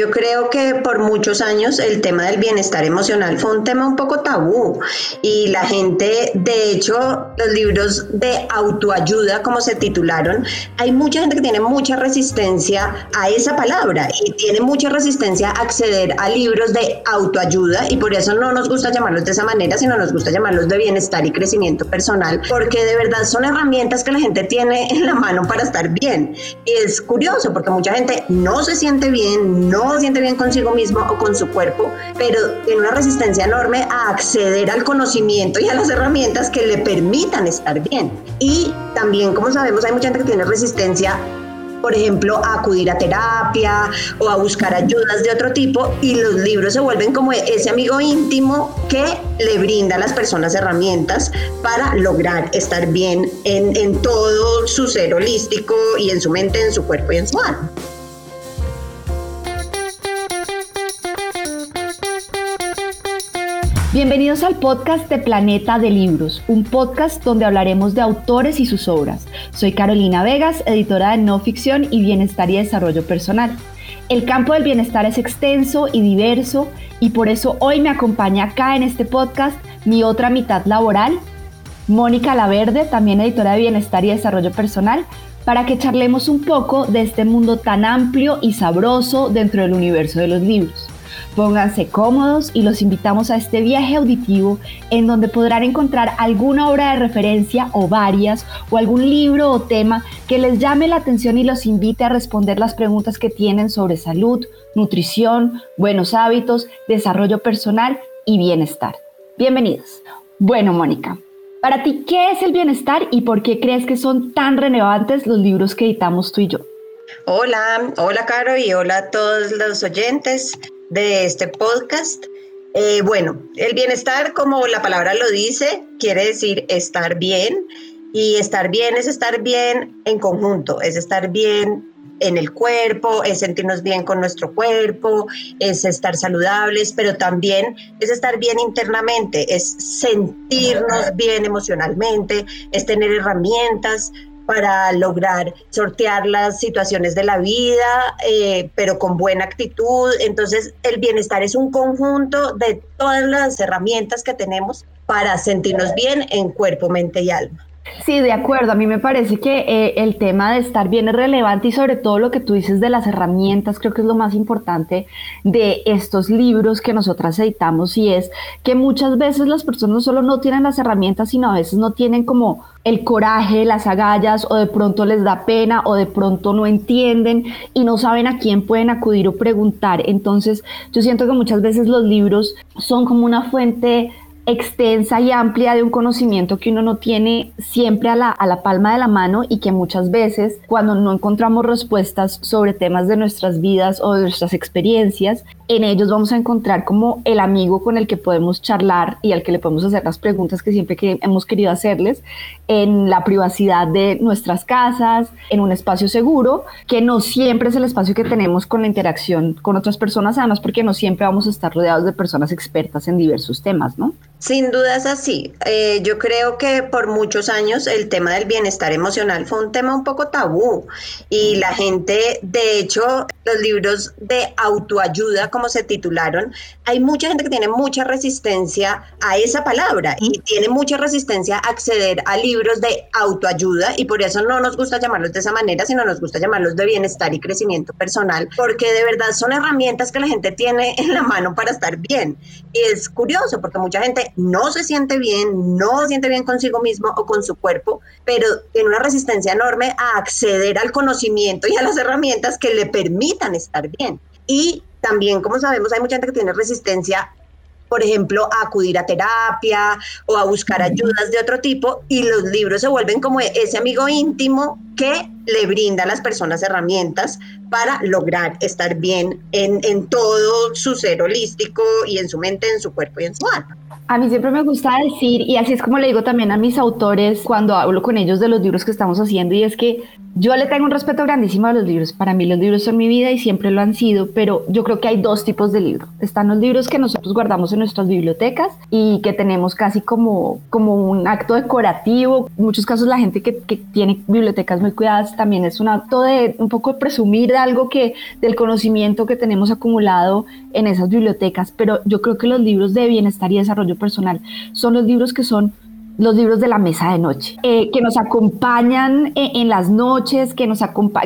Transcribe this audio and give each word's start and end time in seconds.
Yo 0.00 0.10
creo 0.10 0.48
que 0.48 0.76
por 0.76 0.98
muchos 0.98 1.42
años 1.42 1.78
el 1.78 2.00
tema 2.00 2.24
del 2.24 2.40
bienestar 2.40 2.84
emocional 2.84 3.38
fue 3.38 3.58
un 3.58 3.64
tema 3.64 3.86
un 3.86 3.96
poco 3.96 4.20
tabú 4.20 4.80
y 5.20 5.48
la 5.48 5.66
gente, 5.66 6.32
de 6.32 6.70
hecho, 6.70 7.26
los 7.36 7.48
libros 7.48 8.06
de 8.18 8.48
autoayuda, 8.48 9.42
como 9.42 9.60
se 9.60 9.74
titularon, 9.74 10.46
hay 10.78 10.90
mucha 10.90 11.20
gente 11.20 11.36
que 11.36 11.42
tiene 11.42 11.60
mucha 11.60 11.96
resistencia 11.96 13.08
a 13.14 13.28
esa 13.28 13.54
palabra 13.54 14.08
y 14.24 14.32
tiene 14.32 14.62
mucha 14.62 14.88
resistencia 14.88 15.50
a 15.50 15.60
acceder 15.60 16.14
a 16.16 16.30
libros 16.30 16.72
de 16.72 17.02
autoayuda 17.04 17.84
y 17.90 17.98
por 17.98 18.14
eso 18.14 18.32
no 18.32 18.52
nos 18.52 18.70
gusta 18.70 18.90
llamarlos 18.90 19.26
de 19.26 19.32
esa 19.32 19.44
manera, 19.44 19.76
sino 19.76 19.98
nos 19.98 20.14
gusta 20.14 20.30
llamarlos 20.30 20.66
de 20.68 20.78
bienestar 20.78 21.26
y 21.26 21.30
crecimiento 21.30 21.84
personal, 21.84 22.40
porque 22.48 22.82
de 22.86 22.96
verdad 22.96 23.24
son 23.24 23.44
herramientas 23.44 24.02
que 24.02 24.12
la 24.12 24.20
gente 24.20 24.44
tiene 24.44 24.88
en 24.88 25.04
la 25.04 25.14
mano 25.14 25.42
para 25.46 25.62
estar 25.62 25.90
bien. 25.90 26.34
Es 26.64 27.02
curioso 27.02 27.52
porque 27.52 27.68
mucha 27.68 27.92
gente 27.92 28.24
no 28.30 28.64
se 28.64 28.74
siente 28.76 29.10
bien, 29.10 29.68
no 29.68 29.89
se 29.94 30.00
siente 30.00 30.20
bien 30.20 30.36
consigo 30.36 30.72
mismo 30.72 31.00
o 31.08 31.18
con 31.18 31.34
su 31.34 31.48
cuerpo, 31.48 31.90
pero 32.16 32.52
tiene 32.64 32.80
una 32.80 32.90
resistencia 32.90 33.44
enorme 33.44 33.86
a 33.90 34.10
acceder 34.10 34.70
al 34.70 34.84
conocimiento 34.84 35.60
y 35.60 35.68
a 35.68 35.74
las 35.74 35.90
herramientas 35.90 36.50
que 36.50 36.66
le 36.66 36.78
permitan 36.78 37.46
estar 37.46 37.80
bien. 37.80 38.10
Y 38.38 38.72
también, 38.94 39.34
como 39.34 39.50
sabemos, 39.52 39.84
hay 39.84 39.92
mucha 39.92 40.08
gente 40.08 40.20
que 40.20 40.26
tiene 40.26 40.44
resistencia 40.44 41.18
por 41.80 41.94
ejemplo, 41.94 42.44
a 42.44 42.60
acudir 42.60 42.90
a 42.90 42.98
terapia 42.98 43.90
o 44.18 44.28
a 44.28 44.36
buscar 44.36 44.74
ayudas 44.74 45.22
de 45.22 45.30
otro 45.30 45.52
tipo 45.52 45.94
y 46.00 46.14
los 46.14 46.34
libros 46.34 46.74
se 46.74 46.80
vuelven 46.80 47.12
como 47.12 47.32
ese 47.32 47.70
amigo 47.70 48.00
íntimo 48.00 48.74
que 48.88 49.04
le 49.38 49.58
brinda 49.58 49.96
a 49.96 49.98
las 49.98 50.12
personas 50.12 50.54
herramientas 50.54 51.32
para 51.62 51.94
lograr 51.94 52.50
estar 52.52 52.86
bien 52.88 53.30
en, 53.44 53.76
en 53.76 54.00
todo 54.02 54.66
su 54.66 54.86
ser 54.86 55.14
holístico 55.14 55.74
y 55.98 56.10
en 56.10 56.20
su 56.20 56.30
mente, 56.30 56.60
en 56.60 56.72
su 56.72 56.84
cuerpo 56.84 57.12
y 57.12 57.16
en 57.18 57.28
su 57.28 57.40
alma. 57.40 57.70
Bienvenidos 63.92 64.44
al 64.44 64.54
podcast 64.54 65.08
de 65.08 65.18
Planeta 65.18 65.80
de 65.80 65.90
Libros, 65.90 66.44
un 66.46 66.62
podcast 66.62 67.24
donde 67.24 67.44
hablaremos 67.44 67.92
de 67.92 68.00
autores 68.00 68.60
y 68.60 68.66
sus 68.66 68.86
obras. 68.86 69.26
Soy 69.50 69.72
Carolina 69.72 70.22
Vegas, 70.22 70.62
editora 70.64 71.10
de 71.10 71.18
no 71.18 71.40
ficción 71.40 71.88
y 71.90 72.00
bienestar 72.00 72.48
y 72.50 72.56
desarrollo 72.56 73.04
personal. 73.04 73.50
El 74.08 74.26
campo 74.26 74.52
del 74.52 74.62
bienestar 74.62 75.06
es 75.06 75.18
extenso 75.18 75.88
y 75.92 76.02
diverso 76.02 76.68
y 77.00 77.10
por 77.10 77.28
eso 77.28 77.56
hoy 77.58 77.80
me 77.80 77.88
acompaña 77.88 78.44
acá 78.44 78.76
en 78.76 78.84
este 78.84 79.04
podcast 79.04 79.58
mi 79.84 80.04
otra 80.04 80.30
mitad 80.30 80.64
laboral, 80.66 81.18
Mónica 81.88 82.36
Laverde, 82.36 82.84
también 82.84 83.20
editora 83.20 83.54
de 83.54 83.62
bienestar 83.62 84.04
y 84.04 84.10
desarrollo 84.10 84.52
personal, 84.52 85.04
para 85.44 85.66
que 85.66 85.78
charlemos 85.78 86.28
un 86.28 86.44
poco 86.44 86.86
de 86.86 87.02
este 87.02 87.24
mundo 87.24 87.56
tan 87.56 87.84
amplio 87.84 88.38
y 88.40 88.52
sabroso 88.52 89.30
dentro 89.30 89.62
del 89.62 89.72
universo 89.72 90.20
de 90.20 90.28
los 90.28 90.42
libros. 90.42 90.89
Pónganse 91.36 91.86
cómodos 91.86 92.50
y 92.54 92.62
los 92.62 92.82
invitamos 92.82 93.30
a 93.30 93.36
este 93.36 93.60
viaje 93.60 93.96
auditivo 93.96 94.58
en 94.90 95.06
donde 95.06 95.28
podrán 95.28 95.62
encontrar 95.62 96.14
alguna 96.18 96.68
obra 96.68 96.92
de 96.92 96.98
referencia 96.98 97.68
o 97.72 97.86
varias 97.86 98.44
o 98.68 98.78
algún 98.78 99.08
libro 99.08 99.50
o 99.50 99.62
tema 99.62 100.04
que 100.26 100.38
les 100.38 100.58
llame 100.58 100.88
la 100.88 100.96
atención 100.96 101.38
y 101.38 101.44
los 101.44 101.66
invite 101.66 102.02
a 102.02 102.08
responder 102.08 102.58
las 102.58 102.74
preguntas 102.74 103.18
que 103.18 103.30
tienen 103.30 103.70
sobre 103.70 103.96
salud, 103.96 104.44
nutrición, 104.74 105.62
buenos 105.76 106.14
hábitos, 106.14 106.66
desarrollo 106.88 107.38
personal 107.38 108.00
y 108.26 108.38
bienestar. 108.38 108.96
Bienvenidos. 109.38 110.02
Bueno, 110.40 110.72
Mónica, 110.72 111.16
para 111.62 111.84
ti, 111.84 112.04
¿qué 112.08 112.32
es 112.32 112.42
el 112.42 112.52
bienestar 112.52 113.06
y 113.12 113.20
por 113.20 113.42
qué 113.42 113.60
crees 113.60 113.86
que 113.86 113.96
son 113.96 114.32
tan 114.32 114.56
relevantes 114.56 115.28
los 115.28 115.38
libros 115.38 115.76
que 115.76 115.84
editamos 115.84 116.32
tú 116.32 116.40
y 116.40 116.48
yo? 116.48 116.58
Hola, 117.26 117.92
hola 117.98 118.26
Caro 118.26 118.56
y 118.56 118.72
hola 118.72 118.98
a 118.98 119.10
todos 119.10 119.52
los 119.52 119.82
oyentes 119.82 120.58
de 120.90 121.24
este 121.24 121.48
podcast. 121.48 122.24
Eh, 122.74 123.00
bueno, 123.02 123.42
el 123.56 123.74
bienestar, 123.74 124.32
como 124.34 124.66
la 124.66 124.82
palabra 124.82 125.14
lo 125.14 125.28
dice, 125.30 125.84
quiere 125.98 126.26
decir 126.26 126.66
estar 126.68 127.18
bien. 127.18 127.66
Y 128.12 128.36
estar 128.36 128.70
bien 128.70 128.96
es 128.96 129.06
estar 129.06 129.40
bien 129.40 130.02
en 130.04 130.18
conjunto, 130.18 130.80
es 130.80 130.96
estar 130.96 131.30
bien 131.30 131.90
en 132.18 132.36
el 132.36 132.52
cuerpo, 132.52 133.24
es 133.24 133.38
sentirnos 133.40 133.82
bien 133.82 134.04
con 134.04 134.20
nuestro 134.20 134.54
cuerpo, 134.54 135.26
es 135.58 135.84
estar 135.84 136.16
saludables, 136.16 136.92
pero 136.92 137.16
también 137.16 137.76
es 138.00 138.10
estar 138.10 138.38
bien 138.38 138.58
internamente, 138.58 139.54
es 139.54 139.76
sentirnos 139.78 141.14
bien 141.14 141.44
emocionalmente, 141.44 142.44
es 142.72 142.84
tener 142.84 143.12
herramientas 143.12 144.12
para 144.46 144.92
lograr 144.92 145.54
sortear 145.70 146.26
las 146.26 146.58
situaciones 146.60 147.14
de 147.14 147.24
la 147.24 147.38
vida, 147.38 148.16
eh, 148.28 148.70
pero 148.74 148.98
con 148.98 149.16
buena 149.16 149.44
actitud. 149.44 150.12
Entonces, 150.20 150.74
el 150.82 150.98
bienestar 150.98 151.42
es 151.42 151.54
un 151.54 151.70
conjunto 151.70 152.54
de 152.54 152.82
todas 152.96 153.22
las 153.24 153.60
herramientas 153.60 154.22
que 154.22 154.34
tenemos 154.34 154.84
para 155.06 155.38
sentirnos 155.38 155.94
bien 155.94 156.26
en 156.30 156.50
cuerpo, 156.50 156.88
mente 156.88 157.20
y 157.22 157.30
alma. 157.30 157.66
Sí, 158.04 158.20
de 158.20 158.32
acuerdo. 158.32 158.72
A 158.72 158.74
mí 158.74 158.86
me 158.86 158.98
parece 158.98 159.38
que 159.38 159.60
eh, 159.60 159.94
el 159.96 160.16
tema 160.16 160.52
de 160.52 160.60
estar 160.60 160.88
bien 160.88 161.08
es 161.08 161.14
relevante 161.14 161.68
y 161.68 161.72
sobre 161.72 161.96
todo 161.96 162.18
lo 162.18 162.30
que 162.30 162.40
tú 162.40 162.54
dices 162.54 162.80
de 162.80 162.90
las 162.90 163.06
herramientas, 163.06 163.78
creo 163.78 163.92
que 163.92 164.00
es 164.00 164.06
lo 164.06 164.14
más 164.14 164.34
importante 164.34 165.06
de 165.44 165.82
estos 165.86 166.30
libros 166.30 166.80
que 166.80 166.92
nosotras 166.92 167.38
editamos 167.38 167.96
y 167.96 168.12
es 168.12 168.30
que 168.62 168.74
muchas 168.74 169.18
veces 169.18 169.46
las 169.46 169.64
personas 169.64 169.94
no 169.94 170.00
solo 170.00 170.22
no 170.22 170.40
tienen 170.40 170.62
las 170.62 170.78
herramientas, 170.78 171.30
sino 171.30 171.50
a 171.50 171.54
veces 171.54 171.78
no 171.78 171.92
tienen 171.92 172.24
como 172.24 172.64
el 172.84 173.04
coraje, 173.04 173.64
las 173.64 173.86
agallas 173.86 174.46
o 174.48 174.56
de 174.56 174.66
pronto 174.66 175.04
les 175.04 175.22
da 175.22 175.44
pena 175.44 175.82
o 175.84 175.94
de 175.94 176.06
pronto 176.06 176.54
no 176.54 176.66
entienden 176.66 177.44
y 177.74 177.84
no 177.84 177.98
saben 177.98 178.26
a 178.26 178.38
quién 178.38 178.66
pueden 178.66 178.88
acudir 178.88 179.28
o 179.28 179.36
preguntar. 179.36 180.02
Entonces 180.06 180.64
yo 180.92 181.02
siento 181.02 181.26
que 181.26 181.32
muchas 181.32 181.60
veces 181.60 181.88
los 181.88 182.04
libros 182.04 182.54
son 182.78 183.04
como 183.04 183.26
una 183.26 183.50
fuente 183.50 184.10
extensa 184.46 185.20
y 185.20 185.30
amplia 185.30 185.74
de 185.74 185.82
un 185.82 185.90
conocimiento 185.90 186.58
que 186.58 186.70
uno 186.70 186.82
no 186.82 186.96
tiene 186.96 187.52
siempre 187.58 188.08
a 188.08 188.16
la, 188.16 188.30
a 188.30 188.46
la, 188.46 188.62
palma 188.62 188.92
de 188.92 188.98
la 188.98 189.08
mano 189.08 189.42
y 189.48 189.58
que 189.58 189.72
muchas 189.72 190.10
veces 190.10 190.58
cuando 190.66 190.94
no 190.94 191.12
encontramos 191.12 191.64
respuestas 191.64 192.38
sobre 192.42 192.72
temas 192.72 193.06
de 193.06 193.16
nuestras 193.16 193.60
vidas 193.60 194.00
o 194.02 194.14
de 194.14 194.22
nuestras 194.22 194.52
experiencias, 194.52 195.44
en 195.76 195.84
ellos 195.84 196.10
vamos 196.10 196.32
a 196.32 196.36
encontrar 196.36 196.84
como 196.84 197.22
el 197.24 197.38
amigo 197.38 197.80
con 197.80 197.96
el 197.96 198.08
que 198.08 198.16
podemos 198.16 198.60
charlar 198.60 199.18
y 199.22 199.30
al 199.30 199.44
que 199.44 199.52
le 199.52 199.60
podemos 199.60 199.84
hacer 199.84 200.02
las 200.04 200.18
preguntas 200.18 200.64
que 200.64 200.72
siempre 200.72 200.96
que 200.96 201.20
hemos 201.22 201.46
querido 201.46 201.70
hacerles 201.70 202.24
en 202.66 203.08
la 203.08 203.22
privacidad 203.22 203.86
de 203.86 204.16
nuestras 204.20 204.64
casas, 204.64 205.28
en 205.48 205.60
un 205.60 205.70
espacio 205.70 206.08
seguro, 206.08 206.64
que 206.88 207.00
no 207.00 207.20
siempre 207.20 207.68
es 207.68 207.76
el 207.76 207.84
espacio 207.84 208.16
que 208.16 208.24
tenemos 208.24 208.66
con 208.66 208.80
la 208.80 208.88
interacción 208.88 209.54
con 209.62 209.76
otras 209.76 209.96
personas, 209.96 210.38
además 210.38 210.58
porque 210.58 210.82
no 210.82 210.92
siempre 210.92 211.24
vamos 211.24 211.46
a 211.46 211.50
estar 211.50 211.72
rodeados 211.72 212.04
de 212.04 212.12
personas 212.12 212.50
expertas 212.50 213.06
en 213.06 213.16
diversos 213.16 213.62
temas, 213.62 213.96
¿no? 213.96 214.12
Sin 214.40 214.70
duda 214.70 214.96
es 214.96 215.06
así. 215.06 215.52
Eh, 215.66 216.00
yo 216.02 216.18
creo 216.18 216.58
que 216.58 216.82
por 216.82 217.06
muchos 217.06 217.48
años 217.48 217.86
el 217.86 218.08
tema 218.08 218.32
del 218.32 218.46
bienestar 218.46 218.90
emocional 218.90 219.46
fue 219.46 219.64
un 219.64 219.70
tema 219.70 219.94
un 219.94 220.02
poco 220.02 220.28
tabú 220.28 220.86
y 221.28 221.56
la 221.56 221.74
gente, 221.74 222.40
de 222.42 222.78
hecho, 222.78 223.26
los 223.44 223.60
libros 223.60 224.14
de 224.18 224.52
autoayuda, 224.56 225.50
como 225.50 225.59
se 225.68 225.82
titularon, 225.82 226.52
hay 226.84 227.00
mucha 227.00 227.28
gente 227.28 227.44
que 227.44 227.50
tiene 227.50 227.68
mucha 227.68 228.04
resistencia 228.04 229.02
a 229.20 229.36
esa 229.36 229.64
palabra 229.64 230.16
y 230.20 230.40
tiene 230.40 230.68
mucha 230.68 230.96
resistencia 230.96 231.56
a 231.56 231.70
acceder 231.70 232.22
a 232.26 232.36
libros 232.36 232.80
de 232.80 233.08
autoayuda 233.12 233.94
y 233.96 234.04
por 234.04 234.22
eso 234.22 234.42
no 234.42 234.60
nos 234.60 234.76
gusta 234.76 234.98
llamarlos 234.98 235.32
de 235.32 235.40
esa 235.40 235.52
manera, 235.52 235.84
sino 235.86 236.04
nos 236.04 236.20
gusta 236.20 236.38
llamarlos 236.38 236.76
de 236.76 236.86
bienestar 236.86 237.32
y 237.34 237.40
crecimiento 237.40 237.92
personal, 237.92 238.48
porque 238.56 238.92
de 238.92 239.04
verdad 239.04 239.32
son 239.32 239.52
herramientas 239.52 240.12
que 240.12 240.20
la 240.20 240.28
gente 240.28 240.52
tiene 240.52 240.94
en 240.98 241.14
la 241.14 241.22
mano 241.22 241.54
para 241.54 241.70
estar 241.70 241.96
bien. 241.96 242.36
Y 242.72 242.80
es 242.92 243.08
curioso 243.08 243.60
porque 243.60 243.78
mucha 243.78 244.02
gente 244.02 244.32
no 244.36 244.70
se 244.72 244.84
siente 244.84 245.18
bien, 245.18 245.76
no 245.76 246.00
se 246.02 246.08
siente 246.08 246.28
bien 246.28 246.44
consigo 246.44 246.80
mismo 246.80 247.12
o 247.16 247.26
con 247.26 247.42
su 247.42 247.54
cuerpo, 247.56 248.00
pero 248.24 248.46
tiene 248.72 248.88
una 248.88 248.98
resistencia 248.98 249.52
enorme 249.52 249.94
a 249.98 250.18
acceder 250.18 250.78
al 250.78 250.92
conocimiento 250.92 251.68
y 251.68 251.76
a 251.76 251.82
las 251.82 251.96
herramientas 251.96 252.58
que 252.58 252.74
le 252.74 252.86
permitan 252.86 253.54
estar 253.54 253.88
bien. 253.88 254.20
Y 254.46 254.82
también, 255.00 255.40
como 255.40 255.58
sabemos, 255.58 255.92
hay 255.92 256.00
mucha 256.00 256.16
gente 256.16 256.28
que 256.28 256.32
tiene 256.32 256.52
resistencia 256.52 257.30
por 257.90 258.04
ejemplo, 258.04 258.48
a 258.52 258.68
acudir 258.68 258.96
a 258.96 259.04
terapia 259.04 259.98
o 260.26 260.36
a 260.36 260.44
buscar 260.44 260.80
ayudas 260.80 261.30
de 261.32 261.40
otro 261.40 261.60
tipo 261.60 262.04
y 262.08 262.22
los 262.22 262.44
libros 262.44 262.80
se 262.80 262.88
vuelven 262.88 263.20
como 263.20 263.40
ese 263.40 263.76
amigo 263.76 264.08
íntimo 264.08 264.78
que 264.96 265.28
le 265.46 265.66
brinda 265.66 266.04
a 266.04 266.06
las 266.06 266.20
personas 266.20 266.62
herramientas 266.62 267.38
para 267.70 268.00
lograr 268.02 268.56
estar 268.60 268.96
bien 268.96 269.40
en, 269.52 269.80
en 269.84 270.06
todo 270.06 270.74
su 270.74 270.94
ser 270.94 271.22
holístico 271.22 271.82
y 272.06 272.18
en 272.18 272.28
su 272.28 272.38
mente, 272.38 272.66
en 272.72 272.80
su 272.80 272.92
cuerpo 272.92 273.20
y 273.20 273.24
en 273.24 273.34
su 273.34 273.46
alma. 273.48 273.76
A 274.08 274.18
mí 274.18 274.28
siempre 274.28 274.50
me 274.50 274.62
gusta 274.62 274.90
decir, 275.04 275.42
y 275.42 275.56
así 275.56 275.72
es 275.72 275.82
como 275.82 275.98
le 275.98 276.08
digo 276.08 276.24
también 276.24 276.50
a 276.50 276.56
mis 276.56 276.78
autores 276.78 277.42
cuando 277.44 277.76
hablo 277.76 278.02
con 278.02 278.18
ellos 278.18 278.40
de 278.40 278.48
los 278.48 278.60
libros 278.60 278.84
que 278.84 278.90
estamos 278.90 279.20
haciendo, 279.20 279.54
y 279.54 279.62
es 279.62 279.76
que 279.76 280.02
yo 280.34 280.54
le 280.56 280.66
tengo 280.66 280.84
un 280.84 280.90
respeto 280.90 281.24
grandísimo 281.24 281.66
a 281.66 281.72
los 281.72 281.84
libros. 281.84 282.12
Para 282.12 282.34
mí 282.34 282.46
los 282.46 282.58
libros 282.58 282.84
son 282.84 282.96
mi 282.96 283.08
vida 283.08 283.30
y 283.30 283.38
siempre 283.38 283.70
lo 283.70 283.80
han 283.80 283.94
sido, 283.94 284.30
pero 284.32 284.64
yo 284.68 284.84
creo 284.84 285.00
que 285.00 285.08
hay 285.08 285.20
dos 285.20 285.44
tipos 285.44 285.72
de 285.72 285.80
libros. 285.80 286.08
Están 286.20 286.48
los 286.48 286.58
libros 286.58 286.88
que 286.88 286.98
nosotros 286.98 287.34
guardamos 287.34 287.72
en 287.72 287.80
nuestras 287.80 288.06
bibliotecas 288.06 288.68
y 288.90 289.20
que 289.22 289.32
tenemos 289.32 289.74
casi 289.74 290.00
como, 290.00 290.60
como 290.70 290.94
un 290.94 291.26
acto 291.26 291.54
decorativo. 291.54 292.48
En 292.56 292.64
muchos 292.64 292.86
casos 292.86 293.08
la 293.08 293.18
gente 293.18 293.42
que, 293.42 293.58
que 293.58 293.76
tiene 293.76 294.20
bibliotecas 294.28 294.80
muy 294.80 294.90
muy 294.90 294.96
también 295.36 295.64
es 295.64 295.80
un 295.80 295.88
acto 295.88 296.22
de 296.22 296.54
un 296.58 296.68
poco 296.68 296.98
presumir 296.98 297.50
de 297.50 297.58
algo 297.58 297.88
que, 297.88 298.14
del 298.40 298.54
conocimiento 298.54 299.26
que 299.26 299.36
tenemos 299.36 299.70
acumulado 299.70 300.46
en 300.72 300.86
esas 300.86 301.08
bibliotecas, 301.08 301.72
pero 301.76 302.00
yo 302.04 302.20
creo 302.20 302.38
que 302.38 302.46
los 302.46 302.60
libros 302.60 302.94
de 302.94 303.06
bienestar 303.06 303.52
y 303.52 303.58
desarrollo 303.58 303.96
personal 303.96 304.40
son 304.72 304.94
los 304.94 305.04
libros 305.04 305.32
que 305.32 305.44
son 305.44 305.72
los 306.20 306.34
libros 306.34 306.60
de 306.60 306.68
la 306.68 306.78
mesa 306.78 307.12
de 307.12 307.18
noche, 307.18 307.56
eh, 307.62 307.90
que 307.90 308.02
nos 308.02 308.18
acompañan 308.18 309.32
eh, 309.36 309.52
en 309.54 309.68
las 309.68 309.88
noches, 309.88 310.52
que, 310.52 310.66
nos 310.66 310.80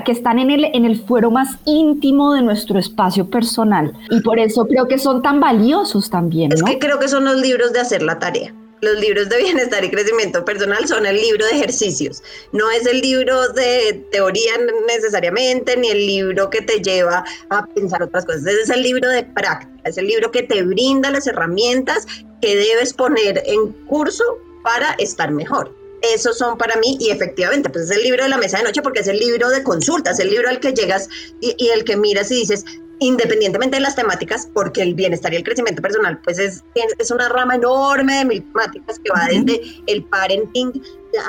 que 0.04 0.12
están 0.12 0.38
en 0.38 0.50
el, 0.50 0.66
en 0.66 0.84
el 0.84 0.96
fuero 0.96 1.32
más 1.32 1.58
íntimo 1.64 2.32
de 2.32 2.42
nuestro 2.42 2.78
espacio 2.78 3.28
personal. 3.28 3.92
Y 4.10 4.20
por 4.20 4.38
eso 4.38 4.66
creo 4.66 4.86
que 4.86 4.98
son 4.98 5.20
tan 5.20 5.40
valiosos 5.40 6.10
también. 6.10 6.52
Es 6.52 6.62
que 6.62 6.78
creo 6.78 7.00
que 7.00 7.08
son 7.08 7.24
los 7.24 7.40
libros 7.40 7.72
de 7.72 7.80
hacer 7.80 8.02
la 8.02 8.20
tarea. 8.20 8.54
Los 8.84 9.00
libros 9.00 9.30
de 9.30 9.38
bienestar 9.38 9.82
y 9.82 9.90
crecimiento 9.90 10.44
personal 10.44 10.86
son 10.86 11.06
el 11.06 11.16
libro 11.16 11.46
de 11.46 11.52
ejercicios. 11.52 12.22
No 12.52 12.70
es 12.70 12.84
el 12.84 13.00
libro 13.00 13.48
de 13.48 14.04
teoría 14.12 14.52
necesariamente, 14.86 15.74
ni 15.78 15.88
el 15.88 16.06
libro 16.06 16.50
que 16.50 16.60
te 16.60 16.82
lleva 16.82 17.24
a 17.48 17.66
pensar 17.66 18.02
otras 18.02 18.26
cosas. 18.26 18.46
es 18.46 18.68
el 18.68 18.82
libro 18.82 19.08
de 19.08 19.24
práctica, 19.24 19.88
es 19.88 19.96
el 19.96 20.06
libro 20.06 20.30
que 20.30 20.42
te 20.42 20.62
brinda 20.62 21.10
las 21.10 21.26
herramientas 21.26 22.06
que 22.42 22.56
debes 22.56 22.92
poner 22.92 23.42
en 23.46 23.72
curso 23.86 24.22
para 24.62 24.92
estar 24.98 25.30
mejor. 25.30 25.74
Esos 26.12 26.36
son 26.36 26.58
para 26.58 26.76
mí 26.76 26.98
y 27.00 27.10
efectivamente, 27.10 27.70
pues 27.70 27.86
es 27.86 27.96
el 27.96 28.02
libro 28.02 28.22
de 28.22 28.28
la 28.28 28.36
mesa 28.36 28.58
de 28.58 28.64
noche 28.64 28.82
porque 28.82 29.00
es 29.00 29.08
el 29.08 29.18
libro 29.18 29.48
de 29.48 29.62
consultas, 29.62 30.20
el 30.20 30.28
libro 30.28 30.50
al 30.50 30.60
que 30.60 30.74
llegas 30.74 31.08
y, 31.40 31.68
el 31.68 31.84
que 31.84 31.96
miras 31.96 32.30
y 32.30 32.40
dices, 32.40 32.66
independientemente 33.06 33.76
de 33.76 33.82
las 33.82 33.94
temáticas, 33.94 34.48
porque 34.52 34.82
el 34.82 34.94
bienestar 34.94 35.32
y 35.32 35.36
el 35.36 35.44
crecimiento 35.44 35.82
personal, 35.82 36.18
pues 36.22 36.38
es, 36.38 36.64
es 36.74 37.10
una 37.10 37.28
rama 37.28 37.56
enorme 37.56 38.18
de 38.18 38.24
mil 38.24 38.42
temáticas 38.44 38.98
que 38.98 39.10
va 39.10 39.26
desde 39.26 39.60
el 39.86 40.04
parenting 40.04 40.72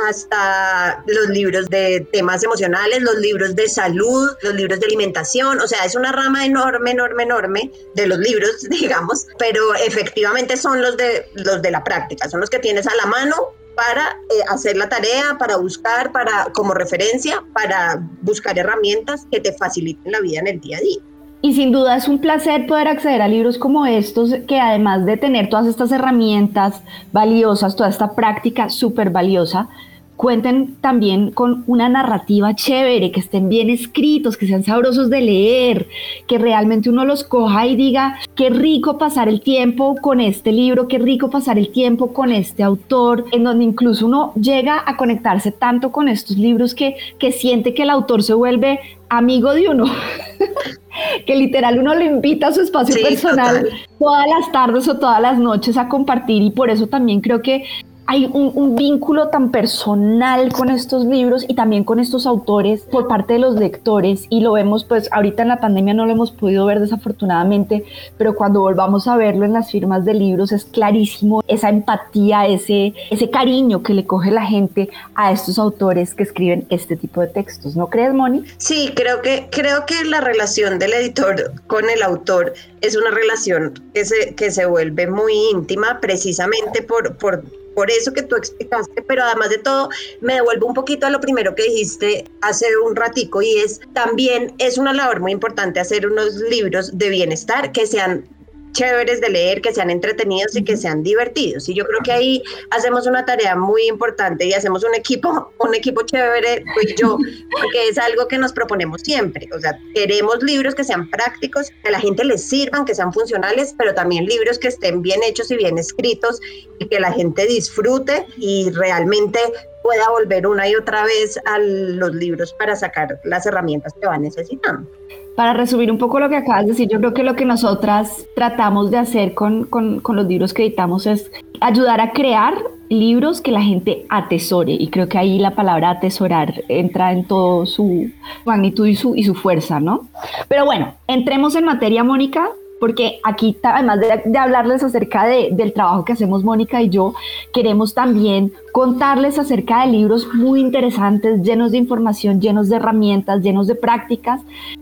hasta 0.07 1.03
los 1.05 1.29
libros 1.29 1.69
de 1.69 2.07
temas 2.11 2.43
emocionales, 2.43 3.01
los 3.01 3.17
libros 3.17 3.55
de 3.55 3.67
salud, 3.67 4.29
los 4.41 4.55
libros 4.55 4.79
de 4.79 4.85
alimentación, 4.87 5.59
o 5.59 5.67
sea, 5.67 5.85
es 5.85 5.95
una 5.95 6.11
rama 6.11 6.45
enorme, 6.45 6.91
enorme, 6.91 7.23
enorme 7.23 7.71
de 7.93 8.07
los 8.07 8.17
libros, 8.19 8.51
digamos, 8.69 9.27
pero 9.37 9.75
efectivamente 9.75 10.57
son 10.57 10.81
los 10.81 10.97
de, 10.97 11.29
los 11.35 11.61
de 11.61 11.71
la 11.71 11.83
práctica, 11.83 12.29
son 12.29 12.39
los 12.39 12.49
que 12.49 12.59
tienes 12.59 12.87
a 12.87 12.95
la 12.95 13.05
mano 13.05 13.35
para 13.75 14.17
eh, 14.29 14.41
hacer 14.49 14.77
la 14.77 14.87
tarea, 14.87 15.37
para 15.37 15.57
buscar, 15.57 16.11
para 16.11 16.47
como 16.53 16.73
referencia, 16.73 17.43
para 17.53 18.01
buscar 18.21 18.57
herramientas 18.57 19.27
que 19.29 19.41
te 19.41 19.53
faciliten 19.53 20.13
la 20.13 20.21
vida 20.21 20.39
en 20.39 20.47
el 20.47 20.61
día 20.61 20.77
a 20.77 20.81
día. 20.81 21.01
Y 21.45 21.53
sin 21.53 21.71
duda 21.71 21.95
es 21.95 22.07
un 22.07 22.17
placer 22.17 22.65
poder 22.65 22.87
acceder 22.87 23.21
a 23.21 23.27
libros 23.27 23.59
como 23.59 23.85
estos, 23.85 24.33
que 24.47 24.59
además 24.59 25.05
de 25.05 25.15
tener 25.15 25.47
todas 25.47 25.67
estas 25.67 25.91
herramientas 25.91 26.81
valiosas, 27.11 27.75
toda 27.75 27.87
esta 27.87 28.15
práctica 28.15 28.71
súper 28.71 29.11
valiosa, 29.11 29.69
cuenten 30.15 30.75
también 30.81 31.31
con 31.31 31.63
una 31.67 31.89
narrativa 31.89 32.55
chévere, 32.55 33.11
que 33.11 33.19
estén 33.19 33.49
bien 33.49 33.69
escritos, 33.69 34.37
que 34.37 34.47
sean 34.47 34.63
sabrosos 34.63 35.09
de 35.09 35.21
leer, 35.21 35.87
que 36.27 36.37
realmente 36.37 36.89
uno 36.89 37.05
los 37.05 37.23
coja 37.23 37.67
y 37.67 37.75
diga, 37.75 38.17
qué 38.35 38.49
rico 38.49 38.97
pasar 38.97 39.27
el 39.27 39.41
tiempo 39.41 39.95
con 40.01 40.21
este 40.21 40.51
libro, 40.51 40.87
qué 40.87 40.99
rico 40.99 41.29
pasar 41.29 41.57
el 41.57 41.71
tiempo 41.71 42.13
con 42.13 42.31
este 42.31 42.63
autor, 42.63 43.25
en 43.31 43.43
donde 43.43 43.65
incluso 43.65 44.05
uno 44.05 44.33
llega 44.35 44.81
a 44.85 44.97
conectarse 44.97 45.51
tanto 45.51 45.91
con 45.91 46.07
estos 46.07 46.37
libros 46.37 46.73
que, 46.73 46.95
que 47.19 47.31
siente 47.31 47.73
que 47.73 47.83
el 47.83 47.89
autor 47.89 48.23
se 48.23 48.33
vuelve 48.33 48.79
amigo 49.09 49.53
de 49.53 49.69
uno. 49.69 49.85
que 51.25 51.35
literal 51.35 51.79
uno 51.79 51.93
lo 51.93 52.03
invita 52.03 52.47
a 52.47 52.53
su 52.53 52.61
espacio 52.61 52.95
personal 53.01 53.67
todas 53.99 54.25
las 54.27 54.51
tardes 54.51 54.87
o 54.87 54.97
todas 54.97 55.21
las 55.21 55.37
noches 55.37 55.77
a 55.77 55.89
compartir 55.89 56.41
y 56.41 56.51
por 56.51 56.69
eso 56.69 56.87
también 56.87 57.19
creo 57.19 57.41
que 57.41 57.65
hay 58.07 58.29
un, 58.31 58.75
vínculo 58.75 59.29
tan 59.29 59.51
personal 59.51 60.51
con 60.51 60.69
estos 60.69 61.05
libros 61.05 61.45
y 61.47 61.55
también 61.55 61.83
con 61.83 61.99
estos 61.99 62.25
autores 62.25 62.81
por 62.81 63.07
parte 63.07 63.33
de 63.33 63.39
los 63.39 63.55
lectores 63.55 64.25
y 64.29 64.41
lo 64.41 64.53
vemos 64.53 64.83
pues 64.83 65.07
ahorita 65.11 65.43
en 65.43 65.47
la 65.47 65.59
pandemia 65.59 65.93
no 65.93 66.05
lo 66.05 66.11
hemos 66.11 66.31
podido 66.31 66.65
ver 66.65 66.79
desafortunadamente, 66.79 67.85
pero 68.17 68.35
cuando 68.35 68.59
volvamos 68.59 69.07
a 69.07 69.15
verlo 69.15 69.45
en 69.45 69.53
las 69.53 69.71
firmas 69.71 70.03
de 70.03 70.13
libros 70.13 70.51
es 70.51 70.65
clarísimo 70.65 71.41
esa 71.47 71.69
empatía, 71.69 72.45
ese, 72.47 72.93
ese 73.09 73.29
cariño 73.29 73.81
que 73.81 73.93
le 73.93 74.05
coge 74.05 74.31
la 74.31 74.45
gente 74.45 74.89
a 75.15 75.31
estos 75.31 75.57
autores 75.57 76.13
que 76.13 76.23
escriben 76.23 76.65
este 76.69 76.95
tipo 76.97 77.21
de 77.21 77.27
textos, 77.27 77.75
¿no 77.75 77.87
crees, 77.87 78.13
Moni? 78.13 78.43
Sí, 78.57 78.91
creo 78.95 79.21
que, 79.21 79.47
creo 79.51 79.85
que 79.85 80.03
la 80.05 80.21
relación 80.21 80.79
del 80.79 80.93
editor 80.93 81.53
con 81.67 81.89
el 81.89 82.03
autor 82.03 82.53
es 82.81 82.95
una 82.95 83.11
relación 83.11 83.73
que 83.93 84.05
se, 84.05 84.35
que 84.35 84.51
se 84.51 84.65
vuelve 84.65 85.07
muy 85.07 85.33
íntima 85.51 85.99
precisamente 86.01 86.81
por, 86.81 87.17
por 87.17 87.43
por 87.75 87.91
eso 87.91 88.13
que 88.13 88.23
tú 88.23 88.35
explicaste, 88.35 89.01
pero 89.03 89.23
además 89.23 89.49
de 89.49 89.59
todo, 89.59 89.89
me 90.21 90.35
devuelvo 90.35 90.67
un 90.67 90.73
poquito 90.73 91.05
a 91.05 91.09
lo 91.09 91.19
primero 91.19 91.53
que 91.53 91.63
dijiste 91.63 92.25
hace 92.41 92.65
un 92.83 92.95
ratico 92.95 93.41
y 93.41 93.57
es 93.57 93.81
también 93.93 94.53
es 94.57 94.77
una 94.77 94.93
labor 94.93 95.19
muy 95.19 95.31
importante 95.31 95.79
hacer 95.79 96.07
unos 96.07 96.35
libros 96.35 96.97
de 96.97 97.09
bienestar 97.09 97.71
que 97.71 97.85
sean 97.85 98.27
chéveres 98.75 99.21
de 99.21 99.29
leer, 99.29 99.61
que 99.61 99.73
sean 99.73 99.89
entretenidos 99.89 100.55
y 100.55 100.63
que 100.63 100.77
sean 100.77 101.01
divertidos. 101.01 101.67
Y 101.69 101.73
yo 101.73 101.85
creo 101.85 101.99
que 102.03 102.11
ahí 102.11 102.43
hacemos 102.69 103.07
una 103.07 103.25
tarea 103.25 103.55
muy 103.55 103.87
importante 103.87 104.45
y 104.45 104.53
hacemos 104.53 104.83
un 104.83 104.93
equipo, 104.93 105.51
un 105.59 105.73
equipo 105.73 106.03
chévere, 106.03 106.63
tú 106.75 106.81
y 106.87 106.95
yo, 106.95 107.17
porque 107.51 107.87
es 107.89 107.97
algo 107.97 108.27
que 108.27 108.37
nos 108.37 108.53
proponemos 108.53 109.01
siempre. 109.01 109.47
O 109.55 109.59
sea, 109.59 109.79
queremos 109.93 110.43
libros 110.43 110.75
que 110.75 110.83
sean 110.83 111.09
prácticos, 111.09 111.71
que 111.81 111.87
a 111.89 111.91
la 111.91 111.99
gente 111.99 112.23
les 112.23 112.47
sirvan, 112.47 112.85
que 112.85 112.93
sean 112.93 113.13
funcionales, 113.13 113.73
pero 113.77 113.93
también 113.93 114.25
libros 114.25 114.59
que 114.59 114.67
estén 114.67 115.01
bien 115.01 115.21
hechos 115.23 115.49
y 115.51 115.55
bien 115.55 115.77
escritos 115.77 116.39
y 116.79 116.87
que 116.87 116.99
la 116.99 117.11
gente 117.11 117.47
disfrute 117.47 118.25
y 118.37 118.69
realmente 118.71 119.39
pueda 119.85 120.09
volver 120.09 120.47
una 120.47 120.67
y 120.67 120.73
otra 120.73 121.03
vez 121.03 121.39
a 121.45 121.59
los 121.59 122.15
libros 122.15 122.53
para 122.53 122.75
sacar 122.75 123.19
las 123.23 123.45
herramientas 123.45 123.93
que 124.01 124.07
va 124.07 124.17
necesitando. 124.17 124.89
Para 125.35 125.53
resumir 125.53 125.91
un 125.91 125.99
poco 125.99 126.19
lo 126.19 126.27
que 126.27 126.37
acabas 126.37 126.65
de 126.65 126.71
decir, 126.71 126.89
yo 126.89 126.97
creo 126.97 127.13
que 127.13 127.21
lo 127.21 127.35
que 127.35 127.45
nosotras 127.45 128.25
tratamos 128.35 128.89
de 128.89 128.97
hacer 128.97 129.35
con, 129.35 129.65
con, 129.65 129.99
con, 129.99 130.15
los 130.15 130.25
libros 130.25 130.55
que 130.55 130.63
editamos 130.63 131.05
es 131.05 131.29
ayudar 131.61 132.01
a 132.01 132.13
crear 132.13 132.55
libros 132.89 133.41
que 133.41 133.51
la 133.51 133.61
gente 133.61 134.07
atesore. 134.09 134.71
Y 134.71 134.89
creo 134.89 135.07
que 135.07 135.19
ahí 135.19 135.37
la 135.37 135.51
palabra 135.51 135.91
atesorar 135.91 136.63
entra 136.67 137.11
en 137.11 137.25
todo 137.25 137.67
su 137.67 138.09
magnitud 138.43 138.87
y 138.87 138.95
su, 138.95 139.15
y 139.15 139.23
su 139.23 139.35
fuerza, 139.35 139.79
¿no? 139.79 140.07
Pero 140.47 140.65
bueno, 140.65 140.95
entremos 141.07 141.55
en 141.55 141.65
materia, 141.65 142.03
Mónica 142.03 142.49
porque 142.85 143.19
aquí, 143.23 143.57
además 143.63 143.99
de, 143.99 144.37
hablarles 144.37 144.83
acerca 144.83 145.25
de, 145.25 145.49
del 145.51 145.73
trabajo 145.73 146.05
que 146.05 146.13
hacemos 146.13 146.43
Mónica 146.43 146.83
y 146.83 146.89
yo, 146.89 147.15
queremos 147.51 147.95
también 147.95 148.53
contarles 148.71 149.39
acerca 149.39 149.83
de 149.83 149.91
libros 149.91 150.27
muy 150.35 150.59
interesantes, 150.59 151.41
llenos 151.41 151.71
de 151.71 151.79
información, 151.79 152.39
llenos 152.39 152.69
de 152.69 152.75
herramientas, 152.75 153.41
llenos 153.41 153.65
de 153.65 153.73
prácticas 153.73 154.39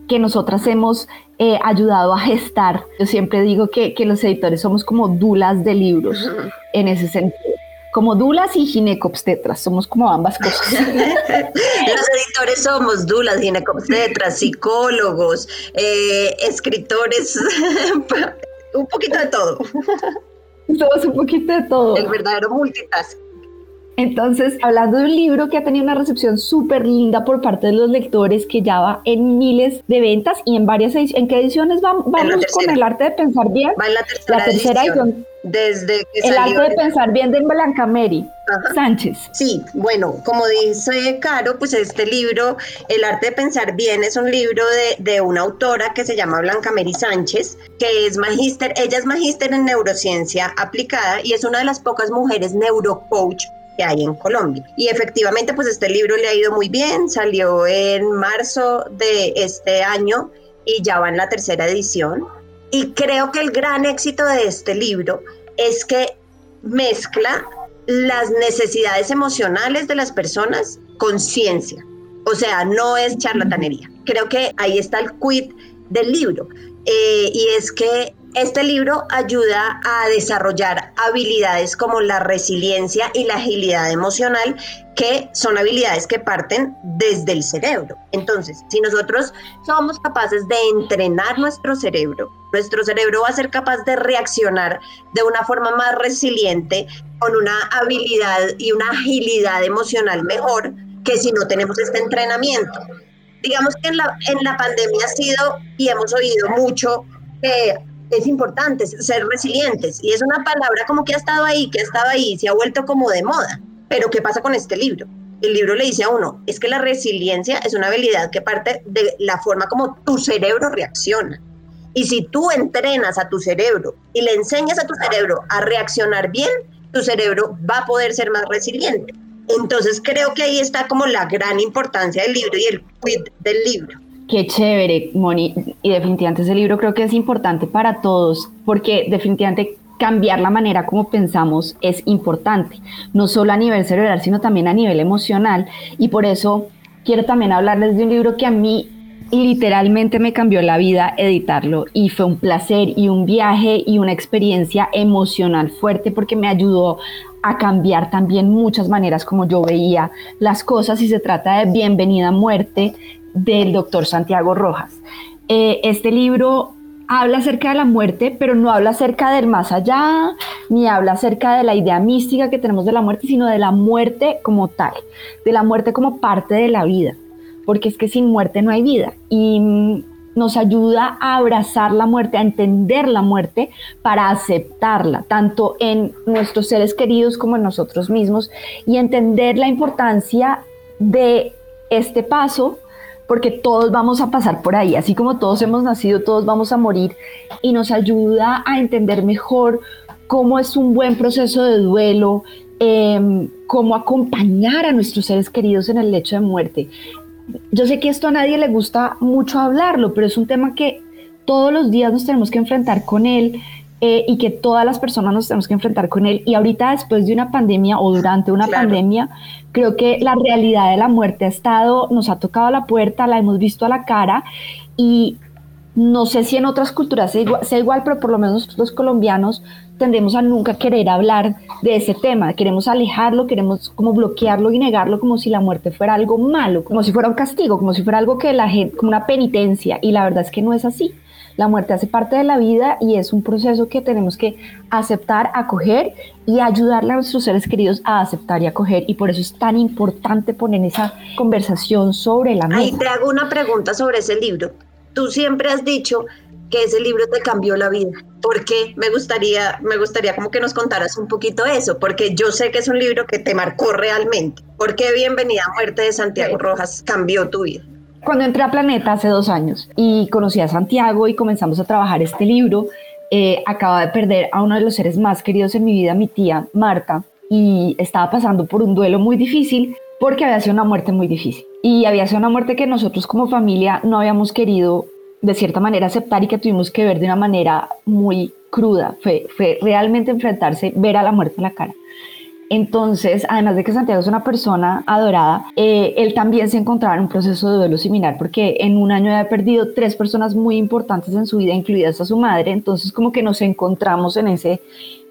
que 0.09 0.19
nosotras 0.19 0.67
hemos 0.67 1.07
eh, 1.39 1.57
ayudado 1.63 2.13
a 2.13 2.19
gestar. 2.19 2.83
Yo 2.99 3.05
siempre 3.05 3.41
digo 3.41 3.69
que, 3.69 3.93
que 3.93 4.05
los 4.05 4.21
editores 4.25 4.59
somos 4.59 4.83
como 4.83 5.07
dulas 5.07 5.63
de 5.63 5.73
libros 5.73 6.29
en 6.73 6.89
ese 6.89 7.07
sentido 7.07 7.52
como 7.93 8.15
dulas 8.15 8.55
y 8.55 8.65
ginecobstetras, 8.65 9.61
somos 9.61 9.87
como 9.87 10.11
ambas 10.11 10.37
cosas. 10.39 10.71
Los 10.71 12.09
editores 12.09 12.63
somos 12.63 13.05
dulas, 13.05 13.39
ginecobstetras, 13.39 14.39
psicólogos, 14.39 15.47
eh, 15.75 16.35
escritores, 16.39 17.39
un 18.73 18.87
poquito 18.87 19.17
de 19.19 19.27
todo. 19.27 19.59
Somos 20.67 21.05
un 21.05 21.13
poquito 21.13 21.53
de 21.53 21.61
todo. 21.69 21.95
El 21.95 22.07
verdadero 22.07 22.49
multitask. 22.49 23.15
Entonces, 23.95 24.57
hablando 24.63 24.97
de 24.97 25.05
un 25.05 25.15
libro 25.15 25.49
que 25.49 25.57
ha 25.57 25.63
tenido 25.63 25.83
una 25.83 25.95
recepción 25.95 26.37
súper 26.37 26.85
linda 26.85 27.23
por 27.25 27.41
parte 27.41 27.67
de 27.67 27.73
los 27.73 27.89
lectores, 27.89 28.45
que 28.47 28.61
ya 28.61 28.79
va 28.79 29.01
en 29.05 29.37
miles 29.37 29.81
de 29.87 30.01
ventas 30.01 30.39
y 30.45 30.55
en 30.55 30.65
varias 30.65 30.95
ediciones. 30.95 31.23
¿En 31.23 31.27
qué 31.27 31.39
ediciones 31.39 31.81
vamos, 31.81 32.05
con 32.05 32.69
el 32.69 32.81
arte 32.81 33.03
de 33.05 33.11
pensar 33.11 33.51
bien? 33.51 33.71
Va 33.79 33.87
en 33.87 33.93
la 33.93 34.03
tercera, 34.03 34.83
edición. 34.83 35.25
Desde 35.43 36.05
que 36.13 36.27
el 36.27 36.37
arte 36.37 36.69
de 36.69 36.75
pensar 36.75 37.11
bien 37.11 37.31
de 37.31 37.41
Blanca 37.41 37.85
Mary 37.85 38.25
Sánchez. 38.73 39.17
Sí, 39.33 39.61
bueno, 39.73 40.15
como 40.23 40.47
dice 40.47 41.19
Caro, 41.19 41.59
pues 41.59 41.73
este 41.73 42.05
libro, 42.05 42.55
El 42.87 43.03
arte 43.03 43.27
de 43.27 43.31
pensar 43.33 43.75
bien, 43.75 44.03
es 44.03 44.15
un 44.15 44.31
libro 44.31 44.63
de, 44.97 45.03
de 45.03 45.19
una 45.19 45.41
autora 45.41 45.93
que 45.93 46.05
se 46.05 46.15
llama 46.15 46.39
Blanca 46.39 46.71
Mary 46.71 46.93
Sánchez, 46.93 47.57
que 47.77 48.07
es 48.07 48.17
magíster, 48.17 48.73
ella 48.77 48.97
es 48.97 49.05
magíster 49.05 49.53
en 49.53 49.65
neurociencia 49.65 50.53
aplicada 50.57 51.19
y 51.23 51.33
es 51.33 51.43
una 51.43 51.59
de 51.59 51.65
las 51.65 51.81
pocas 51.81 52.09
mujeres 52.09 52.53
neurocoach 52.53 53.43
que 53.77 53.83
hay 53.83 54.03
en 54.03 54.13
Colombia. 54.15 54.63
Y 54.77 54.87
efectivamente, 54.87 55.53
pues 55.53 55.67
este 55.67 55.89
libro 55.89 56.15
le 56.15 56.27
ha 56.27 56.33
ido 56.33 56.51
muy 56.51 56.69
bien, 56.69 57.09
salió 57.09 57.65
en 57.67 58.11
marzo 58.11 58.85
de 58.91 59.33
este 59.35 59.83
año 59.83 60.31
y 60.65 60.81
ya 60.83 60.99
va 60.99 61.09
en 61.09 61.17
la 61.17 61.29
tercera 61.29 61.67
edición. 61.67 62.27
Y 62.71 62.91
creo 62.93 63.31
que 63.31 63.39
el 63.39 63.51
gran 63.51 63.85
éxito 63.85 64.25
de 64.25 64.47
este 64.47 64.75
libro 64.75 65.21
es 65.57 65.85
que 65.85 66.17
mezcla 66.63 67.45
las 67.85 68.31
necesidades 68.31 69.11
emocionales 69.11 69.87
de 69.87 69.95
las 69.95 70.11
personas 70.11 70.79
con 70.97 71.19
ciencia. 71.19 71.85
O 72.25 72.35
sea, 72.35 72.65
no 72.65 72.97
es 72.97 73.17
charlatanería. 73.17 73.89
Creo 74.05 74.29
que 74.29 74.53
ahí 74.57 74.77
está 74.77 74.99
el 74.99 75.11
quid 75.19 75.51
del 75.89 76.11
libro. 76.11 76.47
Eh, 76.85 77.29
y 77.33 77.47
es 77.57 77.71
que 77.71 78.15
Este 78.35 78.63
libro 78.63 79.03
ayuda 79.11 79.79
a 79.85 80.09
desarrollar 80.09 80.91
habilidades 80.97 81.77
como 81.77 82.01
la 82.01 82.19
resiliencia 82.19 83.11
y 83.13 83.25
la 83.25 83.35
agilidad 83.35 83.91
emocional, 83.91 84.55
que 84.95 85.29
son 85.33 85.55
habilidades 85.55 86.07
que 86.07 86.17
parten 86.17 86.75
desde 86.83 87.31
el 87.31 87.43
cerebro. 87.43 87.95
Entonces, 88.11 88.63
si 88.69 88.81
nosotros 88.81 89.31
somos 89.67 89.99
capaces 89.99 90.47
de 90.47 90.55
entrenar 90.71 91.37
nuestro 91.37 91.75
cerebro, 91.75 92.31
nuestro 92.51 92.83
cerebro 92.83 93.21
va 93.21 93.27
a 93.27 93.33
ser 93.33 93.51
capaz 93.51 93.83
de 93.85 93.97
reaccionar 93.97 94.79
de 95.13 95.21
una 95.21 95.43
forma 95.43 95.75
más 95.75 95.93
resiliente, 95.99 96.87
con 97.19 97.35
una 97.35 97.55
habilidad 97.71 98.39
y 98.57 98.71
una 98.71 98.89
agilidad 98.89 99.63
emocional 99.63 100.23
mejor 100.23 100.73
que 101.05 101.19
si 101.19 101.31
no 101.31 101.47
tenemos 101.47 101.77
este 101.77 101.99
entrenamiento. 101.99 102.79
Digamos 103.43 103.75
que 103.75 103.89
en 103.89 103.97
la, 103.97 104.17
en 104.27 104.43
la 104.43 104.57
pandemia 104.57 105.05
ha 105.05 105.09
sido 105.09 105.57
y 105.77 105.89
hemos 105.89 106.11
oído 106.13 106.49
mucho 106.49 107.05
que 107.41 107.92
es 108.17 108.27
importante 108.27 108.85
ser 108.87 109.25
resilientes 109.27 109.99
y 110.01 110.13
es 110.13 110.21
una 110.21 110.43
palabra 110.43 110.85
como 110.87 111.03
que 111.03 111.13
ha 111.13 111.17
estado 111.17 111.45
ahí, 111.45 111.69
que 111.69 111.79
ha 111.79 111.83
estado 111.83 112.09
ahí, 112.09 112.37
se 112.37 112.47
ha 112.47 112.53
vuelto 112.53 112.85
como 112.85 113.09
de 113.09 113.23
moda. 113.23 113.59
Pero 113.89 114.09
¿qué 114.09 114.21
pasa 114.21 114.41
con 114.41 114.55
este 114.55 114.75
libro? 114.75 115.07
El 115.41 115.53
libro 115.53 115.75
le 115.75 115.85
dice 115.85 116.03
a 116.03 116.09
uno, 116.09 116.41
es 116.47 116.59
que 116.59 116.67
la 116.67 116.79
resiliencia 116.79 117.57
es 117.59 117.73
una 117.73 117.87
habilidad 117.87 118.31
que 118.31 118.41
parte 118.41 118.81
de 118.85 119.13
la 119.19 119.39
forma 119.39 119.67
como 119.67 119.95
tu 120.05 120.17
cerebro 120.17 120.69
reacciona. 120.69 121.39
Y 121.93 122.05
si 122.05 122.23
tú 122.23 122.49
entrenas 122.49 123.17
a 123.17 123.29
tu 123.29 123.39
cerebro 123.39 123.95
y 124.13 124.21
le 124.21 124.33
enseñas 124.33 124.79
a 124.79 124.87
tu 124.87 124.95
cerebro 124.95 125.41
a 125.49 125.61
reaccionar 125.61 126.31
bien, 126.31 126.49
tu 126.91 127.01
cerebro 127.01 127.57
va 127.69 127.79
a 127.79 127.85
poder 127.85 128.13
ser 128.13 128.31
más 128.31 128.45
resiliente. 128.49 129.13
Entonces 129.47 130.01
creo 130.03 130.33
que 130.33 130.43
ahí 130.43 130.59
está 130.59 130.87
como 130.87 131.05
la 131.05 131.25
gran 131.25 131.59
importancia 131.59 132.23
del 132.23 132.33
libro 132.33 132.57
y 132.57 132.65
el 132.65 132.83
quid 133.03 133.21
del 133.39 133.63
libro. 133.65 133.99
Qué 134.27 134.47
chévere, 134.47 135.11
Moni. 135.13 135.53
Y 135.81 135.89
definitivamente 135.89 136.43
ese 136.43 136.55
libro 136.55 136.77
creo 136.77 136.93
que 136.93 137.03
es 137.03 137.13
importante 137.13 137.67
para 137.67 138.01
todos, 138.01 138.49
porque 138.65 139.05
definitivamente 139.09 139.77
cambiar 139.99 140.39
la 140.39 140.49
manera 140.49 140.85
como 140.85 141.09
pensamos 141.09 141.75
es 141.81 142.01
importante, 142.05 142.77
no 143.13 143.27
solo 143.27 143.53
a 143.53 143.57
nivel 143.57 143.85
cerebral, 143.85 144.21
sino 144.21 144.41
también 144.41 144.67
a 144.67 144.73
nivel 144.73 144.99
emocional. 144.99 145.67
Y 145.97 146.07
por 146.09 146.25
eso 146.25 146.67
quiero 147.05 147.25
también 147.25 147.51
hablarles 147.51 147.97
de 147.97 148.03
un 148.03 148.09
libro 148.09 148.37
que 148.37 148.45
a 148.45 148.51
mí 148.51 148.89
literalmente 149.31 150.19
me 150.19 150.33
cambió 150.33 150.61
la 150.61 150.77
vida 150.77 151.13
editarlo 151.17 151.85
y 151.93 152.09
fue 152.09 152.25
un 152.25 152.37
placer 152.37 152.89
y 152.95 153.09
un 153.09 153.25
viaje 153.25 153.81
y 153.85 153.97
una 153.97 154.11
experiencia 154.11 154.89
emocional 154.93 155.71
fuerte 155.71 156.11
porque 156.11 156.35
me 156.35 156.47
ayudó 156.47 156.99
a 157.41 157.57
cambiar 157.57 158.11
también 158.11 158.51
muchas 158.51 158.89
maneras 158.89 159.25
como 159.25 159.47
yo 159.47 159.63
veía 159.63 160.11
las 160.39 160.63
cosas 160.63 161.01
y 161.01 161.07
se 161.07 161.19
trata 161.19 161.59
de 161.59 161.71
Bienvenida 161.71 162.31
Muerte 162.31 162.93
del 163.33 163.73
doctor 163.73 164.05
Santiago 164.05 164.53
Rojas. 164.55 164.93
Eh, 165.47 165.81
este 165.83 166.11
libro 166.11 166.73
habla 167.07 167.39
acerca 167.39 167.69
de 167.69 167.75
la 167.75 167.85
muerte, 167.85 168.35
pero 168.37 168.55
no 168.55 168.71
habla 168.71 168.91
acerca 168.91 169.31
del 169.31 169.47
más 169.47 169.71
allá, 169.71 170.35
ni 170.69 170.87
habla 170.87 171.13
acerca 171.13 171.57
de 171.57 171.63
la 171.63 171.75
idea 171.75 171.99
mística 171.99 172.49
que 172.49 172.59
tenemos 172.59 172.85
de 172.85 172.91
la 172.91 173.01
muerte, 173.01 173.27
sino 173.27 173.45
de 173.47 173.59
la 173.59 173.71
muerte 173.71 174.39
como 174.41 174.67
tal, 174.67 174.93
de 175.45 175.51
la 175.51 175.63
muerte 175.63 175.93
como 175.93 176.19
parte 176.19 176.55
de 176.55 176.69
la 176.69 176.85
vida, 176.85 177.15
porque 177.65 177.89
es 177.89 177.97
que 177.97 178.07
sin 178.07 178.27
muerte 178.27 178.61
no 178.61 178.71
hay 178.71 178.81
vida. 178.81 179.13
Y 179.29 179.59
mm, 179.59 180.03
nos 180.35 180.57
ayuda 180.57 181.17
a 181.19 181.37
abrazar 181.37 181.91
la 181.91 182.05
muerte, 182.05 182.37
a 182.37 182.41
entender 182.41 183.07
la 183.07 183.21
muerte 183.21 183.69
para 184.01 184.29
aceptarla, 184.29 185.23
tanto 185.27 185.75
en 185.79 186.13
nuestros 186.25 186.69
seres 186.69 186.93
queridos 186.93 187.37
como 187.37 187.55
en 187.55 187.63
nosotros 187.63 188.09
mismos, 188.09 188.49
y 188.85 188.97
entender 188.97 189.57
la 189.57 189.67
importancia 189.67 190.61
de 190.99 191.53
este 191.89 192.23
paso 192.23 192.79
porque 193.27 193.51
todos 193.51 193.91
vamos 193.91 194.21
a 194.21 194.31
pasar 194.31 194.61
por 194.61 194.75
ahí, 194.75 194.95
así 194.95 195.15
como 195.15 195.37
todos 195.37 195.61
hemos 195.61 195.83
nacido, 195.83 196.21
todos 196.21 196.45
vamos 196.45 196.71
a 196.71 196.77
morir 196.77 197.15
y 197.61 197.71
nos 197.73 197.91
ayuda 197.91 198.63
a 198.65 198.79
entender 198.79 199.23
mejor 199.23 199.79
cómo 200.27 200.59
es 200.59 200.75
un 200.75 200.93
buen 200.93 201.15
proceso 201.15 201.63
de 201.63 201.77
duelo, 201.77 202.43
em, 202.79 203.49
cómo 203.67 203.95
acompañar 203.95 204.85
a 204.85 204.91
nuestros 204.91 205.25
seres 205.25 205.49
queridos 205.49 205.89
en 205.89 205.97
el 205.97 206.11
lecho 206.11 206.35
de 206.35 206.41
muerte. 206.41 206.89
Yo 207.71 207.85
sé 207.85 207.99
que 207.99 208.09
esto 208.09 208.27
a 208.27 208.31
nadie 208.31 208.57
le 208.57 208.67
gusta 208.67 209.17
mucho 209.19 209.59
hablarlo, 209.59 210.13
pero 210.13 210.27
es 210.27 210.37
un 210.37 210.47
tema 210.47 210.75
que 210.75 211.01
todos 211.45 211.73
los 211.73 211.91
días 211.91 212.11
nos 212.11 212.25
tenemos 212.25 212.49
que 212.51 212.57
enfrentar 212.57 213.05
con 213.05 213.25
él 213.25 213.61
eh, 214.05 214.25
y 214.27 214.37
que 214.37 214.49
todas 214.49 214.83
las 214.83 214.99
personas 214.99 215.33
nos 215.33 215.47
tenemos 215.47 215.65
que 215.65 215.75
enfrentar 215.75 216.09
con 216.09 216.25
él. 216.25 216.43
Y 216.45 216.55
ahorita 216.55 216.91
después 216.91 217.25
de 217.25 217.31
una 217.31 217.51
pandemia 217.51 218.01
o 218.01 218.13
durante 218.13 218.51
una 218.51 218.67
pandemia, 218.67 219.29
creo 219.71 219.95
que 219.95 220.17
la 220.19 220.35
realidad 220.35 220.91
de 220.91 220.97
la 220.97 221.07
muerte 221.07 221.45
ha 221.45 221.47
estado, 221.47 222.09
nos 222.11 222.27
ha 222.27 222.37
tocado 222.37 222.69
la 222.69 222.85
puerta, 222.85 223.27
la 223.27 223.37
hemos 223.37 223.59
visto 223.59 223.85
a 223.85 223.87
la 223.87 224.03
cara 224.03 224.43
y 224.97 225.37
no 225.95 226.25
sé 226.25 226.43
si 226.43 226.57
en 226.57 226.65
otras 226.65 226.91
culturas 226.91 227.31
sea 227.31 227.43
igual, 227.43 227.63
sea 227.63 227.79
igual, 227.79 228.01
pero 228.03 228.19
por 228.19 228.29
lo 228.29 228.37
menos 228.37 228.55
nosotros 228.55 228.77
los 228.77 228.91
colombianos 228.91 229.63
tendemos 229.97 230.35
a 230.35 230.41
nunca 230.41 230.73
querer 230.73 231.07
hablar 231.07 231.55
de 231.81 231.95
ese 231.95 232.13
tema, 232.13 232.55
queremos 232.55 232.89
alejarlo, 232.89 233.47
queremos 233.47 233.89
como 233.91 234.11
bloquearlo 234.11 234.69
y 234.73 234.79
negarlo 234.79 235.17
como 235.21 235.37
si 235.37 235.49
la 235.49 235.61
muerte 235.61 235.91
fuera 235.91 236.15
algo 236.15 236.37
malo, 236.37 236.83
como 236.83 237.03
si 237.03 237.13
fuera 237.13 237.29
un 237.29 237.35
castigo, 237.35 237.77
como 237.77 237.93
si 237.93 238.03
fuera 238.03 238.17
algo 238.17 238.37
que 238.37 238.51
la 238.51 238.67
gente, 238.67 238.97
como 238.97 239.11
una 239.11 239.25
penitencia, 239.25 239.97
y 240.01 240.11
la 240.11 240.25
verdad 240.25 240.43
es 240.43 240.51
que 240.51 240.61
no 240.61 240.73
es 240.73 240.83
así. 240.83 241.13
La 241.55 241.67
muerte 241.67 241.93
hace 241.93 242.07
parte 242.07 242.35
de 242.35 242.43
la 242.43 242.57
vida 242.57 242.97
y 242.99 243.15
es 243.15 243.31
un 243.31 243.43
proceso 243.43 243.87
que 243.87 244.01
tenemos 244.01 244.37
que 244.37 244.57
aceptar, 244.89 245.51
acoger 245.53 246.13
y 246.45 246.59
ayudarle 246.59 247.11
a 247.11 247.15
nuestros 247.15 247.43
seres 247.43 247.67
queridos 247.67 248.01
a 248.05 248.21
aceptar 248.21 248.61
y 248.61 248.67
acoger. 248.67 249.03
Y 249.07 249.15
por 249.15 249.29
eso 249.29 249.41
es 249.41 249.53
tan 249.53 249.77
importante 249.77 250.53
poner 250.53 250.83
esa 250.83 251.13
conversación 251.35 252.13
sobre 252.13 252.55
la 252.55 252.67
mesa. 252.67 252.81
Ahí 252.81 252.91
te 252.91 253.07
hago 253.07 253.29
una 253.29 253.49
pregunta 253.49 253.93
sobre 253.93 254.19
ese 254.19 254.35
libro. 254.35 254.71
Tú 255.13 255.27
siempre 255.27 255.69
has 255.69 255.85
dicho 255.85 256.25
que 256.71 256.85
ese 256.85 256.99
libro 256.99 257.27
te 257.31 257.39
cambió 257.39 257.75
la 257.77 257.89
vida. 257.89 258.11
¿Por 258.41 258.65
qué? 258.65 258.93
Me 258.97 259.09
gustaría, 259.11 259.79
me 259.83 259.95
gustaría 259.97 260.35
como 260.35 260.49
que 260.49 260.59
nos 260.59 260.73
contaras 260.73 261.17
un 261.17 261.27
poquito 261.27 261.65
eso, 261.65 261.99
porque 261.99 262.33
yo 262.33 262.51
sé 262.51 262.71
que 262.71 262.79
es 262.79 262.87
un 262.87 262.97
libro 262.97 263.27
que 263.27 263.37
te 263.37 263.53
marcó 263.53 263.93
realmente. 263.93 264.63
¿Por 264.77 264.95
qué 264.95 265.13
Bienvenida 265.13 265.61
a 265.67 265.73
Muerte 265.73 266.01
de 266.01 266.11
Santiago 266.11 266.57
Rojas 266.57 267.03
cambió 267.05 267.47
tu 267.49 267.61
vida? 267.61 267.83
Cuando 268.23 268.45
entré 268.45 268.63
a 268.63 268.71
Planeta 268.71 269.11
hace 269.11 269.27
dos 269.27 269.49
años 269.49 269.89
y 269.97 270.29
conocí 270.29 270.61
a 270.61 270.69
Santiago 270.69 271.27
y 271.27 271.35
comenzamos 271.35 271.79
a 271.79 271.83
trabajar 271.83 272.21
este 272.21 272.45
libro, 272.45 272.87
eh, 273.31 273.61
acaba 273.65 273.99
de 273.99 274.07
perder 274.13 274.47
a 274.53 274.63
uno 274.63 274.75
de 274.75 274.81
los 274.81 274.95
seres 274.95 275.17
más 275.17 275.43
queridos 275.43 275.75
en 275.75 275.83
mi 275.83 275.91
vida, 275.91 276.13
mi 276.13 276.27
tía 276.27 276.67
Marta, 276.73 277.23
y 277.49 277.95
estaba 277.99 278.31
pasando 278.31 278.65
por 278.65 278.81
un 278.81 278.95
duelo 278.95 279.19
muy 279.19 279.35
difícil 279.35 279.97
porque 280.21 280.45
había 280.45 280.61
sido 280.61 280.73
una 280.73 280.85
muerte 280.85 281.11
muy 281.11 281.27
difícil. 281.27 281.65
Y 281.81 282.05
había 282.05 282.25
sido 282.25 282.39
una 282.39 282.49
muerte 282.49 282.77
que 282.77 282.87
nosotros 282.87 283.27
como 283.27 283.49
familia 283.49 283.99
no 284.03 284.19
habíamos 284.19 284.53
querido 284.53 285.05
de 285.41 285.53
cierta 285.53 285.81
manera 285.81 286.07
aceptar 286.07 286.45
y 286.45 286.47
que 286.47 286.57
tuvimos 286.57 286.91
que 286.91 287.03
ver 287.03 287.19
de 287.19 287.25
una 287.25 287.35
manera 287.35 287.89
muy 288.05 288.53
cruda. 288.69 289.17
Fue, 289.21 289.47
fue 289.57 289.79
realmente 289.81 290.31
enfrentarse, 290.31 290.93
ver 290.95 291.17
a 291.17 291.23
la 291.23 291.33
muerte 291.33 291.55
en 291.57 291.63
la 291.63 291.71
cara. 291.71 291.93
Entonces, 292.75 293.45
además 293.49 293.75
de 293.75 293.83
que 293.83 293.93
Santiago 293.93 294.19
es 294.19 294.25
una 294.25 294.43
persona 294.43 295.03
adorada, 295.05 295.65
eh, 295.75 296.15
él 296.17 296.33
también 296.33 296.67
se 296.71 296.77
encontraba 296.79 297.13
en 297.13 297.21
un 297.21 297.29
proceso 297.29 297.69
de 297.69 297.77
duelo 297.77 297.99
similar 297.99 298.35
porque 298.39 298.77
en 298.79 298.97
un 298.97 299.11
año 299.11 299.29
había 299.29 299.47
perdido 299.47 299.93
tres 299.93 300.15
personas 300.15 300.55
muy 300.55 300.77
importantes 300.77 301.35
en 301.35 301.45
su 301.45 301.57
vida, 301.57 301.71
incluidas 301.71 302.19
a 302.19 302.25
su 302.25 302.35
madre. 302.35 302.71
Entonces, 302.71 303.11
como 303.11 303.31
que 303.31 303.43
nos 303.43 303.61
encontramos 303.61 304.37
en 304.37 304.47
ese 304.47 304.81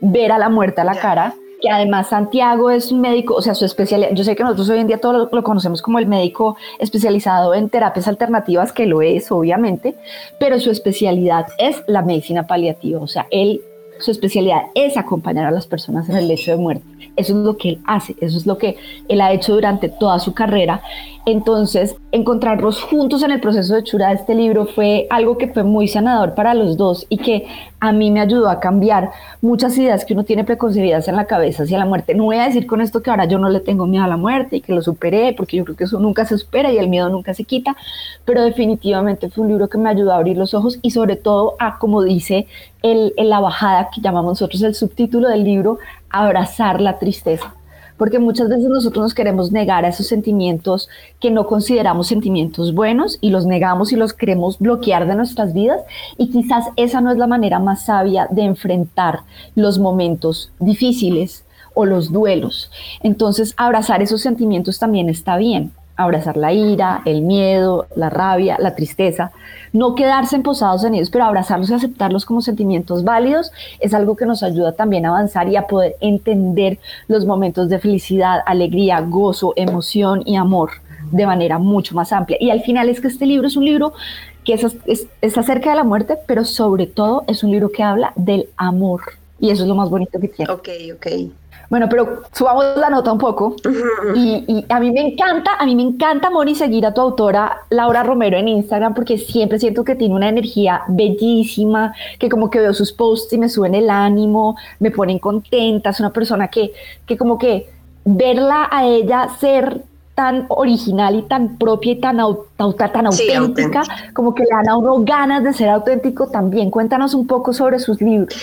ver 0.01 0.31
a 0.31 0.39
la 0.39 0.51
muerte 0.51 0.83
a 0.83 0.85
la 0.85 0.95
cara 0.95 1.35
que 1.61 1.69
además 1.69 2.09
Santiago 2.09 2.71
es 2.71 2.93
un 2.93 3.01
médico, 3.01 3.35
o 3.35 3.43
sea, 3.43 3.55
su 3.55 3.65
especialidad, 3.65 4.11
yo 4.13 4.23
sé 4.23 4.37
que 4.37 4.43
nosotros 4.43 4.69
hoy 4.69 4.79
en 4.79 4.89
día 4.89 4.99
todos 4.99 5.29
lo, 5.33 5.43
conocemos 5.43 5.81
como 5.81 5.99
el 6.01 6.07
médico 6.07 6.57
especializado 6.79 7.55
en 7.55 7.71
terapias 7.71 8.09
alternativas, 8.09 8.73
que 8.73 8.87
lo 8.87 9.01
es, 9.01 9.31
obviamente, 9.31 9.95
pero 10.39 10.59
su 10.59 10.71
especialidad 10.71 11.47
es 11.59 11.83
la 11.87 12.03
medicina 12.03 12.47
paliativa, 12.49 13.01
o 13.01 13.07
sea, 13.07 13.27
él 13.31 13.63
su 14.03 14.11
especialidad 14.11 14.63
es 14.75 14.97
acompañar 14.97 15.47
a 15.47 15.51
las 15.51 15.67
personas 15.67 16.09
en 16.09 16.17
el 16.17 16.29
lecho 16.29 16.51
de 16.51 16.57
muerte. 16.57 16.85
Eso 17.17 17.39
es 17.39 17.45
lo 17.45 17.57
que 17.57 17.71
él 17.71 17.79
hace, 17.87 18.17
eso 18.21 18.39
es 18.39 18.47
lo 18.47 18.59
que 18.59 18.77
él 19.09 19.21
ha 19.21 19.33
hecho 19.33 19.55
durante 19.55 19.89
toda 19.89 20.19
su 20.19 20.33
carrera. 20.33 20.83
Entonces, 21.25 21.95
encontrarnos 22.11 22.83
juntos 22.83 23.23
en 23.23 23.31
el 23.31 23.41
proceso 23.41 23.75
de 23.75 23.85
chura 23.85 24.09
de 24.09 24.15
este 24.15 24.35
libro 24.35 24.67
fue 24.67 25.07
algo 25.09 25.39
que 25.39 25.47
fue 25.47 25.63
muy 25.63 25.87
sanador 25.87 26.35
para 26.35 26.53
los 26.53 26.77
dos 26.77 27.07
y 27.09 27.19
que 27.19 27.47
a 27.79 27.93
mí 27.93 28.11
me 28.11 28.21
ayudó 28.21 28.49
a 28.49 28.59
cambiar 28.59 29.11
muchas 29.41 29.77
ideas 29.79 30.05
que 30.05 30.15
uno 30.15 30.25
tiene 30.25 30.43
preconcebidas 30.45 31.07
en 31.07 31.17
la 31.17 31.27
cabeza 31.27 31.63
hacia 31.63 31.79
la 31.79 31.87
muerte. 31.87 32.15
No 32.15 32.25
voy 32.25 32.37
a 32.37 32.45
decir 32.45 32.67
con 32.67 32.81
esto 32.81 33.03
que 33.03 33.11
ahora 33.11 33.27
yo 33.27 33.39
no 33.39 33.51
le 33.51 33.61
tengo 33.61 33.87
miedo 33.87 34.05
a 34.05 34.09
la 34.09 34.17
muerte 34.17 34.57
y 34.57 34.61
que 34.61 34.73
lo 34.73 34.83
superé, 34.83 35.33
porque 35.37 35.57
yo 35.59 35.65
creo 35.65 35.77
que 35.77 35.85
eso 35.85 36.01
nunca 36.01 36.25
se 36.25 36.39
supera 36.39 36.73
y 36.73 36.79
el 36.79 36.89
miedo 36.89 37.09
nunca 37.09 37.35
se 37.35 37.45
quita, 37.45 37.77
pero 38.25 38.43
definitivamente 38.43 39.31
fue 39.31 39.43
un 39.43 39.51
libro 39.51 39.69
que 39.69 39.79
me 39.79 39.91
ayudó 39.91 40.13
a 40.13 40.17
abrir 40.17 40.37
los 40.37 40.55
ojos 40.55 40.81
y 40.83 40.91
sobre 40.91 41.17
todo 41.17 41.55
a, 41.61 41.79
como 41.79 42.03
dice 42.03 42.47
el, 42.83 43.13
la 43.17 43.41
bajada 43.41 43.91
que 43.93 44.01
llamamos 44.01 44.33
nosotros 44.33 44.63
el 44.63 44.75
subtítulo 44.75 45.29
del 45.29 45.45
libro, 45.45 45.79
abrazar 46.11 46.81
la 46.81 46.99
tristeza. 46.99 47.55
Porque 47.97 48.19
muchas 48.19 48.49
veces 48.49 48.65
nosotros 48.65 49.03
nos 49.03 49.15
queremos 49.15 49.53
negar 49.53 49.85
a 49.85 49.89
esos 49.89 50.07
sentimientos 50.09 50.89
que 51.21 51.31
no 51.31 51.47
consideramos 51.47 52.09
sentimientos 52.09 52.75
buenos 52.75 53.19
y 53.21 53.31
los 53.31 53.47
negamos 53.47 53.93
y 53.93 53.97
los 53.97 54.13
queremos 54.13 54.59
bloquear 54.59 55.07
de 55.07 55.15
nuestras 55.15 55.53
vidas. 55.53 55.81
Y 56.19 56.31
quizás 56.31 56.67
esa 56.77 57.01
no 57.01 57.13
es 57.13 57.19
la 57.19 57.29
manera 57.29 57.61
más 57.61 57.85
sabia 57.85 58.27
de 58.31 58.43
enfrentar 58.43 59.21
los 59.55 59.79
momentos 59.79 60.51
difíciles 60.59 61.45
o 61.75 61.85
los 61.85 62.11
duelos. 62.11 62.71
Entonces, 63.03 63.55
abrazar 63.57 64.03
esos 64.03 64.21
sentimientos 64.21 64.79
también 64.79 65.09
está 65.09 65.37
bien 65.37 65.73
abrazar 66.03 66.37
la 66.37 66.53
ira, 66.53 67.03
el 67.05 67.23
miedo, 67.23 67.87
la 67.97 68.11
rabia, 68.11 68.57
la 68.59 68.75
tristeza, 68.75 69.33
no 69.73 69.95
quedarse 69.95 70.37
emposados 70.37 70.85
en 70.85 70.95
ellos, 70.95 71.11
pero 71.11 71.25
abrazarlos 71.25 71.71
y 71.71 71.75
aceptarlos 71.75 72.25
como 72.25 72.43
sentimientos 72.43 73.05
válidos 73.05 73.51
es 73.81 73.95
algo 73.95 74.17
que 74.17 74.27
nos 74.27 74.43
ayuda 74.43 74.73
también 74.73 75.07
a 75.07 75.11
avanzar 75.11 75.49
y 75.49 75.57
a 75.57 75.67
poder 75.67 75.97
entender 76.01 76.79
los 77.09 77.27
momentos 77.27 77.69
de 77.69 77.79
felicidad, 77.79 78.41
alegría, 78.47 79.01
gozo, 79.01 79.53
emoción 79.57 80.23
y 80.27 80.37
amor 80.37 80.71
de 81.11 81.27
manera 81.27 81.59
mucho 81.59 81.95
más 81.95 82.13
amplia. 82.13 82.39
Y 82.41 82.51
al 82.51 82.63
final 82.63 82.89
es 82.89 83.01
que 83.01 83.09
este 83.09 83.27
libro 83.27 83.47
es 83.47 83.57
un 83.57 83.65
libro 83.65 83.93
que 84.45 84.55
es, 84.55 84.77
es, 85.21 85.39
acerca 85.39 85.71
de 85.71 85.77
la 85.77 85.85
muerte, 85.85 86.19
pero 86.27 86.45
sobre 86.45 86.87
todo 86.87 87.25
es 87.27 87.45
un 87.45 87.51
libro 87.51 87.71
que 87.71 87.83
habla 87.83 88.13
del 88.17 88.49
amor. 88.57 89.03
Y 89.39 89.51
eso 89.51 89.63
es 89.63 89.69
lo 89.69 89.75
más 89.75 89.91
bonito 89.91 90.19
que 90.21 90.29
tiene. 90.29 90.53
Ok, 90.53 90.69
ok. 90.95 91.07
Bueno, 91.73 91.89
pero 91.89 92.25
subamos 92.33 92.77
la 92.77 92.91
nota 92.91 93.11
un 93.11 93.19
poco. 93.19 93.57
Y, 94.15 94.63
a 94.69 94.79
mí 94.79 94.91
me 94.91 95.01
encanta, 95.01 95.53
a 95.59 95.65
mí 95.65 95.75
me 95.75 95.81
encanta, 95.81 96.29
Moni, 96.29 96.55
seguir 96.55 96.85
a 96.85 96.93
tu 96.93 97.01
autora 97.01 97.63
Laura 97.71 98.03
Romero 98.03 98.37
en 98.37 98.47
Instagram 98.47 98.93
porque 98.93 99.17
siempre 99.17 99.59
siento 99.59 99.83
que 99.83 99.95
tiene 99.95 100.15
una 100.15 100.29
energía 100.29 100.83
bellísima, 100.89 101.95
que 102.19 102.29
como 102.29 102.51
que 102.51 102.59
veo 102.59 102.75
sus 102.75 102.93
posts 102.93 103.33
y 103.33 103.39
me 103.39 103.49
suben 103.49 103.75
el 103.75 103.89
ánimo, 103.89 104.55
me 104.81 104.91
ponen 104.91 105.19
contenta. 105.19 105.89
Es 105.89 106.01
una 106.01 106.13
persona 106.13 106.49
que, 106.49 106.75
que 107.07 107.17
como 107.17 107.39
que 107.39 107.71
verla 108.05 108.69
a 108.71 108.85
ella 108.85 109.31
ser 109.41 109.83
tan 110.15 110.45
original 110.51 111.17
y 111.17 111.23
tan 111.23 111.57
propia 111.57 111.93
y 111.93 112.01
tan, 112.01 112.19
tan 112.19 113.07
auténtica, 113.07 113.83
como 114.13 114.35
que 114.35 114.43
le 114.43 114.51
dan 114.51 114.69
a 114.69 114.77
uno 114.77 115.03
ganas 115.05 115.43
de 115.43 115.55
ser 115.55 115.71
auténtico 115.71 116.27
también. 116.27 116.71
Cuéntanos 116.71 117.15
un 117.15 117.27
poco 117.27 117.55
sobre 117.55 117.79
sus 117.79 117.99
libros. 118.03 118.37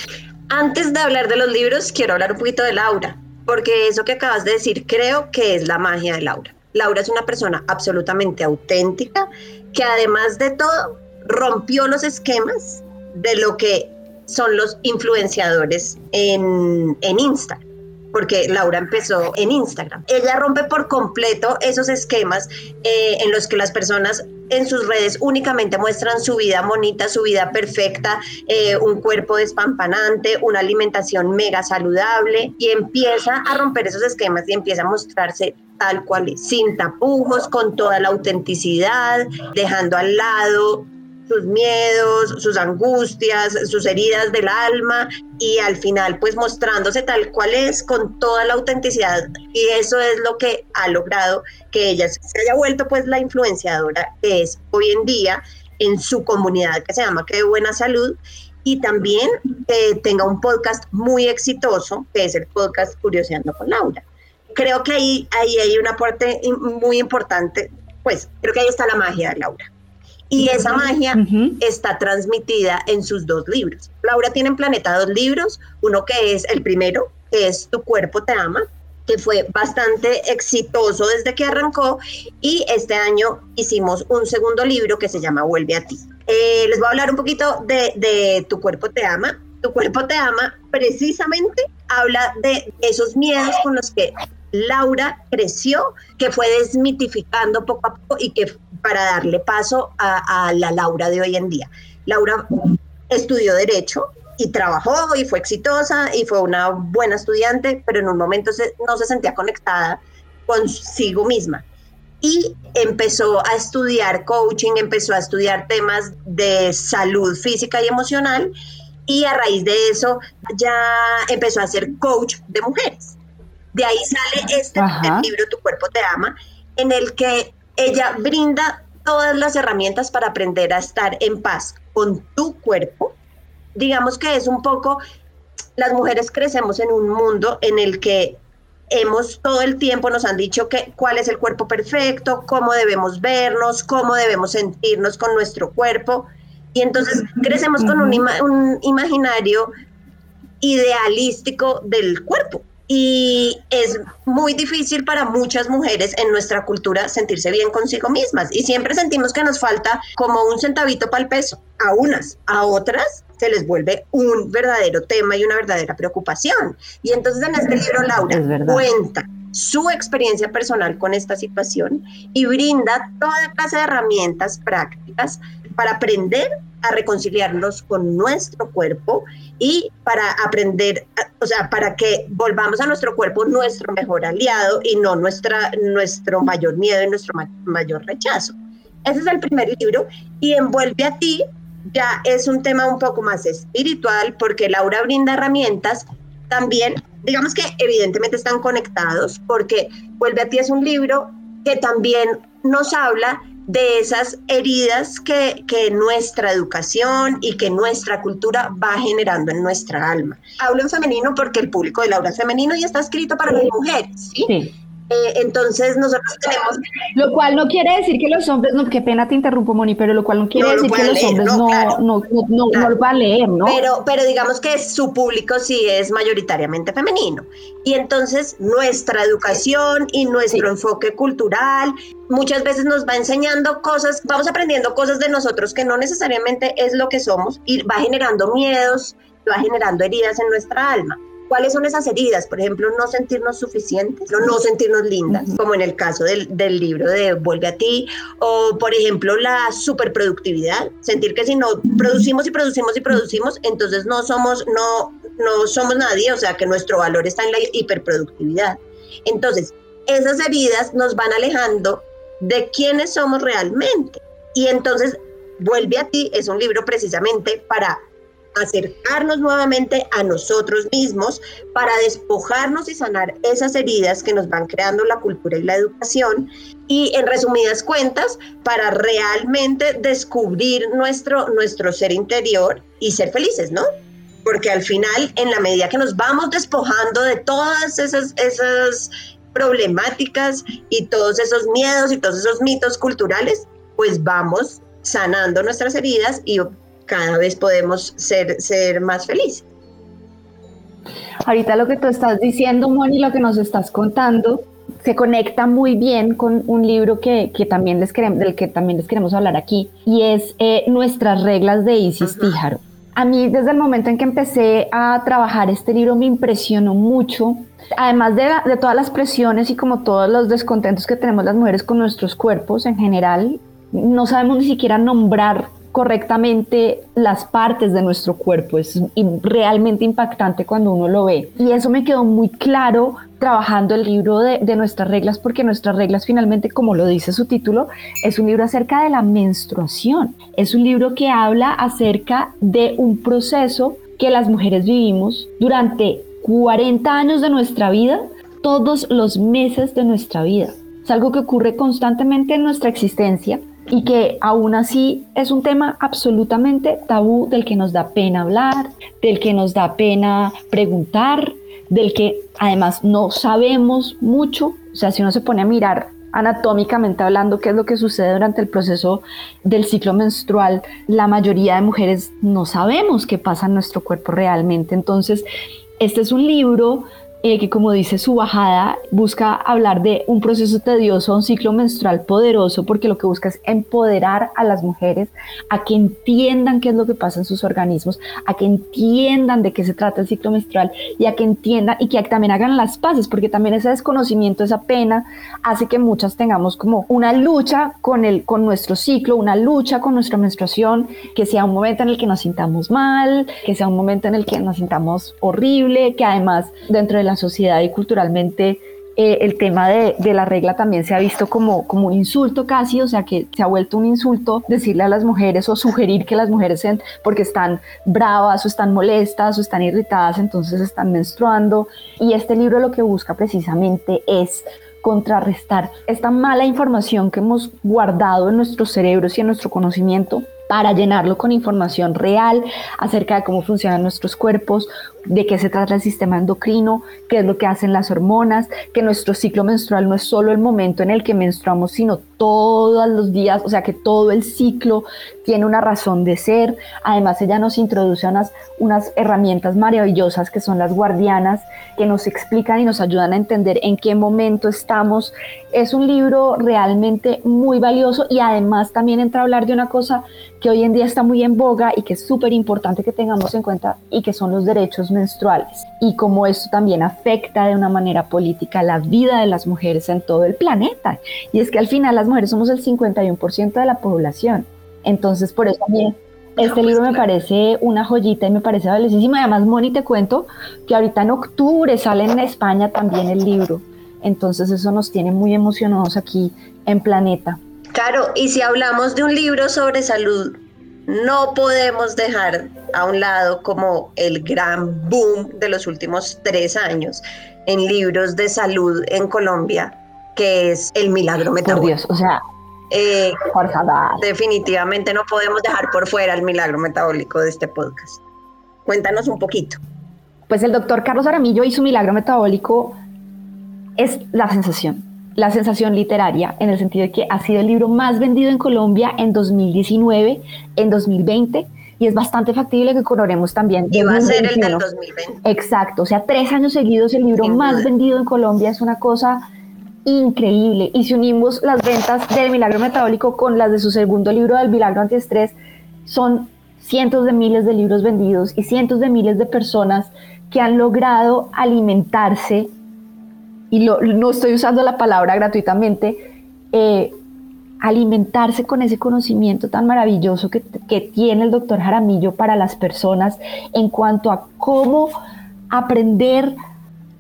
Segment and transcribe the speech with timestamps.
[0.50, 3.15] Antes de hablar de los libros, quiero hablar un poquito de Laura,
[3.46, 6.53] porque eso que acabas de decir creo que es la magia de Laura.
[6.74, 9.29] Laura es una persona absolutamente auténtica,
[9.74, 12.84] que además de todo rompió los esquemas
[13.15, 13.89] de lo que
[14.25, 17.68] son los influenciadores en, en Instagram
[18.11, 20.03] porque Laura empezó en Instagram.
[20.07, 22.47] Ella rompe por completo esos esquemas
[22.83, 27.21] eh, en los que las personas en sus redes únicamente muestran su vida bonita, su
[27.23, 34.03] vida perfecta, eh, un cuerpo despampanante, una alimentación mega saludable y empieza a romper esos
[34.03, 40.15] esquemas y empieza a mostrarse tal cual sin tapujos, con toda la autenticidad, dejando al
[40.15, 40.85] lado
[41.29, 45.07] sus miedos, sus angustias, sus heridas del alma
[45.38, 50.19] y al final pues mostrándose tal cual es con toda la autenticidad y eso es
[50.25, 54.89] lo que ha logrado que ella se haya vuelto pues la influenciadora que es hoy
[54.89, 55.43] en día
[55.77, 58.17] en su comunidad que se llama Que Buena Salud
[58.63, 59.29] y también
[59.67, 64.03] que tenga un podcast muy exitoso que es el podcast Curioseando con Laura.
[64.55, 67.71] Creo que ahí, ahí hay una parte muy importante,
[68.03, 69.71] pues creo que ahí está la magia de Laura
[70.29, 71.15] y esa magia
[71.59, 73.89] está transmitida en sus dos libros.
[74.03, 78.24] Laura tiene en Planeta dos libros, uno que es el primero, que es Tu cuerpo
[78.24, 78.62] te ama,
[79.07, 81.98] que fue bastante exitoso desde que arrancó,
[82.41, 86.00] y este año hicimos un segundo libro que se llama Vuelve a ti.
[86.27, 89.41] Eh, les voy a hablar un poquito de, de Tu cuerpo te ama.
[89.62, 94.13] Tu cuerpo te ama precisamente habla de esos miedos con los que
[94.51, 100.72] Laura creció, que fue desmitificando poco a poco y que para darle paso a, la
[100.72, 101.70] Laura de hoy en día.
[102.05, 102.48] Laura
[103.09, 108.18] estudió derecho y trabajó y fue exitosa y fue una buena estudiante, pero en un
[108.18, 108.51] momento
[108.87, 110.00] no se sentía conectada
[110.46, 111.63] consigo misma.
[112.22, 118.51] Y empezó a estudiar coaching, empezó a estudiar temas de salud física y emocional
[119.05, 120.20] y a raíz de eso
[120.55, 120.74] ya
[121.29, 123.18] empezó a ser coach de mujeres.
[123.74, 124.81] De ahí sale este
[125.24, 126.35] libro, Tu cuerpo te ama,
[126.75, 132.22] en el que ella brinda todas las herramientas para aprender a estar en paz con
[132.35, 133.13] tu cuerpo.
[133.75, 135.00] Digamos que es un poco,
[135.75, 138.37] las mujeres crecemos en un mundo en el que
[138.89, 143.22] hemos todo el tiempo nos han dicho que cuál es el cuerpo perfecto, cómo debemos
[143.22, 146.25] vernos, cómo debemos sentirnos con nuestro cuerpo.
[146.74, 149.72] Y entonces crecemos con un, un imaginario
[150.59, 157.69] idealístico del cuerpo y es muy difícil para muchas mujeres en nuestra cultura sentirse bien
[157.69, 158.49] consigo mismas.
[158.51, 162.65] Y siempre sentimos que nos falta como un centavito para el peso, a unas, a
[162.65, 166.75] otras se les vuelve un verdadero tema y una verdadera preocupación.
[167.03, 173.11] Y entonces en este libro Laura cuenta su experiencia personal con esta situación y brinda
[173.19, 175.39] toda clase de herramientas prácticas
[175.79, 179.24] para aprender a reconciliarnos con nuestro cuerpo
[179.59, 181.07] y para aprender,
[181.39, 186.42] o sea, para que volvamos a nuestro cuerpo nuestro mejor aliado y no nuestra, nuestro
[186.42, 188.51] mayor miedo y nuestro mayor rechazo.
[189.05, 190.05] Ese es el primer libro
[190.42, 191.46] y envuelve a ti
[191.94, 196.05] ya es un tema un poco más espiritual porque Laura brinda herramientas
[196.50, 199.87] también, digamos que evidentemente están conectados porque
[200.20, 201.31] Vuelve a ti es un libro
[201.63, 208.72] que también nos habla de esas heridas que, que, nuestra educación y que nuestra cultura
[208.84, 210.40] va generando en nuestra alma.
[210.58, 213.66] Hablo en femenino porque el público de Laura es femenino y está escrito para las
[213.66, 214.44] mujeres, ¿sí?
[214.48, 214.75] sí.
[215.09, 216.77] Eh, entonces nosotros tenemos...
[217.15, 220.13] Lo cual no quiere decir que los hombres, no, qué pena te interrumpo, Moni, pero
[220.13, 221.67] lo cual no quiere decir que los hombres no,
[222.00, 223.65] no, no, lo van a leer, ¿no?
[223.65, 227.43] Pero, pero digamos que su público sí es mayoritariamente femenino.
[227.83, 231.93] Y entonces nuestra educación y nuestro enfoque cultural
[232.29, 236.93] muchas veces nos va enseñando cosas, vamos aprendiendo cosas de nosotros que no necesariamente es
[236.93, 239.15] lo que somos y va generando miedos,
[239.50, 241.17] va generando heridas en nuestra alma.
[241.50, 242.46] ¿Cuáles son esas heridas?
[242.46, 246.79] Por ejemplo, no sentirnos suficientes, no, no sentirnos lindas, como en el caso del, del,
[246.79, 248.07] libro de Vuelve a ti,
[248.38, 254.05] o por ejemplo la superproductividad, sentir que si no producimos y producimos y producimos, entonces
[254.05, 258.77] no somos, no, no somos nadie, o sea que nuestro valor está en la hiperproductividad.
[259.25, 259.74] Entonces,
[260.05, 262.03] esas heridas nos van alejando
[262.42, 264.22] de quiénes somos realmente.
[264.53, 265.18] Y entonces,
[265.59, 268.00] Vuelve a ti es un libro precisamente para
[268.55, 271.42] acercarnos nuevamente a nosotros mismos
[271.74, 276.50] para despojarnos y sanar esas heridas que nos van creando la cultura y la educación
[276.88, 283.83] y en resumidas cuentas para realmente descubrir nuestro, nuestro ser interior y ser felices, ¿no?
[284.44, 289.12] Porque al final, en la medida que nos vamos despojando de todas esas, esas
[289.53, 296.42] problemáticas y todos esos miedos y todos esos mitos culturales, pues vamos sanando nuestras heridas
[296.46, 296.59] y
[297.09, 299.65] cada vez podemos ser, ser más felices.
[301.45, 304.61] Ahorita lo que tú estás diciendo, Moni, lo que nos estás contando,
[305.03, 308.98] se conecta muy bien con un libro que, que también les queremos, del que también
[308.98, 312.79] les queremos hablar aquí, y es eh, Nuestras reglas de Isis Tíjaro.
[313.15, 317.57] A mí desde el momento en que empecé a trabajar este libro me impresionó mucho,
[317.98, 321.83] además de, de todas las presiones y como todos los descontentos que tenemos las mujeres
[321.83, 323.59] con nuestros cuerpos en general,
[323.91, 325.69] no sabemos ni siquiera nombrar
[326.00, 328.77] correctamente las partes de nuestro cuerpo.
[328.77, 328.98] Es
[329.44, 331.50] realmente impactante cuando uno lo ve.
[331.59, 336.25] Y eso me quedó muy claro trabajando el libro de, nuestras reglas, porque nuestras reglas
[336.25, 337.90] finalmente, como lo dice su título,
[338.24, 340.35] es un libro acerca de la menstruación.
[340.55, 347.14] Es un libro que habla acerca de un proceso que las mujeres vivimos durante 40
[347.14, 348.22] años de nuestra vida,
[348.64, 350.70] todos los meses de nuestra vida.
[351.03, 355.97] Es algo que ocurre constantemente en nuestra existencia y que aún así es un tema
[355.99, 358.89] absolutamente tabú del que nos da pena hablar,
[359.21, 361.53] del que nos da pena preguntar,
[361.89, 364.75] del que además no sabemos mucho.
[364.93, 368.33] O sea, si uno se pone a mirar anatómicamente hablando qué es lo que sucede
[368.33, 369.23] durante el proceso
[369.63, 374.93] del ciclo menstrual, la mayoría de mujeres no sabemos qué pasa en nuestro cuerpo realmente.
[374.93, 375.43] Entonces,
[375.99, 377.05] este es un libro
[377.41, 382.21] eh, que como dice su bajada, busca hablar de un proceso tedioso, un ciclo menstrual
[382.21, 385.29] poderoso, porque lo que busca es empoderar a las mujeres
[385.69, 389.71] a que entiendan qué es lo que pasa en sus organismos, a que entiendan de
[389.71, 392.97] qué se trata el ciclo menstrual y a que entiendan y que también hagan las
[392.97, 395.23] paces, porque también ese desconocimiento, esa pena,
[395.63, 400.13] hace que muchas tengamos como una lucha con, el, con nuestro ciclo, una lucha con
[400.13, 403.95] nuestra menstruación, que sea un momento en el que nos sintamos mal, que sea un
[403.95, 408.79] momento en el que nos sintamos horrible, que además dentro de la sociedad y culturalmente
[409.22, 413.01] eh, el tema de, la regla también se ha visto como, como un insulto casi,
[413.01, 416.37] o sea que se ha vuelto un insulto decirle a las mujeres o sugerir que
[416.37, 416.87] las mujeres,
[417.22, 421.89] porque están bravas o están molestas o están irritadas, entonces están menstruando.
[422.18, 424.63] Y este libro lo que busca precisamente es
[425.01, 430.94] contrarrestar esta mala información que hemos guardado en nuestros cerebros y en nuestro conocimiento para
[430.94, 432.63] llenarlo con información real
[433.00, 434.87] acerca de cómo funcionan nuestros cuerpos,
[435.25, 439.01] de qué se trata el sistema endocrino, qué es lo que hacen las hormonas, que
[439.01, 443.34] nuestro ciclo menstrual no es solo el momento en el que menstruamos, sino todos los
[443.34, 445.03] días, o sea que todo el ciclo
[445.44, 446.77] tiene una razón de ser.
[447.03, 451.62] Además, ella nos introduce unas, unas herramientas maravillosas que son las guardianas,
[451.98, 455.34] que nos explican y nos ayudan a entender en qué momento estamos.
[455.74, 460.24] Es un libro realmente muy valioso y además también entra a hablar de una cosa
[460.62, 463.53] que hoy en día está muy en boga y que es súper importante que tengamos
[463.53, 467.89] en cuenta y que son los derechos menstruales y cómo esto también afecta de una
[467.89, 471.19] manera política la vida de las mujeres en todo el planeta.
[471.51, 474.65] Y es que al final las mujeres somos el 51% de la población.
[475.03, 476.13] Entonces, por eso mí
[476.57, 479.35] este libro me parece una joyita y me parece valiosísimo.
[479.35, 480.45] Además, Moni, te cuento
[480.87, 483.81] que ahorita en octubre sale en España también el libro.
[484.22, 486.51] Entonces, eso nos tiene muy emocionados aquí
[486.85, 487.59] en Planeta.
[487.93, 490.57] Claro, y si hablamos de un libro sobre salud,
[491.09, 497.24] no podemos dejar a un lado como el gran boom de los últimos tres años
[497.65, 499.91] en libros de salud en Colombia,
[500.35, 501.81] que es El Milagro Metabólico.
[501.81, 502.39] Por Dios, o sea,
[502.91, 503.72] eh, por
[504.22, 508.22] Definitivamente no podemos dejar por fuera el milagro metabólico de este podcast.
[508.85, 509.77] Cuéntanos un poquito.
[510.48, 512.95] Pues el doctor Carlos Aramillo y su milagro metabólico
[513.98, 515.08] es la sensación
[515.39, 518.57] la sensación literaria, en el sentido de que ha sido el libro más vendido en
[518.57, 520.41] Colombia en 2019,
[520.75, 521.65] en 2020,
[521.97, 523.87] y es bastante factible que coronemos también.
[523.89, 525.49] Y va a ser el del 2020.
[525.49, 529.49] Exacto, o sea, tres años seguidos el libro más vendido en Colombia es una cosa
[530.03, 530.91] increíble.
[530.93, 534.69] Y si unimos las ventas del Milagro Metabólico con las de su segundo libro del
[534.69, 535.51] Milagro Antiestrés,
[536.03, 536.49] son
[536.81, 540.07] cientos de miles de libros vendidos y cientos de miles de personas
[540.49, 542.69] que han logrado alimentarse,
[543.70, 546.18] y no estoy usando la palabra gratuitamente,
[546.72, 547.12] eh,
[547.79, 553.40] alimentarse con ese conocimiento tan maravilloso que, que tiene el doctor Jaramillo para las personas
[553.74, 555.10] en cuanto a cómo
[555.70, 556.55] aprender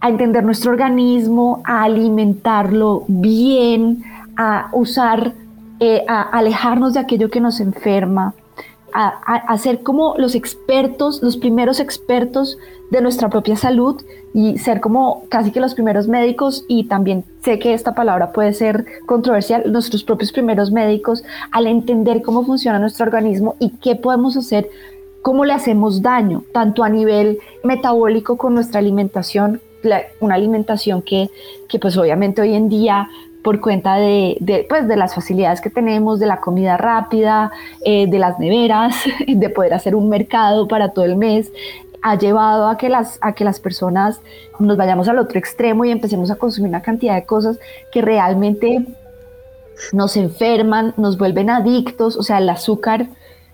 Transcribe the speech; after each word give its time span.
a 0.01 0.09
entender 0.09 0.43
nuestro 0.43 0.71
organismo, 0.71 1.61
a 1.65 1.83
alimentarlo 1.83 3.03
bien, 3.07 4.03
a 4.37 4.69
usar, 4.71 5.33
eh, 5.79 6.05
a 6.07 6.21
alejarnos 6.21 6.93
de 6.93 7.01
aquello 7.01 7.29
que 7.29 7.41
nos 7.41 7.59
enferma, 7.59 8.33
a, 8.93 9.57
ser 9.57 9.81
como 9.83 10.15
los 10.17 10.35
expertos, 10.35 11.21
los 11.21 11.37
primeros 11.37 11.79
expertos 11.79 12.57
de 12.91 13.01
nuestra 13.01 13.29
propia 13.29 13.55
salud 13.55 14.01
y 14.33 14.57
ser 14.57 14.81
como 14.81 15.23
casi 15.29 15.51
que 15.51 15.59
los 15.59 15.73
primeros 15.73 16.07
médicos. 16.07 16.65
Y 16.67 16.85
también 16.85 17.23
sé 17.43 17.59
que 17.59 17.73
esta 17.73 17.95
palabra 17.95 18.31
puede 18.31 18.53
ser 18.53 18.85
controversial, 19.05 19.71
nuestros 19.71 20.03
propios 20.03 20.31
primeros 20.31 20.71
médicos 20.71 21.23
al 21.51 21.67
entender 21.67 22.21
cómo 22.21 22.45
funciona 22.45 22.79
nuestro 22.79 23.05
organismo 23.05 23.55
y 23.59 23.71
qué 23.81 23.95
podemos 23.95 24.37
hacer, 24.37 24.69
cómo 25.21 25.45
le 25.45 25.53
hacemos 25.53 26.01
daño, 26.01 26.43
tanto 26.53 26.83
a 26.83 26.89
nivel 26.89 27.39
metabólico 27.63 28.37
con 28.37 28.53
nuestra 28.55 28.79
alimentación, 28.79 29.61
una 30.19 30.35
alimentación 30.35 31.01
que, 31.01 31.29
que 31.67 31.79
pues 31.79 31.95
obviamente 31.97 32.41
hoy 32.41 32.53
en 32.53 32.67
día 32.67 33.07
por 33.43 33.61
cuenta 33.61 33.95
de, 33.95 34.65
pues, 34.67 34.87
de 34.87 34.95
las 34.97 35.15
facilidades 35.15 35.61
que 35.61 35.69
tenemos, 35.69 36.19
de 36.19 36.25
la 36.25 36.39
comida 36.41 36.77
rápida, 36.77 37.51
eh, 37.85 38.07
de 38.07 38.19
las 38.19 38.39
neveras, 38.39 38.95
de 39.27 39.49
poder 39.49 39.73
hacer 39.73 39.95
un 39.95 40.09
mercado 40.09 40.67
para 40.67 40.89
todo 40.89 41.05
el 41.05 41.15
mes, 41.15 41.51
ha 42.01 42.15
llevado 42.15 42.67
a 42.67 42.77
que, 42.77 42.89
las, 42.89 43.17
a 43.21 43.33
que 43.33 43.43
las 43.43 43.59
personas 43.59 44.21
nos 44.57 44.77
vayamos 44.77 45.07
al 45.09 45.19
otro 45.19 45.37
extremo 45.37 45.85
y 45.85 45.91
empecemos 45.91 46.31
a 46.31 46.35
consumir 46.35 46.69
una 46.69 46.81
cantidad 46.81 47.15
de 47.15 47.25
cosas 47.25 47.59
que 47.91 48.01
realmente 48.01 48.85
nos 49.93 50.17
enferman, 50.17 50.93
nos 50.97 51.17
vuelven 51.17 51.49
adictos, 51.49 52.17
o 52.17 52.23
sea, 52.23 52.37
el 52.39 52.49
azúcar, 52.49 53.07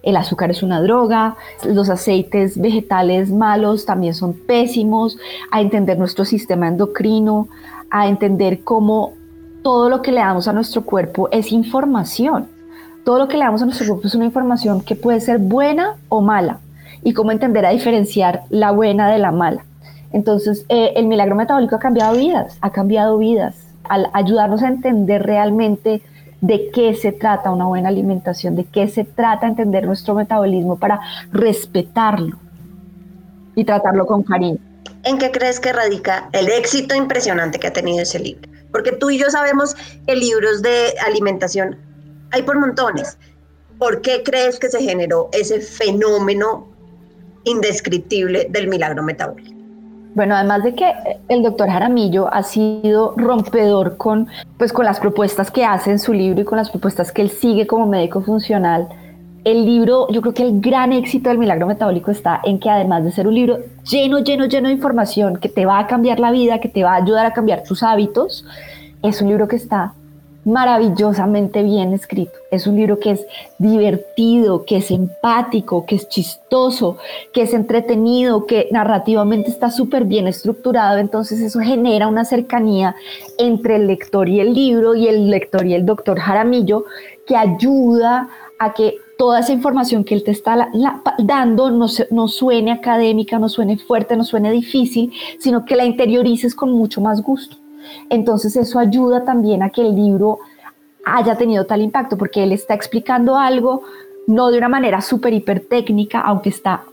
el 0.04 0.16
azúcar 0.18 0.52
es 0.52 0.62
una 0.64 0.82
droga, 0.82 1.36
los 1.64 1.90
aceites 1.90 2.60
vegetales 2.60 3.32
malos 3.32 3.86
también 3.86 4.14
son 4.14 4.34
pésimos, 4.34 5.18
a 5.52 5.62
entender 5.62 5.98
nuestro 5.98 6.26
sistema 6.26 6.68
endocrino, 6.68 7.48
a 7.90 8.08
entender 8.08 8.64
cómo 8.64 9.14
todo 9.66 9.90
lo 9.90 10.04
que 10.04 10.12
le 10.12 10.20
damos 10.20 10.48
a 10.48 10.54
nuestro 10.54 10.84
cuerpo 10.84 11.28
es 11.32 11.52
información. 11.52 12.48
Todo 13.04 13.18
lo 13.18 13.28
que 13.28 13.36
le 13.36 13.46
damos 13.46 13.64
a 13.64 13.66
nuestro 13.66 13.88
cuerpo 13.88 14.08
es 14.08 14.14
una 14.14 14.26
información 14.26 14.80
que 14.80 14.96
puede 14.96 15.20
ser 15.20 15.40
buena 15.40 15.96
o 16.08 16.22
mala. 16.22 16.60
Y 17.02 17.14
cómo 17.14 17.32
entender 17.32 17.66
a 17.66 17.72
diferenciar 17.72 18.44
la 18.52 18.70
buena 18.70 19.10
de 19.10 19.18
la 19.18 19.32
mala. 19.32 19.66
Entonces, 20.14 20.66
eh, 20.70 20.94
el 20.96 21.08
milagro 21.08 21.36
metabólico 21.36 21.78
ha 21.78 21.80
cambiado 21.80 22.16
vidas, 22.16 22.60
ha 22.62 22.70
cambiado 22.70 23.18
vidas, 23.18 23.56
al 23.86 24.08
ayudarnos 24.14 24.62
a 24.62 24.68
entender 24.68 25.24
realmente 25.24 26.04
de 26.42 26.70
qué 26.72 26.94
se 26.94 27.12
trata 27.12 27.50
una 27.50 27.66
buena 27.66 27.90
alimentación, 27.90 28.56
de 28.56 28.66
qué 28.66 28.88
se 28.88 29.04
trata 29.04 29.48
entender 29.48 29.88
nuestro 29.88 30.14
metabolismo 30.14 30.78
para 30.78 31.00
respetarlo 31.32 32.38
y 33.56 33.66
tratarlo 33.66 34.06
con 34.06 34.22
cariño. 34.22 34.60
¿En 35.04 35.18
qué 35.18 35.32
crees 35.32 35.60
que 35.60 35.74
radica 35.74 36.30
el 36.34 36.50
éxito 36.50 36.94
impresionante 36.94 37.58
que 37.58 37.66
ha 37.66 37.74
tenido 37.74 38.04
ese 38.04 38.20
libro? 38.20 38.55
Porque 38.76 38.92
tú 38.92 39.10
y 39.10 39.18
yo 39.18 39.30
sabemos 39.30 39.74
que 40.06 40.18
libros 40.18 40.62
de 40.62 40.96
alimentación 41.08 41.78
hay 42.32 42.42
por 42.42 42.60
montones. 42.60 43.18
¿Por 43.80 44.02
qué 44.02 44.22
crees 44.22 44.60
que 44.60 44.68
se 44.68 44.84
generó 44.84 45.30
ese 45.32 45.62
fenómeno 45.62 46.68
indescriptible 47.46 48.48
del 48.50 48.68
milagro 48.68 49.02
metabólico? 49.02 49.56
Bueno, 50.14 50.36
además 50.36 50.66
de 50.66 50.76
que 50.76 50.92
el 51.30 51.42
doctor 51.42 51.70
Jaramillo 51.70 52.28
ha 52.34 52.44
sido 52.44 53.14
rompedor 53.16 53.96
con, 53.96 54.28
pues, 54.58 54.74
con 54.74 54.84
las 54.84 55.00
propuestas 55.00 55.52
que 55.52 55.64
hace 55.64 55.92
en 55.92 56.00
su 56.00 56.12
libro 56.12 56.42
y 56.42 56.44
con 56.44 56.58
las 56.58 56.70
propuestas 56.70 57.14
que 57.14 57.22
él 57.22 57.30
sigue 57.30 57.66
como 57.66 57.88
médico 57.88 58.20
funcional, 58.24 58.90
el 59.46 59.64
libro, 59.64 60.08
yo 60.12 60.22
creo 60.22 60.34
que 60.34 60.44
el 60.44 60.60
gran 60.60 60.92
éxito 60.92 61.30
del 61.30 61.38
milagro 61.38 61.68
metabólico 61.68 62.10
está 62.10 62.42
en 62.44 62.60
que 62.60 62.70
además 62.70 63.04
de 63.04 63.12
ser 63.12 63.28
un 63.28 63.36
libro 63.36 63.60
lleno, 63.90 64.20
lleno, 64.20 64.48
lleno 64.48 64.68
de 64.68 64.74
información 64.74 65.38
que 65.38 65.50
te 65.50 65.68
va 65.68 65.78
a 65.78 65.88
cambiar 65.88 66.20
la 66.20 66.32
vida, 66.32 66.60
que 66.60 66.68
te 66.68 66.84
va 66.84 66.94
a 66.94 66.96
ayudar 66.96 67.28
a 67.28 67.34
cambiar 67.34 67.64
tus 67.64 67.84
hábitos, 67.84 68.44
es 69.04 69.22
un 69.22 69.30
libro 69.30 69.48
que 69.48 69.56
está 69.56 69.94
maravillosamente 70.46 71.62
bien 71.62 71.94
escrito. 71.94 72.34
Es 72.50 72.66
un 72.66 72.76
libro 72.76 73.00
que 73.00 73.12
es 73.12 73.26
divertido, 73.60 74.66
que 74.66 74.78
es 74.78 74.90
empático, 74.90 75.86
que 75.86 75.96
es 75.96 76.10
chistoso, 76.10 76.98
que 77.32 77.44
es 77.44 77.54
entretenido, 77.54 78.48
que 78.48 78.68
narrativamente 78.72 79.52
está 79.52 79.70
súper 79.70 80.06
bien 80.06 80.28
estructurado. 80.28 80.98
Entonces 80.98 81.40
eso 81.40 81.60
genera 81.60 82.08
una 82.08 82.26
cercanía 82.26 82.96
entre 83.38 83.76
el 83.76 83.86
lector 83.86 84.28
y 84.28 84.40
el 84.40 84.56
libro 84.56 84.96
y 84.96 85.08
el 85.08 85.30
lector 85.30 85.68
y 85.68 85.76
el 85.76 85.86
doctor 85.86 86.20
Jaramillo 86.20 86.86
que 87.28 87.36
ayuda 87.36 88.30
a 88.60 88.74
que 88.74 89.05
toda 89.18 89.40
esa 89.40 89.54
información 89.54 90.04
que 90.04 90.14
él 90.16 90.24
te 90.24 90.32
está 90.32 90.70
dando 91.20 91.72
no, 91.72 91.88
no 92.12 92.28
suene 92.28 92.72
académica, 92.72 93.40
no 93.40 93.50
suene 93.50 93.78
fuerte, 93.78 94.18
no 94.18 94.24
suene 94.24 94.52
difícil, 94.52 95.14
sino 95.40 95.66
que 95.66 95.76
la 95.76 95.86
interiorices 95.86 96.54
con 96.56 96.72
mucho 96.72 97.02
más 97.02 97.22
gusto. 97.22 97.58
Entonces 98.10 98.56
eso 98.56 98.80
ayuda 98.80 99.24
también 99.24 99.64
a 99.64 99.70
que 99.70 99.82
el 99.82 99.96
libro 99.96 100.40
haya 101.06 101.38
tenido 101.38 101.66
tal 101.66 101.82
impacto, 101.82 102.18
porque 102.18 102.44
él 102.44 102.52
está 102.52 102.74
explicando 102.74 103.38
algo 103.38 103.84
no 104.28 104.50
de 104.50 104.58
una 104.58 104.70
manera 104.70 105.02
súper 105.02 105.34
hiper 105.34 105.60
técnica, 105.68 106.20
aunque 106.22 106.50
está 106.50 106.84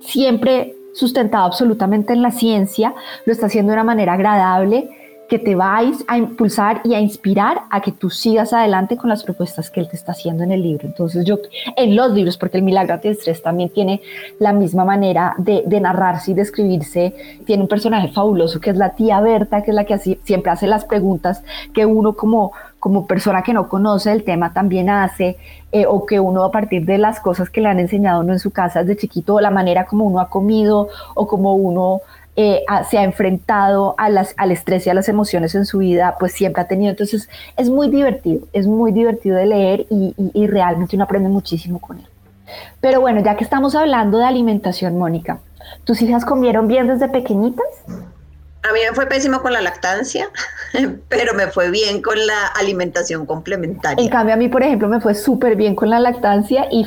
siempre 0.00 0.74
sustentado 0.92 1.44
absolutamente 1.44 2.12
en 2.12 2.22
la 2.22 2.30
ciencia, 2.30 2.94
lo 3.24 3.32
está 3.32 3.46
haciendo 3.46 3.70
de 3.70 3.76
una 3.76 3.84
manera 3.84 4.14
agradable, 4.14 4.90
que 5.30 5.38
te 5.38 5.54
va 5.54 5.78
a 6.08 6.18
impulsar 6.18 6.80
y 6.82 6.94
a 6.94 7.00
inspirar 7.00 7.62
a 7.70 7.80
que 7.80 7.92
tú 7.92 8.10
sigas 8.10 8.52
adelante 8.52 8.96
con 8.96 9.08
las 9.08 9.22
propuestas 9.22 9.70
que 9.70 9.78
él 9.78 9.88
te 9.88 9.94
está 9.94 10.10
haciendo 10.10 10.42
en 10.42 10.50
el 10.50 10.60
libro. 10.60 10.88
Entonces 10.88 11.24
yo, 11.24 11.38
en 11.76 11.94
los 11.94 12.12
libros, 12.12 12.36
porque 12.36 12.56
el 12.56 12.64
Milagro 12.64 12.98
Estrés 13.00 13.40
también 13.40 13.68
tiene 13.68 14.02
la 14.40 14.52
misma 14.52 14.84
manera 14.84 15.34
de, 15.38 15.62
narrarse 15.80 16.32
y 16.32 16.34
de 16.34 16.42
escribirse, 16.42 17.14
tiene 17.46 17.62
un 17.62 17.68
personaje 17.68 18.08
fabuloso 18.08 18.60
que 18.60 18.70
es 18.70 18.76
la 18.76 18.90
tía 18.96 19.20
Berta, 19.20 19.62
que 19.62 19.70
es 19.70 19.74
la 19.76 19.84
que 19.84 19.98
siempre 19.98 20.50
hace 20.50 20.66
las 20.66 20.84
preguntas 20.84 21.44
que 21.72 21.86
uno 21.86 22.16
como 22.16 22.52
como 22.80 23.06
persona 23.06 23.42
que 23.42 23.52
no 23.52 23.68
conoce 23.68 24.10
el 24.10 24.24
tema 24.24 24.54
también 24.54 24.88
hace, 24.88 25.36
eh, 25.70 25.84
o 25.86 26.06
que 26.06 26.18
uno 26.18 26.44
a 26.44 26.50
partir 26.50 26.86
de 26.86 26.96
las 26.96 27.20
cosas 27.20 27.50
que 27.50 27.60
le 27.60 27.68
han 27.68 27.78
enseñado 27.78 28.22
uno 28.22 28.32
en 28.32 28.38
su 28.38 28.52
casa 28.52 28.80
desde 28.80 29.02
chiquito, 29.02 29.38
la 29.38 29.50
manera 29.50 29.84
como 29.84 30.06
uno 30.06 30.18
ha 30.18 30.30
comido, 30.30 30.88
o 31.14 31.26
como 31.28 31.54
uno 31.54 32.00
eh, 32.42 32.64
se 32.88 32.96
ha 32.96 33.04
enfrentado 33.04 33.94
a 33.98 34.08
las, 34.08 34.34
al 34.38 34.50
estrés 34.50 34.86
y 34.86 34.90
a 34.90 34.94
las 34.94 35.10
emociones 35.10 35.54
en 35.54 35.66
su 35.66 35.78
vida, 35.78 36.16
pues 36.18 36.32
siempre 36.32 36.62
ha 36.62 36.66
tenido. 36.66 36.90
Entonces 36.90 37.28
es 37.58 37.68
muy 37.68 37.90
divertido, 37.90 38.46
es 38.54 38.66
muy 38.66 38.92
divertido 38.92 39.36
de 39.36 39.44
leer 39.44 39.86
y, 39.90 40.14
y 40.16 40.46
realmente 40.46 40.96
uno 40.96 41.04
aprende 41.04 41.28
muchísimo 41.28 41.80
con 41.80 41.98
él. 41.98 42.06
Pero 42.80 43.00
bueno, 43.00 43.20
ya 43.20 43.36
que 43.36 43.44
estamos 43.44 43.74
hablando 43.74 44.16
de 44.16 44.24
alimentación, 44.24 44.96
Mónica, 44.96 45.40
¿tus 45.84 46.00
hijas 46.00 46.24
comieron 46.24 46.66
bien 46.66 46.88
desde 46.88 47.08
pequeñitas? 47.08 47.66
A 48.62 48.72
mí 48.72 48.80
me 48.86 48.94
fue 48.94 49.06
pésimo 49.06 49.40
con 49.40 49.52
la 49.52 49.60
lactancia, 49.60 50.28
pero 51.08 51.34
me 51.34 51.46
fue 51.48 51.70
bien 51.70 52.00
con 52.00 52.26
la 52.26 52.46
alimentación 52.58 53.26
complementaria. 53.26 54.02
En 54.02 54.10
cambio, 54.10 54.34
a 54.34 54.36
mí, 54.38 54.48
por 54.48 54.62
ejemplo, 54.62 54.88
me 54.88 55.00
fue 55.00 55.14
súper 55.14 55.56
bien 55.56 55.74
con 55.74 55.90
la 55.90 55.98
lactancia 55.98 56.66
y 56.70 56.86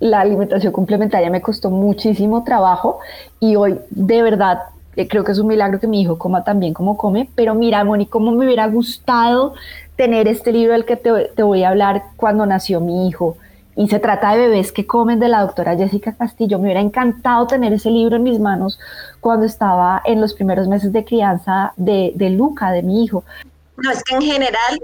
la 0.00 0.20
alimentación 0.20 0.72
complementaria 0.72 1.30
me 1.30 1.42
costó 1.42 1.70
muchísimo 1.70 2.44
trabajo 2.44 2.98
y 3.40 3.56
hoy 3.56 3.78
de 3.90 4.22
verdad 4.22 4.60
creo 5.08 5.24
que 5.24 5.32
es 5.32 5.38
un 5.38 5.46
milagro 5.46 5.78
que 5.78 5.86
mi 5.86 6.00
hijo 6.00 6.18
coma 6.18 6.44
tan 6.44 6.58
bien 6.58 6.72
como 6.72 6.96
come, 6.96 7.28
pero 7.34 7.54
mira, 7.54 7.84
Moni, 7.84 8.06
cómo 8.06 8.32
me 8.32 8.46
hubiera 8.46 8.66
gustado 8.66 9.54
tener 9.96 10.28
este 10.28 10.52
libro 10.52 10.72
del 10.72 10.84
que 10.84 10.96
te, 10.96 11.42
voy 11.42 11.62
a 11.64 11.68
hablar 11.70 12.04
cuando 12.16 12.46
nació 12.46 12.80
mi 12.80 13.08
hijo. 13.08 13.36
Y 13.74 13.88
se 13.88 13.98
trata 13.98 14.32
de 14.32 14.38
bebés 14.38 14.72
que 14.72 14.86
comen 14.86 15.18
de 15.18 15.28
la 15.28 15.42
doctora 15.42 15.76
Jessica 15.76 16.14
Castillo. 16.14 16.58
Me 16.58 16.64
hubiera 16.64 16.80
encantado 16.80 17.46
tener 17.46 17.74
ese 17.74 17.90
libro 17.90 18.16
en 18.16 18.22
mis 18.22 18.40
manos 18.40 18.78
cuando 19.20 19.44
estaba 19.44 20.00
en 20.06 20.20
los 20.22 20.32
primeros 20.32 20.66
meses 20.66 20.92
de 20.94 21.04
crianza 21.04 21.74
de 21.76 22.30
Luca, 22.30 22.70
de 22.72 22.82
mi 22.82 23.04
hijo. 23.04 23.22
No, 23.76 23.90
es 23.90 24.02
que 24.02 24.14
en 24.14 24.22
general 24.22 24.80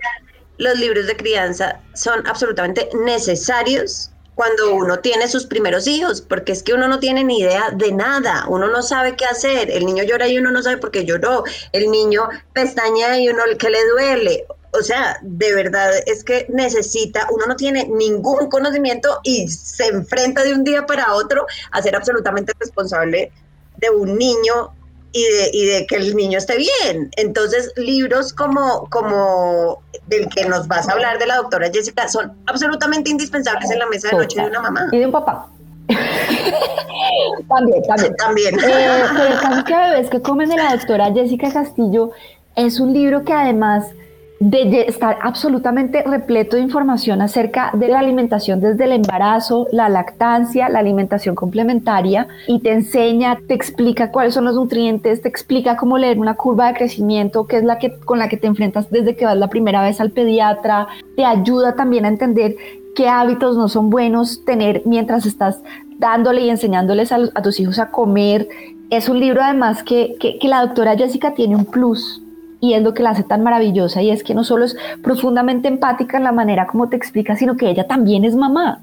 los 0.58 0.78
libros 0.78 1.06
de 1.06 1.16
crianza 1.16 1.80
son 1.94 2.26
absolutamente 2.26 2.88
necesarios 3.04 4.11
cuando 4.34 4.74
uno 4.74 5.00
tiene 5.00 5.28
sus 5.28 5.46
primeros 5.46 5.86
hijos, 5.86 6.22
porque 6.22 6.52
es 6.52 6.62
que 6.62 6.72
uno 6.72 6.88
no 6.88 6.98
tiene 6.98 7.22
ni 7.24 7.40
idea 7.40 7.70
de 7.70 7.92
nada, 7.92 8.46
uno 8.48 8.68
no 8.68 8.82
sabe 8.82 9.14
qué 9.14 9.24
hacer, 9.24 9.70
el 9.70 9.84
niño 9.84 10.04
llora 10.04 10.26
y 10.28 10.38
uno 10.38 10.50
no 10.50 10.62
sabe 10.62 10.78
por 10.78 10.90
qué 10.90 11.04
lloró, 11.04 11.44
el 11.72 11.90
niño 11.90 12.28
pestaña 12.52 13.18
y 13.18 13.28
uno 13.28 13.44
el 13.44 13.58
que 13.58 13.70
le 13.70 13.86
duele. 13.88 14.46
O 14.74 14.82
sea, 14.82 15.18
de 15.20 15.54
verdad 15.54 15.92
es 16.06 16.24
que 16.24 16.46
necesita, 16.48 17.28
uno 17.30 17.44
no 17.46 17.56
tiene 17.56 17.86
ningún 17.88 18.48
conocimiento 18.48 19.20
y 19.22 19.48
se 19.48 19.88
enfrenta 19.88 20.42
de 20.44 20.54
un 20.54 20.64
día 20.64 20.86
para 20.86 21.12
otro 21.12 21.46
a 21.70 21.82
ser 21.82 21.94
absolutamente 21.94 22.54
responsable 22.58 23.30
de 23.76 23.90
un 23.90 24.16
niño 24.16 24.74
y 25.12 25.24
de, 25.24 25.50
y 25.52 25.66
de, 25.66 25.86
que 25.86 25.96
el 25.96 26.16
niño 26.16 26.38
esté 26.38 26.56
bien. 26.56 27.10
Entonces, 27.16 27.72
libros 27.76 28.32
como, 28.32 28.88
como 28.90 29.82
del 30.06 30.28
que 30.28 30.44
nos 30.46 30.66
vas 30.68 30.88
a 30.88 30.92
hablar 30.92 31.18
de 31.18 31.26
la 31.26 31.36
doctora 31.36 31.70
Jessica 31.72 32.08
son 32.08 32.32
absolutamente 32.46 33.10
indispensables 33.10 33.70
en 33.70 33.78
la 33.78 33.86
mesa 33.86 34.08
de 34.08 34.16
noche 34.16 34.40
de 34.40 34.46
una 34.46 34.60
mamá. 34.60 34.88
Y 34.90 34.98
de 34.98 35.06
un 35.06 35.12
papá. 35.12 35.48
también, 37.48 37.82
también. 37.82 38.16
también. 38.16 38.54
Eh, 38.58 39.04
pero 39.16 39.34
el 39.34 39.40
caso 39.40 39.64
que 39.64 39.74
bebés 39.74 40.10
que 40.10 40.22
comen 40.22 40.48
de 40.48 40.56
la 40.56 40.74
doctora 40.76 41.12
Jessica 41.12 41.52
Castillo 41.52 42.12
es 42.56 42.80
un 42.80 42.92
libro 42.92 43.24
que 43.24 43.32
además 43.32 43.86
de 44.50 44.86
estar 44.88 45.18
absolutamente 45.22 46.02
repleto 46.02 46.56
de 46.56 46.62
información 46.62 47.22
acerca 47.22 47.70
de 47.74 47.86
la 47.86 48.00
alimentación 48.00 48.60
desde 48.60 48.84
el 48.84 48.92
embarazo, 48.92 49.68
la 49.70 49.88
lactancia, 49.88 50.68
la 50.68 50.80
alimentación 50.80 51.36
complementaria 51.36 52.26
y 52.48 52.58
te 52.58 52.72
enseña, 52.72 53.38
te 53.46 53.54
explica 53.54 54.10
cuáles 54.10 54.34
son 54.34 54.44
los 54.44 54.56
nutrientes, 54.56 55.22
te 55.22 55.28
explica 55.28 55.76
cómo 55.76 55.96
leer 55.96 56.18
una 56.18 56.34
curva 56.34 56.66
de 56.66 56.74
crecimiento, 56.74 57.46
que 57.46 57.58
es 57.58 57.62
la 57.62 57.78
que 57.78 57.92
con 58.00 58.18
la 58.18 58.28
que 58.28 58.36
te 58.36 58.48
enfrentas 58.48 58.90
desde 58.90 59.14
que 59.14 59.26
vas 59.26 59.36
la 59.36 59.46
primera 59.46 59.80
vez 59.80 60.00
al 60.00 60.10
pediatra, 60.10 60.88
te 61.14 61.24
ayuda 61.24 61.76
también 61.76 62.04
a 62.04 62.08
entender 62.08 62.56
qué 62.96 63.08
hábitos 63.08 63.56
no 63.56 63.68
son 63.68 63.90
buenos 63.90 64.44
tener 64.44 64.82
mientras 64.84 65.24
estás 65.24 65.60
dándole 65.98 66.40
y 66.40 66.50
enseñándoles 66.50 67.12
a, 67.12 67.42
tus 67.44 67.60
hijos 67.60 67.78
a 67.78 67.92
comer. 67.92 68.48
Es 68.90 69.08
un 69.08 69.20
libro 69.20 69.40
además 69.40 69.84
que, 69.84 70.16
que 70.18 70.48
la 70.48 70.62
doctora 70.62 70.96
Jessica 70.96 71.32
tiene 71.32 71.54
un 71.54 71.64
plus 71.64 72.22
y 72.62 72.74
es 72.74 72.82
lo 72.82 72.94
que 72.94 73.02
la 73.02 73.10
hace 73.10 73.24
tan 73.24 73.42
maravillosa 73.42 74.02
y 74.02 74.10
es 74.10 74.22
que 74.22 74.34
no 74.34 74.44
solo 74.44 74.64
es 74.64 74.76
profundamente 75.02 75.66
empática 75.66 76.16
en 76.16 76.22
la 76.22 76.30
manera 76.30 76.68
como 76.68 76.88
te 76.88 76.94
explica, 76.94 77.34
sino 77.34 77.56
que 77.56 77.68
ella 77.68 77.88
también 77.88 78.24
es 78.24 78.36
mamá. 78.36 78.80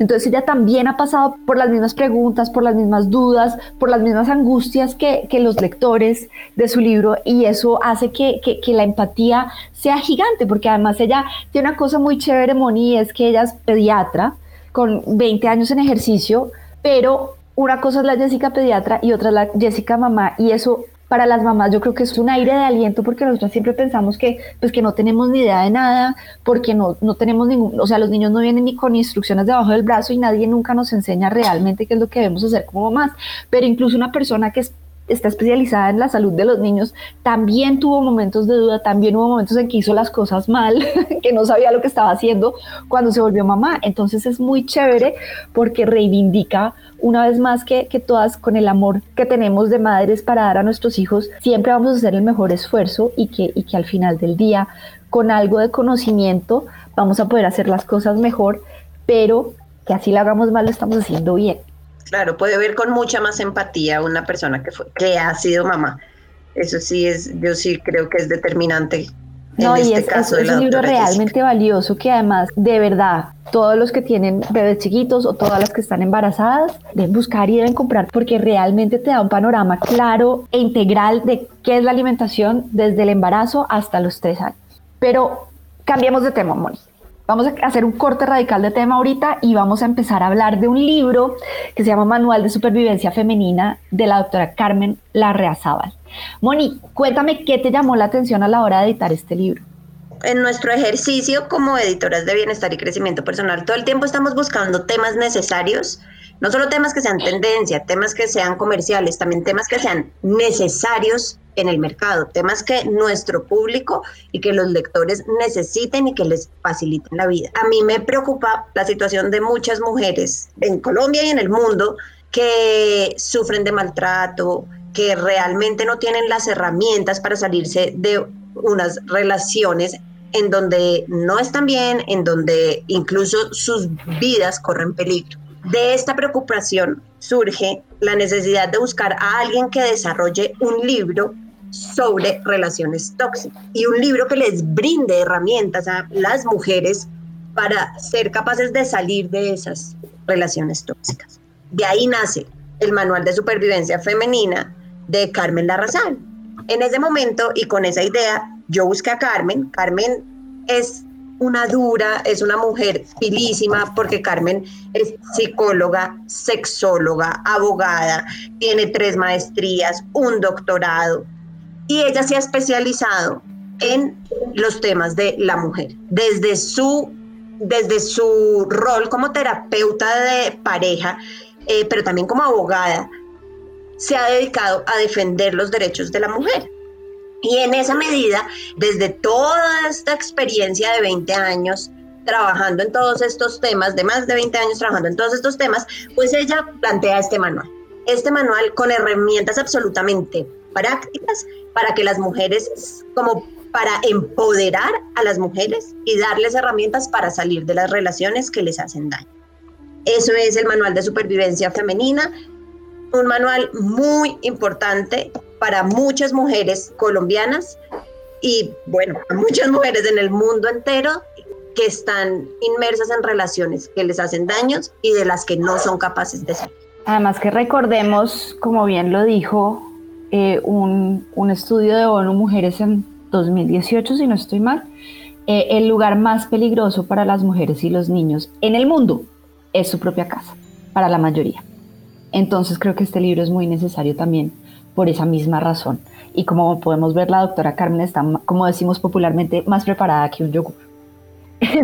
Entonces 0.00 0.26
ella 0.26 0.44
también 0.44 0.88
ha 0.88 0.96
pasado 0.96 1.36
por 1.46 1.56
las 1.56 1.70
mismas 1.70 1.94
preguntas, 1.94 2.50
por 2.50 2.64
las 2.64 2.74
mismas 2.74 3.08
dudas, 3.08 3.56
por 3.78 3.88
las 3.88 4.00
mismas 4.00 4.28
angustias 4.28 4.96
que, 4.96 5.28
los 5.40 5.60
lectores 5.60 6.28
de 6.56 6.68
su 6.68 6.80
libro 6.80 7.16
y 7.24 7.44
eso 7.44 7.78
hace 7.84 8.10
que, 8.10 8.40
que, 8.42 8.72
la 8.74 8.82
empatía 8.82 9.46
sea 9.72 9.98
gigante 9.98 10.44
porque 10.44 10.68
además 10.68 10.98
ella 10.98 11.24
tiene 11.52 11.68
una 11.68 11.76
cosa 11.76 12.00
muy 12.00 12.18
chévere, 12.18 12.52
Moni, 12.52 12.94
y 12.94 12.96
es 12.96 13.12
que 13.12 13.28
ella 13.28 13.42
es 13.42 13.52
pediatra 13.52 14.34
con 14.72 15.02
20 15.06 15.46
años 15.46 15.70
en 15.70 15.78
ejercicio, 15.78 16.50
pero 16.82 17.36
una 17.54 17.80
cosa 17.80 18.00
es 18.00 18.06
la 18.06 18.16
Jessica 18.16 18.50
pediatra 18.50 18.98
y 19.02 19.12
otra 19.12 19.28
es 19.28 19.34
la 19.34 19.48
Jessica 19.56 19.96
mamá 19.96 20.34
y 20.36 20.50
eso 20.50 20.84
para 21.10 21.26
las 21.26 21.42
mamás 21.42 21.72
yo 21.72 21.80
creo 21.80 21.92
que 21.92 22.04
es 22.04 22.16
un 22.18 22.30
aire 22.30 22.52
de 22.52 22.60
aliento 22.60 23.02
porque 23.02 23.24
nosotros 23.24 23.50
siempre 23.50 23.72
pensamos 23.72 24.16
que 24.16 24.38
pues 24.60 24.70
que 24.70 24.80
no 24.80 24.94
tenemos 24.94 25.28
ni 25.28 25.40
idea 25.40 25.62
de 25.62 25.70
nada, 25.70 26.14
porque 26.44 26.72
no, 26.72 26.98
no 27.00 27.16
tenemos 27.16 27.48
ningún, 27.48 27.80
o 27.80 27.86
sea, 27.88 27.98
los 27.98 28.10
niños 28.10 28.30
no 28.30 28.38
vienen 28.38 28.64
ni 28.64 28.76
con 28.76 28.94
instrucciones 28.94 29.44
debajo 29.44 29.72
del 29.72 29.82
brazo 29.82 30.12
y 30.12 30.18
nadie 30.18 30.46
nunca 30.46 30.72
nos 30.72 30.92
enseña 30.92 31.28
realmente 31.28 31.86
qué 31.86 31.94
es 31.94 32.00
lo 32.00 32.06
que 32.06 32.20
debemos 32.20 32.44
hacer 32.44 32.64
como 32.64 32.92
mamás, 32.92 33.10
pero 33.50 33.66
incluso 33.66 33.96
una 33.96 34.12
persona 34.12 34.52
que 34.52 34.60
es 34.60 34.72
está 35.12 35.28
especializada 35.28 35.90
en 35.90 35.98
la 35.98 36.08
salud 36.08 36.32
de 36.32 36.44
los 36.44 36.58
niños, 36.58 36.94
también 37.22 37.80
tuvo 37.80 38.00
momentos 38.02 38.46
de 38.46 38.54
duda, 38.54 38.82
también 38.82 39.16
hubo 39.16 39.28
momentos 39.28 39.56
en 39.56 39.68
que 39.68 39.78
hizo 39.78 39.94
las 39.94 40.10
cosas 40.10 40.48
mal, 40.48 40.84
que 41.22 41.32
no 41.32 41.44
sabía 41.44 41.72
lo 41.72 41.80
que 41.80 41.86
estaba 41.86 42.10
haciendo 42.10 42.54
cuando 42.88 43.12
se 43.12 43.20
volvió 43.20 43.44
mamá. 43.44 43.78
Entonces 43.82 44.26
es 44.26 44.40
muy 44.40 44.64
chévere 44.66 45.14
porque 45.52 45.86
reivindica 45.86 46.74
una 46.98 47.26
vez 47.26 47.38
más 47.38 47.64
que, 47.64 47.86
que 47.86 48.00
todas 48.00 48.36
con 48.36 48.56
el 48.56 48.68
amor 48.68 49.02
que 49.14 49.26
tenemos 49.26 49.70
de 49.70 49.78
madres 49.78 50.22
para 50.22 50.42
dar 50.42 50.58
a 50.58 50.62
nuestros 50.62 50.98
hijos, 50.98 51.30
siempre 51.40 51.72
vamos 51.72 51.92
a 51.92 51.96
hacer 51.96 52.14
el 52.14 52.22
mejor 52.22 52.52
esfuerzo 52.52 53.12
y 53.16 53.28
que, 53.28 53.52
y 53.54 53.62
que 53.64 53.76
al 53.76 53.84
final 53.84 54.18
del 54.18 54.36
día, 54.36 54.68
con 55.08 55.30
algo 55.30 55.58
de 55.58 55.70
conocimiento, 55.70 56.66
vamos 56.94 57.18
a 57.20 57.28
poder 57.28 57.46
hacer 57.46 57.68
las 57.68 57.84
cosas 57.84 58.18
mejor, 58.18 58.62
pero 59.06 59.54
que 59.86 59.94
así 59.94 60.12
lo 60.12 60.20
hagamos 60.20 60.52
mal 60.52 60.66
lo 60.66 60.70
estamos 60.70 60.98
haciendo 60.98 61.34
bien. 61.34 61.58
Claro, 62.10 62.36
puede 62.36 62.58
ver 62.58 62.74
con 62.74 62.90
mucha 62.90 63.20
más 63.20 63.38
empatía 63.38 64.02
una 64.02 64.26
persona 64.26 64.62
que, 64.62 64.72
fue, 64.72 64.86
que 64.96 65.16
ha 65.16 65.34
sido 65.36 65.64
mamá. 65.64 65.98
Eso 66.56 66.80
sí 66.80 67.06
es, 67.06 67.30
yo 67.40 67.54
sí 67.54 67.78
creo 67.78 68.08
que 68.08 68.18
es 68.18 68.28
determinante. 68.28 69.06
No, 69.56 69.76
y 69.76 69.92
este 69.92 70.18
es, 70.18 70.32
es, 70.32 70.50
un 70.50 70.60
libro 70.60 70.82
realmente 70.82 71.42
valioso 71.42 71.96
que 71.96 72.10
además, 72.10 72.48
de 72.56 72.78
verdad, 72.78 73.26
todos 73.52 73.76
los 73.76 73.92
que 73.92 74.02
tienen 74.02 74.40
bebés 74.50 74.78
chiquitos 74.78 75.24
o 75.24 75.34
todas 75.34 75.60
las 75.60 75.70
que 75.70 75.80
están 75.80 76.02
embarazadas 76.02 76.72
deben 76.94 77.12
buscar 77.12 77.48
y 77.50 77.58
deben 77.58 77.74
comprar 77.74 78.08
porque 78.12 78.38
realmente 78.38 78.98
te 78.98 79.10
da 79.10 79.20
un 79.20 79.28
panorama 79.28 79.78
claro 79.78 80.48
e 80.50 80.58
integral 80.58 81.22
de 81.24 81.46
qué 81.62 81.78
es 81.78 81.84
la 81.84 81.90
alimentación 81.90 82.66
desde 82.72 83.02
el 83.02 83.10
embarazo 83.10 83.66
hasta 83.68 84.00
los 84.00 84.20
tres 84.20 84.40
años. 84.40 84.56
Pero 84.98 85.48
cambiemos 85.84 86.22
de 86.22 86.32
tema, 86.32 86.54
Moni. 86.54 86.78
Vamos 87.30 87.46
a 87.46 87.54
hacer 87.64 87.84
un 87.84 87.92
corte 87.92 88.26
radical 88.26 88.60
de 88.60 88.72
tema 88.72 88.96
ahorita 88.96 89.38
y 89.40 89.54
vamos 89.54 89.82
a 89.82 89.84
empezar 89.84 90.20
a 90.20 90.26
hablar 90.26 90.58
de 90.58 90.66
un 90.66 90.84
libro 90.84 91.36
que 91.76 91.84
se 91.84 91.90
llama 91.90 92.04
Manual 92.04 92.42
de 92.42 92.48
Supervivencia 92.48 93.12
Femenina 93.12 93.78
de 93.92 94.08
la 94.08 94.18
doctora 94.18 94.56
Carmen 94.56 94.98
Larreazábal. 95.12 95.92
Moni, 96.40 96.80
cuéntame 96.92 97.44
qué 97.44 97.58
te 97.58 97.70
llamó 97.70 97.94
la 97.94 98.06
atención 98.06 98.42
a 98.42 98.48
la 98.48 98.62
hora 98.62 98.80
de 98.80 98.86
editar 98.86 99.12
este 99.12 99.36
libro 99.36 99.62
en 100.24 100.42
nuestro 100.42 100.72
ejercicio 100.72 101.48
como 101.48 101.78
editoras 101.78 102.26
de 102.26 102.34
bienestar 102.34 102.74
y 102.74 102.76
crecimiento 102.76 103.22
personal, 103.22 103.64
todo 103.64 103.76
el 103.76 103.84
tiempo 103.84 104.06
estamos 104.06 104.34
buscando 104.34 104.84
temas 104.84 105.14
necesarios, 105.14 106.00
no 106.40 106.50
solo 106.50 106.68
temas 106.68 106.92
que 106.92 107.00
sean 107.00 107.18
tendencia, 107.18 107.84
temas 107.84 108.12
que 108.12 108.26
sean 108.26 108.56
comerciales, 108.56 109.18
también 109.18 109.44
temas 109.44 109.68
que 109.68 109.78
sean 109.78 110.10
necesarios 110.22 111.38
en 111.60 111.68
el 111.68 111.78
mercado, 111.78 112.26
temas 112.26 112.62
que 112.62 112.84
nuestro 112.84 113.44
público 113.44 114.02
y 114.32 114.40
que 114.40 114.52
los 114.52 114.68
lectores 114.68 115.24
necesiten 115.38 116.08
y 116.08 116.14
que 116.14 116.24
les 116.24 116.50
faciliten 116.62 117.16
la 117.16 117.26
vida. 117.26 117.50
A 117.62 117.68
mí 117.68 117.82
me 117.82 118.00
preocupa 118.00 118.66
la 118.74 118.84
situación 118.84 119.30
de 119.30 119.40
muchas 119.40 119.80
mujeres 119.80 120.48
en 120.60 120.80
Colombia 120.80 121.22
y 121.22 121.30
en 121.30 121.38
el 121.38 121.48
mundo 121.48 121.96
que 122.30 123.14
sufren 123.16 123.64
de 123.64 123.72
maltrato, 123.72 124.66
que 124.92 125.14
realmente 125.14 125.84
no 125.84 125.98
tienen 125.98 126.28
las 126.28 126.48
herramientas 126.48 127.20
para 127.20 127.36
salirse 127.36 127.92
de 127.96 128.24
unas 128.54 128.98
relaciones 129.06 129.96
en 130.32 130.50
donde 130.50 131.04
no 131.08 131.38
están 131.38 131.66
bien, 131.66 132.02
en 132.06 132.24
donde 132.24 132.84
incluso 132.86 133.52
sus 133.52 133.88
vidas 134.20 134.60
corren 134.60 134.94
peligro. 134.94 135.38
De 135.70 135.94
esta 135.94 136.16
preocupación 136.16 137.02
surge 137.18 137.82
la 138.00 138.14
necesidad 138.16 138.68
de 138.68 138.78
buscar 138.78 139.14
a 139.20 139.40
alguien 139.40 139.70
que 139.70 139.82
desarrolle 139.82 140.54
un 140.60 140.86
libro 140.86 141.34
sobre 141.70 142.40
relaciones 142.44 143.14
tóxicas 143.16 143.62
y 143.72 143.86
un 143.86 144.00
libro 144.00 144.26
que 144.26 144.36
les 144.36 144.62
brinde 144.74 145.20
herramientas 145.20 145.88
a 145.88 146.06
las 146.10 146.44
mujeres 146.44 147.08
para 147.54 147.98
ser 147.98 148.30
capaces 148.30 148.72
de 148.72 148.84
salir 148.84 149.30
de 149.30 149.52
esas 149.52 149.96
relaciones 150.26 150.84
tóxicas. 150.84 151.40
De 151.70 151.84
ahí 151.84 152.06
nace 152.06 152.46
el 152.80 152.92
Manual 152.92 153.24
de 153.24 153.32
Supervivencia 153.32 153.98
Femenina 153.98 154.74
de 155.08 155.30
Carmen 155.30 155.66
Larrazán. 155.66 156.18
En 156.68 156.82
ese 156.82 156.98
momento 156.98 157.50
y 157.54 157.66
con 157.66 157.84
esa 157.84 158.02
idea, 158.02 158.48
yo 158.68 158.86
busqué 158.86 159.10
a 159.10 159.18
Carmen. 159.18 159.70
Carmen 159.70 160.64
es 160.68 161.04
una 161.40 161.66
dura, 161.66 162.22
es 162.26 162.42
una 162.42 162.56
mujer 162.56 163.04
pilísima, 163.18 163.92
porque 163.94 164.22
Carmen 164.22 164.64
es 164.92 165.14
psicóloga, 165.34 166.16
sexóloga, 166.26 167.42
abogada, 167.44 168.24
tiene 168.58 168.86
tres 168.86 169.16
maestrías, 169.16 170.04
un 170.12 170.40
doctorado, 170.40 171.24
y 171.90 172.02
ella 172.02 172.22
se 172.22 172.36
ha 172.36 172.38
especializado 172.38 173.42
en 173.80 174.16
los 174.54 174.80
temas 174.80 175.16
de 175.16 175.34
la 175.38 175.56
mujer, 175.56 175.88
desde 176.08 176.54
su, 176.54 177.10
desde 177.58 177.98
su 177.98 178.64
rol 178.70 179.08
como 179.08 179.32
terapeuta 179.32 180.06
de 180.20 180.52
pareja, 180.62 181.18
eh, 181.66 181.84
pero 181.86 182.04
también 182.04 182.28
como 182.28 182.44
abogada, 182.44 183.10
se 183.96 184.14
ha 184.14 184.30
dedicado 184.30 184.84
a 184.86 184.98
defender 184.98 185.52
los 185.52 185.72
derechos 185.72 186.12
de 186.12 186.20
la 186.20 186.28
mujer. 186.28 186.70
Y 187.42 187.56
en 187.56 187.74
esa 187.74 187.96
medida, 187.96 188.46
desde 188.76 189.08
toda 189.08 189.88
esta 189.88 190.12
experiencia 190.12 190.92
de 190.92 191.00
20 191.00 191.34
años, 191.34 191.90
trabajando 192.24 192.84
en 192.84 192.92
todos 192.92 193.20
estos 193.20 193.60
temas, 193.60 193.96
de 193.96 194.04
más 194.04 194.28
de 194.28 194.34
20 194.34 194.56
años 194.56 194.78
trabajando 194.78 195.08
en 195.08 195.16
todos 195.16 195.34
estos 195.34 195.58
temas, 195.58 195.88
pues 196.14 196.32
ella 196.34 196.64
plantea 196.80 197.18
este 197.18 197.40
manual. 197.40 197.68
Este 198.06 198.30
manual 198.30 198.72
con 198.74 198.92
herramientas 198.92 199.58
absolutamente 199.58 200.46
prácticas 200.72 201.46
para 201.74 201.94
que 201.94 202.04
las 202.04 202.18
mujeres, 202.18 203.04
como 203.14 203.46
para 203.72 204.00
empoderar 204.08 204.92
a 205.14 205.22
las 205.22 205.38
mujeres 205.38 205.94
y 206.04 206.18
darles 206.18 206.54
herramientas 206.54 207.08
para 207.08 207.30
salir 207.30 207.64
de 207.64 207.74
las 207.74 207.90
relaciones 207.90 208.50
que 208.50 208.62
les 208.62 208.78
hacen 208.78 209.10
daño. 209.10 209.28
Eso 210.06 210.32
es 210.32 210.56
el 210.56 210.66
manual 210.66 210.94
de 210.94 211.02
supervivencia 211.02 211.70
femenina, 211.70 212.32
un 213.12 213.26
manual 213.26 213.70
muy 213.74 214.38
importante 214.42 215.30
para 215.58 215.82
muchas 215.82 216.32
mujeres 216.32 216.92
colombianas 216.96 217.78
y 218.40 218.70
bueno, 218.86 219.20
muchas 219.34 219.68
mujeres 219.70 220.06
en 220.10 220.18
el 220.18 220.30
mundo 220.30 220.68
entero 220.68 221.22
que 221.74 221.86
están 221.86 222.48
inmersas 222.60 223.10
en 223.10 223.22
relaciones 223.22 223.88
que 223.94 224.04
les 224.04 224.18
hacen 224.18 224.46
daños 224.46 224.92
y 225.02 225.12
de 225.12 225.24
las 225.24 225.44
que 225.44 225.56
no 225.56 225.78
son 225.78 225.98
capaces 225.98 226.44
de 226.44 226.54
salir. 226.54 226.74
Además 227.04 227.38
que 227.38 227.50
recordemos, 227.50 228.56
como 228.60 228.84
bien 228.84 229.12
lo 229.12 229.24
dijo 229.24 229.89
eh, 230.30 230.60
un, 230.62 231.50
estudio 231.50 231.96
de 231.96 232.06
ONU 232.06 232.32
Mujeres 232.34 232.80
en 232.80 233.04
2018, 233.30 234.16
si 234.16 234.26
no 234.26 234.34
estoy 234.34 234.60
mal, 234.60 234.84
eh, 235.46 235.66
el 235.70 235.88
lugar 235.88 236.16
más 236.16 236.46
peligroso 236.46 237.06
para 237.06 237.24
las 237.24 237.42
mujeres 237.42 237.82
y 237.82 237.90
los 237.90 238.08
niños 238.08 238.50
en 238.60 238.76
el 238.76 238.86
mundo 238.86 239.22
es 239.72 239.88
su 239.88 239.98
propia 239.98 240.28
casa, 240.28 240.54
para 240.92 241.08
la 241.08 241.18
mayoría. 241.18 241.64
Entonces 242.32 242.78
creo 242.78 242.94
que 242.94 243.02
este 243.04 243.20
libro 243.20 243.42
es 243.42 243.50
muy 243.50 243.66
necesario 243.66 244.14
también 244.14 244.52
por 244.94 245.08
esa 245.08 245.24
misma 245.24 245.58
razón. 245.58 246.00
Y 246.32 246.44
como 246.44 246.78
podemos 246.78 247.12
ver, 247.12 247.28
la 247.30 247.40
doctora 247.40 247.74
Carmen 247.74 248.00
está, 248.00 248.24
como 248.44 248.66
decimos 248.66 249.00
popularmente, 249.00 249.64
más 249.66 249.84
preparada 249.84 250.30
que 250.30 250.44
un 250.44 250.52
yogur. 250.52 250.74
claro, 251.60 251.82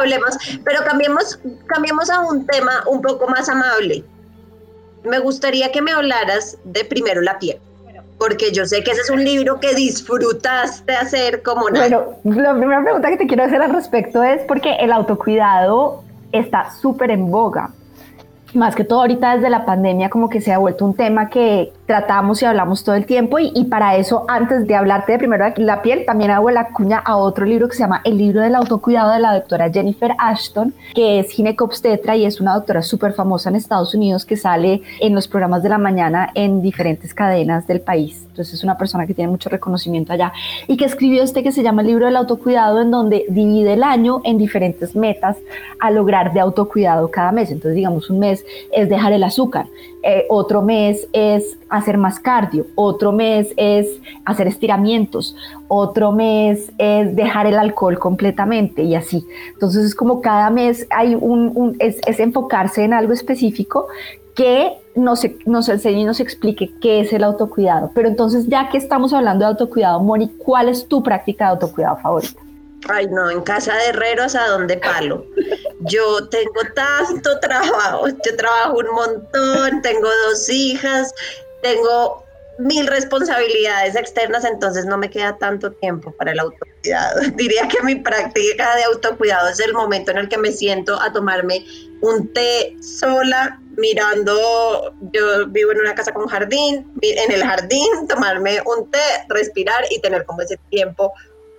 hablemos, 0.00 0.36
pero 0.64 0.80
cambiemos, 0.84 1.38
cambiemos 1.66 2.10
a 2.10 2.20
un 2.20 2.44
tema 2.46 2.72
un 2.90 3.00
poco 3.00 3.28
más 3.28 3.48
amable. 3.48 4.04
Me 5.04 5.18
gustaría 5.18 5.72
que 5.72 5.82
me 5.82 5.92
hablaras 5.92 6.58
de 6.64 6.84
primero 6.84 7.20
la 7.20 7.38
piel 7.38 7.58
porque 8.18 8.52
yo 8.52 8.64
sé 8.66 8.84
que 8.84 8.92
ese 8.92 9.00
es 9.00 9.10
un 9.10 9.24
libro 9.24 9.58
que 9.58 9.74
disfrutaste 9.74 10.94
hacer 10.94 11.42
como 11.42 11.68
nada. 11.70 11.88
Bueno, 12.22 12.40
la 12.40 12.54
primera 12.54 12.80
pregunta 12.80 13.10
que 13.10 13.16
te 13.16 13.26
quiero 13.26 13.42
hacer 13.42 13.60
al 13.60 13.72
respecto 13.72 14.22
es 14.22 14.42
porque 14.42 14.76
el 14.76 14.92
autocuidado 14.92 16.04
está 16.30 16.70
súper 16.70 17.10
en 17.10 17.32
boga 17.32 17.70
más 18.54 18.74
que 18.74 18.84
todo 18.84 19.00
ahorita 19.00 19.36
desde 19.36 19.50
la 19.50 19.64
pandemia 19.64 20.10
como 20.10 20.28
que 20.28 20.40
se 20.40 20.52
ha 20.52 20.58
vuelto 20.58 20.84
un 20.84 20.94
tema 20.94 21.28
que 21.28 21.72
tratamos 21.86 22.42
y 22.42 22.44
hablamos 22.44 22.84
todo 22.84 22.94
el 22.94 23.06
tiempo 23.06 23.38
y, 23.38 23.64
para 23.64 23.96
eso 23.96 24.24
antes 24.28 24.66
de 24.66 24.74
hablarte 24.74 25.12
de 25.12 25.18
primero 25.18 25.44
la 25.56 25.82
piel 25.82 26.04
también 26.04 26.30
hago 26.30 26.50
la 26.50 26.68
cuña 26.68 26.98
a 26.98 27.16
otro 27.16 27.44
libro 27.46 27.68
que 27.68 27.74
se 27.74 27.80
llama 27.80 28.00
El 28.04 28.18
libro 28.18 28.40
del 28.40 28.54
autocuidado 28.54 29.12
de 29.12 29.20
la 29.20 29.34
doctora 29.34 29.70
Jennifer 29.70 30.12
Ashton 30.18 30.74
que 30.94 31.20
es 31.20 31.30
ginecobstetra 31.30 32.16
y 32.16 32.24
es 32.24 32.40
una 32.40 32.54
doctora 32.54 32.82
súper 32.82 33.12
famosa 33.12 33.50
en 33.50 33.56
Estados 33.56 33.94
Unidos 33.94 34.24
que 34.24 34.36
sale 34.36 34.82
en 35.00 35.14
los 35.14 35.28
programas 35.28 35.62
de 35.62 35.68
la 35.68 35.78
mañana 35.78 36.30
en 36.34 36.62
diferentes 36.62 37.14
cadenas 37.14 37.66
del 37.66 37.80
país. 37.80 38.26
Entonces 38.28 38.54
es 38.54 38.64
una 38.64 38.78
persona 38.78 39.06
que 39.06 39.14
tiene 39.14 39.30
mucho 39.30 39.50
reconocimiento 39.50 40.12
allá 40.12 40.32
y 40.66 40.76
que 40.76 40.86
escribió 40.86 41.22
este 41.22 41.42
que 41.42 41.52
se 41.52 41.62
llama 41.62 41.82
el 41.82 41.88
libro 41.88 42.06
del 42.06 42.16
autocuidado 42.16 42.80
en 42.80 42.90
donde 42.90 43.26
divide 43.28 43.74
el 43.74 43.82
año 43.82 44.22
en 44.24 44.38
diferentes 44.38 44.96
metas 44.96 45.36
a 45.78 45.90
lograr 45.90 46.32
de 46.32 46.40
autocuidado 46.40 47.10
cada 47.10 47.32
mes. 47.32 47.50
Entonces 47.50 47.76
digamos 47.76 48.08
un 48.08 48.20
mes 48.20 48.41
es 48.72 48.88
dejar 48.88 49.12
el 49.12 49.24
azúcar, 49.24 49.66
eh, 50.02 50.26
otro 50.28 50.62
mes 50.62 51.08
es 51.12 51.56
hacer 51.68 51.96
más 51.96 52.18
cardio, 52.18 52.66
otro 52.74 53.12
mes 53.12 53.52
es 53.56 54.00
hacer 54.24 54.48
estiramientos, 54.48 55.36
otro 55.68 56.10
mes 56.10 56.72
es 56.78 57.14
dejar 57.14 57.46
el 57.46 57.58
alcohol 57.58 57.98
completamente 57.98 58.82
y 58.82 58.94
así. 58.94 59.24
Entonces 59.52 59.84
es 59.84 59.94
como 59.94 60.20
cada 60.20 60.50
mes 60.50 60.86
hay 60.90 61.14
un, 61.14 61.76
es, 61.78 62.00
enfocarse 62.18 62.84
en 62.84 62.94
algo 62.94 63.12
específico 63.12 63.86
que 64.34 64.72
nos, 64.96 65.24
nos 65.46 65.68
enseñe 65.68 66.00
y 66.00 66.04
nos 66.04 66.20
explique 66.20 66.70
qué 66.80 67.00
es 67.00 67.12
el 67.12 67.22
autocuidado. 67.22 67.90
Pero 67.94 68.08
entonces, 68.08 68.46
ya 68.48 68.70
que 68.70 68.78
estamos 68.78 69.12
hablando 69.12 69.44
de 69.44 69.50
autocuidado, 69.50 70.00
Moni, 70.00 70.30
¿cuál 70.38 70.68
es 70.68 70.88
tu 70.88 71.02
práctica 71.02 71.44
de 71.44 71.50
autocuidado 71.52 71.98
favorita? 71.98 72.40
Ay, 72.88 73.06
no, 73.08 73.30
en 73.30 73.42
casa 73.42 73.74
de 73.76 73.88
herreros 73.88 74.34
a 74.34 74.48
donde 74.48 74.76
palo. 74.76 75.24
Yo 75.80 76.28
tengo 76.28 76.60
tanto 76.74 77.38
trabajo, 77.40 78.08
yo 78.08 78.36
trabajo 78.36 78.78
un 78.78 78.94
montón, 78.94 79.82
tengo 79.82 80.08
dos 80.28 80.48
hijas, 80.48 81.14
tengo 81.62 82.24
mil 82.58 82.86
responsabilidades 82.86 83.96
externas, 83.96 84.44
entonces 84.44 84.84
no 84.84 84.98
me 84.98 85.10
queda 85.10 85.36
tanto 85.38 85.72
tiempo 85.72 86.12
para 86.12 86.32
el 86.32 86.40
autocuidado. 86.40 87.20
Diría 87.34 87.66
que 87.68 87.82
mi 87.82 87.96
práctica 87.96 88.76
de 88.76 88.84
autocuidado 88.84 89.48
es 89.48 89.60
el 89.60 89.72
momento 89.72 90.10
en 90.10 90.18
el 90.18 90.28
que 90.28 90.38
me 90.38 90.52
siento 90.52 91.00
a 91.00 91.12
tomarme 91.12 91.64
un 92.02 92.32
té 92.32 92.76
sola, 92.80 93.58
mirando, 93.76 94.92
yo 95.12 95.46
vivo 95.48 95.72
en 95.72 95.80
una 95.80 95.94
casa 95.94 96.12
con 96.12 96.26
jardín, 96.26 96.86
en 97.00 97.32
el 97.32 97.42
jardín, 97.42 98.06
tomarme 98.08 98.60
un 98.66 98.90
té, 98.90 98.98
respirar 99.28 99.84
y 99.90 100.00
tener 100.00 100.24
como 100.26 100.42
ese 100.42 100.58
tiempo 100.68 101.12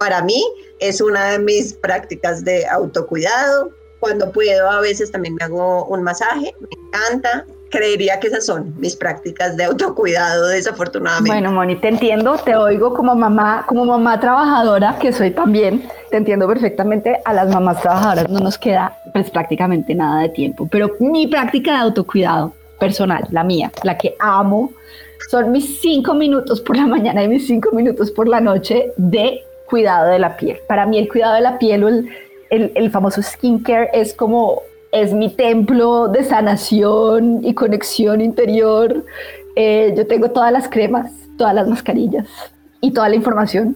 para 0.04 0.22
mí 0.22 0.44
es 0.80 1.00
una 1.00 1.32
de 1.32 1.40
mis 1.40 1.74
prácticas 1.76 2.44
de 2.44 2.68
autocuidado. 2.68 3.72
Cuando 4.02 4.34
puedo, 4.34 4.70
a 4.70 4.82
veces 4.82 5.10
también 5.14 5.36
me 5.36 5.46
hago 5.46 5.86
un 5.86 6.04
masaje, 6.04 6.54
me 6.60 6.68
encanta. 6.88 7.46
Creería 7.72 8.20
que 8.20 8.28
esas 8.28 8.46
son 8.46 8.78
mis 8.82 8.98
prácticas 8.98 9.56
de 9.56 9.64
autocuidado, 9.64 10.48
desafortunadamente. 10.48 11.32
Bueno, 11.32 11.54
Moni, 11.54 11.78
te 11.78 11.88
entiendo, 11.88 12.36
te 12.38 12.54
oigo 12.54 12.94
como 12.94 13.16
mamá, 13.16 13.64
como 13.66 13.86
mamá 13.86 14.20
trabajadora, 14.20 14.98
que 15.00 15.14
soy 15.14 15.32
también, 15.32 15.88
te 16.12 16.18
entiendo 16.18 16.50
perfectamente. 16.50 17.22
A 17.24 17.34
las 17.34 17.48
mamás 17.48 17.82
trabajadoras 17.82 18.30
no 18.30 18.42
nos 18.42 18.58
queda 18.58 18.98
pues, 19.14 19.32
prácticamente 19.32 19.96
nada 19.96 20.24
de 20.24 20.30
tiempo, 20.30 20.68
pero 20.70 20.92
mi 21.00 21.28
práctica 21.28 21.72
de 21.72 21.78
autocuidado 21.78 22.54
personal, 22.78 23.26
la 23.32 23.46
mía, 23.46 23.72
la 23.84 23.98
que 23.98 24.18
amo, 24.20 24.74
son 25.30 25.54
mis 25.54 25.80
cinco 25.80 26.14
minutos 26.14 26.60
por 26.60 26.76
la 26.76 26.88
mañana 26.88 27.24
y 27.24 27.30
mis 27.30 27.48
cinco 27.48 27.70
minutos 27.72 28.12
por 28.12 28.28
la 28.28 28.42
noche 28.42 28.92
de 28.98 29.46
cuidado 29.74 30.08
de 30.08 30.20
la 30.20 30.38
piel. 30.38 30.60
Para 30.68 30.86
mí 30.86 31.00
el 31.00 31.10
cuidado 31.10 31.34
de 31.34 31.42
la 31.42 31.58
piel 31.58 31.84
o 31.84 31.88
el, 31.88 32.12
el, 32.52 32.92
famoso 32.92 33.24
skincare 33.24 33.90
es 33.92 34.14
como, 34.14 34.62
es 34.92 35.14
mi 35.14 35.30
templo 35.30 36.10
de 36.10 36.24
sanación 36.24 37.40
y 37.44 37.56
conexión 37.56 38.22
interior. 38.22 39.04
Eh, 39.56 39.92
yo 39.98 40.06
tengo 40.06 40.30
todas 40.30 40.52
las 40.52 40.70
cremas, 40.70 41.12
todas 41.40 41.56
las 41.56 41.68
mascarillas 41.68 42.28
y 42.82 42.92
toda 42.92 43.10
la 43.10 43.16
información. 43.16 43.76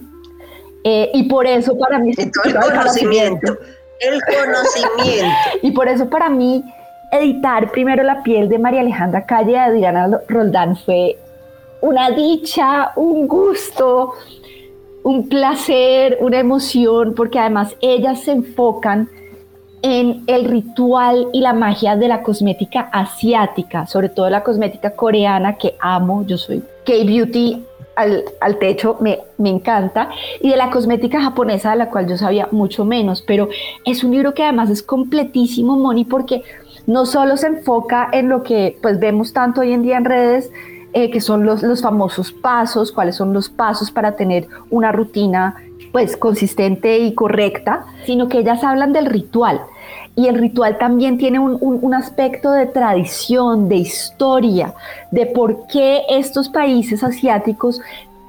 Eh, 0.84 1.10
y 1.14 1.24
por 1.24 1.48
eso 1.48 1.76
para 1.76 1.98
mí... 1.98 2.12
el 2.16 2.30
conocimiento. 2.54 3.58
El 3.98 4.20
conocimiento. 4.22 5.36
y 5.62 5.72
por 5.72 5.88
eso 5.88 6.08
para 6.08 6.28
mí 6.28 6.62
editar 7.10 7.72
primero 7.72 8.04
la 8.04 8.22
piel 8.22 8.48
de 8.48 8.60
María 8.60 8.82
Alejandra 8.82 9.26
Calle 9.26 9.50
de 9.50 9.58
Adriana 9.58 10.20
Roldán 10.28 10.76
fue 10.76 11.18
una 11.80 12.10
dicha, 12.10 12.92
un 12.96 13.26
gusto, 13.26 14.14
un 15.02 15.28
placer, 15.28 16.18
una 16.20 16.38
emoción, 16.38 17.14
porque 17.14 17.38
además 17.38 17.74
ellas 17.80 18.20
se 18.20 18.32
enfocan 18.32 19.08
en 19.82 20.24
el 20.26 20.44
ritual 20.44 21.28
y 21.32 21.40
la 21.40 21.52
magia 21.52 21.96
de 21.96 22.08
la 22.08 22.22
cosmética 22.22 22.88
asiática, 22.92 23.86
sobre 23.86 24.08
todo 24.08 24.28
la 24.28 24.42
cosmética 24.42 24.90
coreana 24.90 25.56
que 25.56 25.74
amo, 25.80 26.24
yo 26.26 26.36
soy 26.36 26.62
K-Beauty 26.84 27.64
al, 27.94 28.24
al, 28.40 28.58
techo, 28.58 28.96
me, 29.00 29.20
me 29.38 29.50
encanta, 29.50 30.10
y 30.40 30.50
de 30.50 30.56
la 30.56 30.70
cosmética 30.70 31.20
japonesa, 31.20 31.70
de 31.70 31.76
la 31.76 31.90
cual 31.90 32.08
yo 32.08 32.16
sabía 32.16 32.48
mucho 32.50 32.84
menos, 32.84 33.22
pero 33.22 33.48
es 33.84 34.04
un 34.04 34.12
libro 34.12 34.34
que 34.34 34.44
además 34.44 34.70
es 34.70 34.82
completísimo, 34.82 35.76
Moni, 35.76 36.04
porque 36.04 36.42
no 36.86 37.06
solo 37.06 37.36
se 37.36 37.48
enfoca 37.48 38.08
en 38.12 38.28
lo 38.28 38.42
que 38.42 38.78
pues 38.80 38.98
vemos 38.98 39.32
tanto 39.32 39.60
hoy 39.60 39.72
en 39.72 39.82
día 39.82 39.98
en 39.98 40.04
redes, 40.04 40.50
eh, 40.92 41.10
que 41.10 41.20
son 41.20 41.44
los, 41.44 41.62
los 41.62 41.82
famosos 41.82 42.32
pasos, 42.32 42.92
cuáles 42.92 43.16
son 43.16 43.32
los 43.32 43.48
pasos 43.48 43.90
para 43.90 44.16
tener 44.16 44.48
una 44.70 44.92
rutina 44.92 45.56
pues 45.92 46.16
consistente 46.16 46.98
y 46.98 47.14
correcta, 47.14 47.84
sino 48.04 48.28
que 48.28 48.38
ellas 48.38 48.64
hablan 48.64 48.92
del 48.92 49.06
ritual. 49.06 49.60
Y 50.16 50.26
el 50.26 50.36
ritual 50.36 50.78
también 50.78 51.18
tiene 51.18 51.38
un, 51.38 51.56
un, 51.60 51.78
un, 51.80 51.94
aspecto 51.94 52.50
de 52.50 52.66
tradición, 52.66 53.68
de 53.68 53.76
historia, 53.76 54.74
de 55.12 55.26
por 55.26 55.66
qué 55.68 56.02
estos 56.08 56.48
países 56.48 57.04
asiáticos 57.04 57.80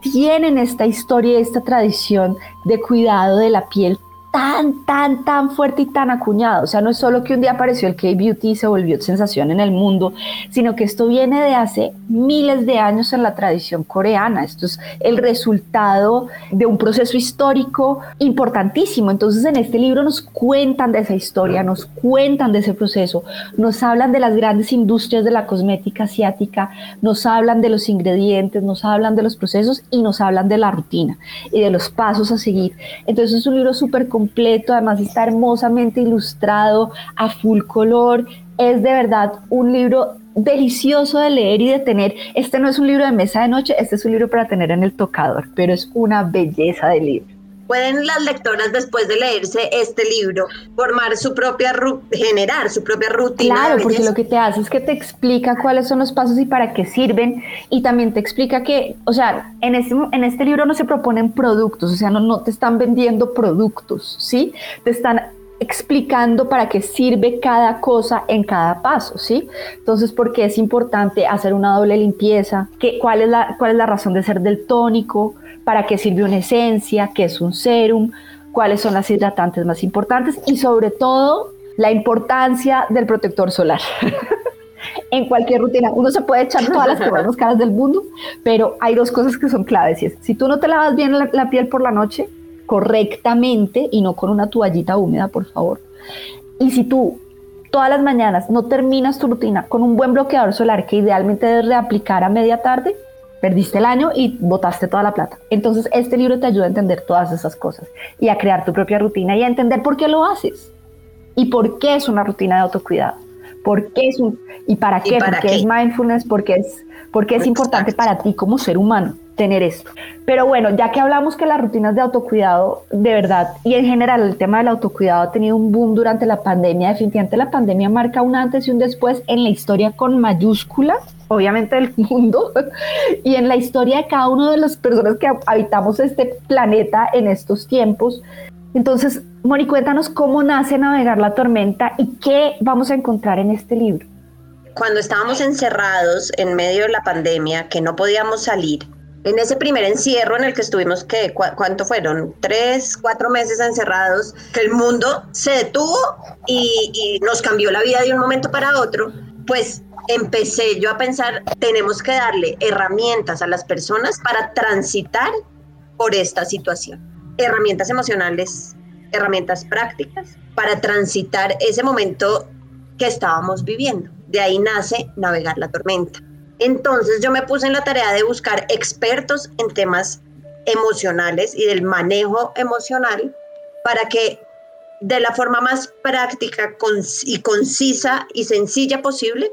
tienen 0.02 0.58
esta 0.58 0.86
historia, 0.86 1.40
esta 1.40 1.62
tradición 1.62 2.38
de 2.66 2.80
cuidado 2.80 3.38
de 3.38 3.50
la 3.50 3.68
piel 3.68 3.98
tan, 4.32 4.86
tan, 4.86 5.26
tan 5.26 5.52
fuerte 5.52 5.84
y 5.84 5.86
tan 5.88 6.12
acuñado. 6.12 6.64
O 6.64 6.68
sea, 6.68 6.82
no 6.82 6.90
es 6.90 6.98
solo 6.98 7.24
que 7.24 7.34
un 7.34 7.42
día 7.42 7.52
apareció 7.52 7.88
el 7.88 7.96
K-Beauty 7.96 8.52
y 8.52 8.56
se 8.56 8.68
volvió 8.68 9.02
sensación 9.02 9.52
en 9.52 9.60
el 9.60 9.72
mundo, 9.72 10.14
sino 10.52 10.76
que 10.76 10.84
esto 10.84 11.08
viene 11.08 11.42
de 11.42 11.56
hace 11.56 11.94
miles 12.08 12.66
de 12.66 12.80
años 12.80 13.14
en 13.14 13.24
la 13.24 13.36
tradición 13.36 13.84
coreana. 13.84 14.44
Esto 14.44 14.66
es 14.66 14.80
el 15.00 15.18
resultado 15.18 16.28
de 16.52 16.66
un 16.66 16.78
proceso 16.78 17.18
histórico 17.18 18.02
importantísimo. 18.20 19.10
Entonces, 19.10 19.46
en 19.46 19.56
este 19.56 19.80
libro 19.80 20.04
nos 20.04 20.22
cuentan 20.22 20.92
de 20.92 21.00
esa 21.00 21.16
historia, 21.16 21.64
nos 21.64 21.86
cuentan 21.86 22.52
de 22.52 22.60
ese 22.60 22.74
proceso, 22.74 23.24
nos 23.58 23.82
hablan 23.82 24.12
de 24.12 24.20
las 24.20 24.36
grandes 24.36 24.72
industrias 24.72 25.24
de 25.24 25.32
la 25.32 25.48
cosmética 25.48 26.04
asiática, 26.04 26.72
nos 27.02 27.26
hablan 27.26 27.62
de 27.62 27.70
los 27.70 27.90
ingredientes, 27.90 28.62
nos 28.62 28.86
hablan 28.86 29.16
de 29.16 29.24
los 29.24 29.36
procesos 29.36 29.84
y 29.90 30.02
nos 30.02 30.22
hablan 30.22 30.50
de 30.50 30.58
la 30.58 30.72
rutina 30.72 31.18
y 31.52 31.62
de 31.62 31.72
los 31.72 31.90
pasos 31.90 32.32
a 32.32 32.38
seguir. 32.38 32.74
Entonces, 33.08 33.40
es 33.40 33.48
un 33.48 33.56
libro 33.56 33.74
súper 33.74 34.08
completo, 34.20 34.74
además 34.74 35.00
está 35.00 35.24
hermosamente 35.24 36.02
ilustrado 36.02 36.92
a 37.16 37.30
full 37.30 37.62
color. 37.62 38.28
Es 38.58 38.84
de 38.84 38.92
verdad 38.92 39.32
un 39.50 39.72
libro 39.72 40.18
delicioso 40.36 41.20
de 41.20 41.30
leer 41.30 41.62
y 41.62 41.70
de 41.70 41.80
tener. 41.80 42.16
Este 42.36 42.60
no 42.60 42.68
es 42.68 42.80
un 42.80 42.88
libro 42.88 43.06
de 43.06 43.14
mesa 43.14 43.44
de 43.44 43.48
noche, 43.48 43.76
este 43.80 43.96
es 43.96 44.04
un 44.04 44.12
libro 44.12 44.30
para 44.30 44.46
tener 44.46 44.72
en 44.72 44.84
el 44.84 44.92
tocador, 44.92 45.48
pero 45.56 45.72
es 45.72 45.90
una 45.94 46.24
belleza 46.24 46.90
de 46.90 47.00
libro 47.00 47.39
pueden 47.70 48.08
las 48.08 48.24
lectoras 48.24 48.72
después 48.74 49.08
de 49.08 49.16
leerse 49.18 49.70
este 49.72 50.04
libro 50.04 50.48
formar 50.76 51.16
su 51.16 51.36
propia 51.36 51.72
generar 52.12 52.72
su 52.72 52.84
propia 52.84 53.10
rutina. 53.10 53.54
Claro, 53.54 53.84
porque 53.84 54.04
lo 54.04 54.16
que 54.16 54.24
te 54.24 54.38
hace 54.40 54.60
es 54.60 54.72
que 54.72 54.80
te 54.80 54.92
explica 54.92 55.56
cuáles 55.62 55.88
son 55.88 56.00
los 56.00 56.12
pasos 56.12 56.40
y 56.40 56.48
para 56.48 56.74
qué 56.74 56.88
sirven 56.88 57.44
y 57.70 57.84
también 57.84 58.12
te 58.12 58.20
explica 58.20 58.64
que, 58.64 58.96
o 59.06 59.14
sea, 59.14 59.54
en 59.62 59.76
este, 59.76 59.94
en 60.12 60.24
este 60.24 60.46
libro 60.46 60.66
no 60.66 60.74
se 60.74 60.84
proponen 60.84 61.32
productos, 61.32 61.94
o 61.94 61.96
sea, 61.96 62.10
no, 62.10 62.20
no 62.20 62.42
te 62.42 62.50
están 62.50 62.80
vendiendo 62.80 63.36
productos, 63.36 64.18
¿sí? 64.20 64.52
Te 64.84 64.90
están 64.90 65.22
explicando 65.60 66.50
para 66.50 66.70
qué 66.70 66.82
sirve 66.82 67.40
cada 67.40 67.82
cosa 67.82 68.24
en 68.28 68.44
cada 68.44 68.82
paso, 68.82 69.20
¿sí? 69.20 69.48
Entonces, 69.78 70.12
¿por 70.12 70.34
qué 70.34 70.46
es 70.46 70.58
importante 70.58 71.28
hacer 71.28 71.54
una 71.54 71.78
doble 71.78 71.98
limpieza? 71.98 72.68
¿Qué, 72.80 72.98
cuál, 72.98 73.22
es 73.22 73.30
la, 73.30 73.56
¿Cuál 73.60 73.72
es 73.72 73.78
la 73.78 73.86
razón 73.86 74.14
de 74.14 74.24
ser 74.24 74.42
del 74.42 74.66
tónico? 74.66 75.36
Para 75.70 75.86
qué 75.86 76.00
sirve 76.00 76.24
una 76.24 76.38
esencia, 76.38 77.12
qué 77.14 77.26
es 77.26 77.40
un 77.42 77.54
serum, 77.54 78.10
cuáles 78.52 78.82
son 78.82 78.96
las 78.96 79.08
hidratantes 79.12 79.64
más 79.68 79.84
importantes 79.84 80.40
y 80.48 80.58
sobre 80.58 80.90
todo 80.90 81.52
la 81.78 81.92
importancia 81.92 82.88
del 82.90 83.06
protector 83.06 83.52
solar. 83.52 83.80
en 85.12 85.28
cualquier 85.28 85.62
rutina. 85.62 85.92
Uno 85.94 86.10
se 86.10 86.22
puede 86.22 86.42
echar 86.42 86.66
todas 86.66 86.88
las 86.88 87.00
cremas 87.00 87.36
caras 87.36 87.60
del 87.60 87.70
mundo, 87.70 88.02
pero 88.42 88.78
hay 88.80 88.96
dos 88.96 89.12
cosas 89.12 89.38
que 89.38 89.48
son 89.48 89.64
claves. 89.64 90.02
Y 90.02 90.08
es, 90.08 90.16
si 90.22 90.34
tú 90.34 90.48
no 90.48 90.58
te 90.58 90.68
lavas 90.68 90.96
bien 90.96 91.12
la, 91.12 91.50
piel 91.52 91.68
por 91.68 91.84
la 91.84 91.92
noche, 91.92 92.28
correctamente 92.66 93.90
y 93.92 94.02
no 94.02 94.16
con 94.16 94.32
una 94.32 94.50
toallita 94.50 94.98
húmeda, 94.98 95.28
por 95.28 95.46
favor. 95.46 95.82
Y 96.60 96.72
si 96.72 96.84
tú 96.84 97.20
todas 97.70 97.92
las 97.92 98.02
mañanas 98.02 98.50
no 98.50 98.66
terminas 98.66 99.20
tu 99.20 99.28
rutina 99.28 99.68
con 99.68 99.84
un 99.84 99.96
buen 99.96 100.14
bloqueador 100.14 100.52
solar 100.52 100.88
que 100.88 100.96
idealmente 100.96 101.46
debes 101.46 101.68
reaplicar 101.68 102.24
a 102.24 102.30
media 102.30 102.64
tarde, 102.64 102.96
perdiste 103.42 103.78
el 103.78 103.86
año 103.86 104.12
y 104.14 104.38
botaste 104.40 104.88
toda 104.88 105.04
la 105.04 105.14
plata. 105.14 105.38
Entonces, 105.50 105.90
este 105.92 106.18
libro 106.18 106.40
te 106.40 106.48
ayuda 106.48 106.66
a 106.66 106.68
entender 106.68 107.02
todas 107.02 107.32
esas 107.32 107.56
cosas 107.56 107.88
y 108.20 108.30
a 108.30 108.38
crear 108.38 108.66
tu 108.66 108.74
propia 108.74 109.00
rutina 109.00 109.36
y 109.38 109.44
a 109.44 109.48
entender 109.48 109.82
por 109.82 109.98
qué 109.98 110.08
lo 110.08 110.26
haces 110.26 110.72
y 111.36 111.46
por 111.46 111.80
qué 111.80 111.96
es 111.96 112.10
una 112.10 112.24
rutina 112.24 112.56
de 112.56 112.62
autocuidado. 112.62 113.16
¿Por 113.64 113.92
qué 113.94 114.08
es 114.08 114.20
un, 114.20 114.40
y 114.68 114.76
para 114.76 115.02
qué? 115.02 115.20
porque 115.24 115.56
es 115.56 115.66
mindfulness, 115.66 116.26
porque 116.26 116.54
es, 116.56 116.84
porque 117.12 117.36
es 117.36 117.46
importante 117.46 117.92
para 117.94 118.18
ti 118.18 118.34
como 118.34 118.58
ser 118.58 118.78
humano 118.78 119.16
tener 119.36 119.64
esto. 119.64 119.92
Pero 120.26 120.46
bueno, 120.46 120.76
ya 120.76 120.92
que 120.92 121.00
hablamos 121.00 121.38
que 121.38 121.46
las 121.46 121.62
rutinas 121.62 121.96
de 121.96 122.02
autocuidado, 122.02 122.84
de 122.92 123.14
verdad, 123.14 123.54
y 123.64 123.74
en 123.76 123.86
general 123.86 124.22
el 124.22 124.36
tema 124.38 124.58
del 124.58 124.68
autocuidado 124.68 125.24
ha 125.24 125.32
tenido 125.32 125.56
un 125.56 125.72
boom 125.72 125.96
durante 125.96 126.26
la 126.26 126.44
pandemia, 126.44 126.90
definitivamente 126.90 127.38
la 127.38 127.50
pandemia 127.50 127.90
marca 127.90 128.22
un 128.22 128.36
antes 128.36 128.68
y 128.68 128.72
un 128.72 128.80
después 128.80 129.24
en 129.28 129.44
la 129.44 129.50
historia 129.50 129.94
con 129.94 130.20
mayúsculas, 130.20 131.00
obviamente 131.30 131.76
del 131.76 131.94
mundo, 131.98 132.52
y 133.24 133.36
en 133.36 133.48
la 133.48 133.56
historia 133.56 133.98
de 133.98 134.08
cada 134.08 134.28
una 134.28 134.52
de 134.52 134.58
las 134.58 134.76
personas 134.76 135.18
que 135.18 135.32
habitamos 135.46 136.00
este 136.00 136.38
planeta 136.48 137.08
en 137.14 137.28
estos 137.28 137.68
tiempos. 137.68 138.22
Entonces, 138.74 139.22
Moni, 139.44 139.66
cuéntanos 139.66 140.10
cómo 140.10 140.44
nace 140.44 140.78
Navegar 140.78 141.18
la 141.18 141.34
Tormenta 141.34 141.94
y 141.98 142.08
qué 142.18 142.56
vamos 142.60 142.92
a 142.92 142.96
encontrar 142.96 143.40
en 143.40 143.52
este 143.52 143.76
libro. 143.76 144.06
Cuando 144.76 145.00
estábamos 145.00 145.42
encerrados 145.42 146.32
en 146.38 146.56
medio 146.56 146.84
de 146.84 146.90
la 146.90 147.02
pandemia, 147.02 147.68
que 147.70 147.82
no 147.82 147.96
podíamos 147.96 148.44
salir, 148.44 148.86
en 149.24 149.38
ese 149.38 149.56
primer 149.56 149.84
encierro 149.84 150.38
en 150.38 150.46
el 150.46 150.54
que 150.54 150.62
estuvimos, 150.62 151.04
que 151.04 151.34
¿cuánto 151.34 151.86
fueron? 151.86 152.34
Tres, 152.40 152.96
cuatro 152.96 153.30
meses 153.30 153.60
encerrados, 153.60 154.34
que 154.54 154.62
el 154.62 154.72
mundo 154.72 155.24
se 155.32 155.52
detuvo 155.52 155.98
y 156.48 157.20
nos 157.22 157.42
cambió 157.42 157.70
la 157.72 157.82
vida 157.82 158.02
de 158.02 158.14
un 158.14 158.20
momento 158.20 158.50
para 158.50 158.80
otro, 158.80 159.12
pues 159.50 159.82
empecé 160.10 160.80
yo 160.80 160.92
a 160.92 160.98
pensar, 161.00 161.44
tenemos 161.58 162.04
que 162.04 162.12
darle 162.12 162.56
herramientas 162.60 163.42
a 163.42 163.48
las 163.48 163.66
personas 163.66 164.20
para 164.24 164.54
transitar 164.54 165.32
por 165.98 166.14
esta 166.14 166.46
situación. 166.46 167.02
Herramientas 167.40 167.90
emocionales, 167.90 168.76
herramientas 169.12 169.66
prácticas 169.66 170.38
para 170.54 170.80
transitar 170.80 171.58
ese 171.62 171.82
momento 171.82 172.48
que 173.00 173.08
estábamos 173.08 173.64
viviendo. 173.64 174.12
De 174.28 174.40
ahí 174.40 174.60
nace 174.60 175.10
Navegar 175.16 175.58
la 175.58 175.72
Tormenta. 175.72 176.20
Entonces 176.60 177.20
yo 177.24 177.32
me 177.32 177.42
puse 177.42 177.66
en 177.66 177.74
la 177.74 177.84
tarea 177.84 178.14
de 178.14 178.22
buscar 178.22 178.68
expertos 178.70 179.50
en 179.58 179.74
temas 179.74 180.22
emocionales 180.68 181.56
y 181.56 181.66
del 181.66 181.82
manejo 181.82 182.54
emocional 182.56 183.36
para 183.84 184.08
que 184.10 184.40
de 185.02 185.20
la 185.20 185.34
forma 185.34 185.62
más 185.62 185.94
práctica 186.04 186.76
y 187.24 187.42
concisa 187.42 188.28
y 188.34 188.44
sencilla 188.44 189.02
posible 189.02 189.52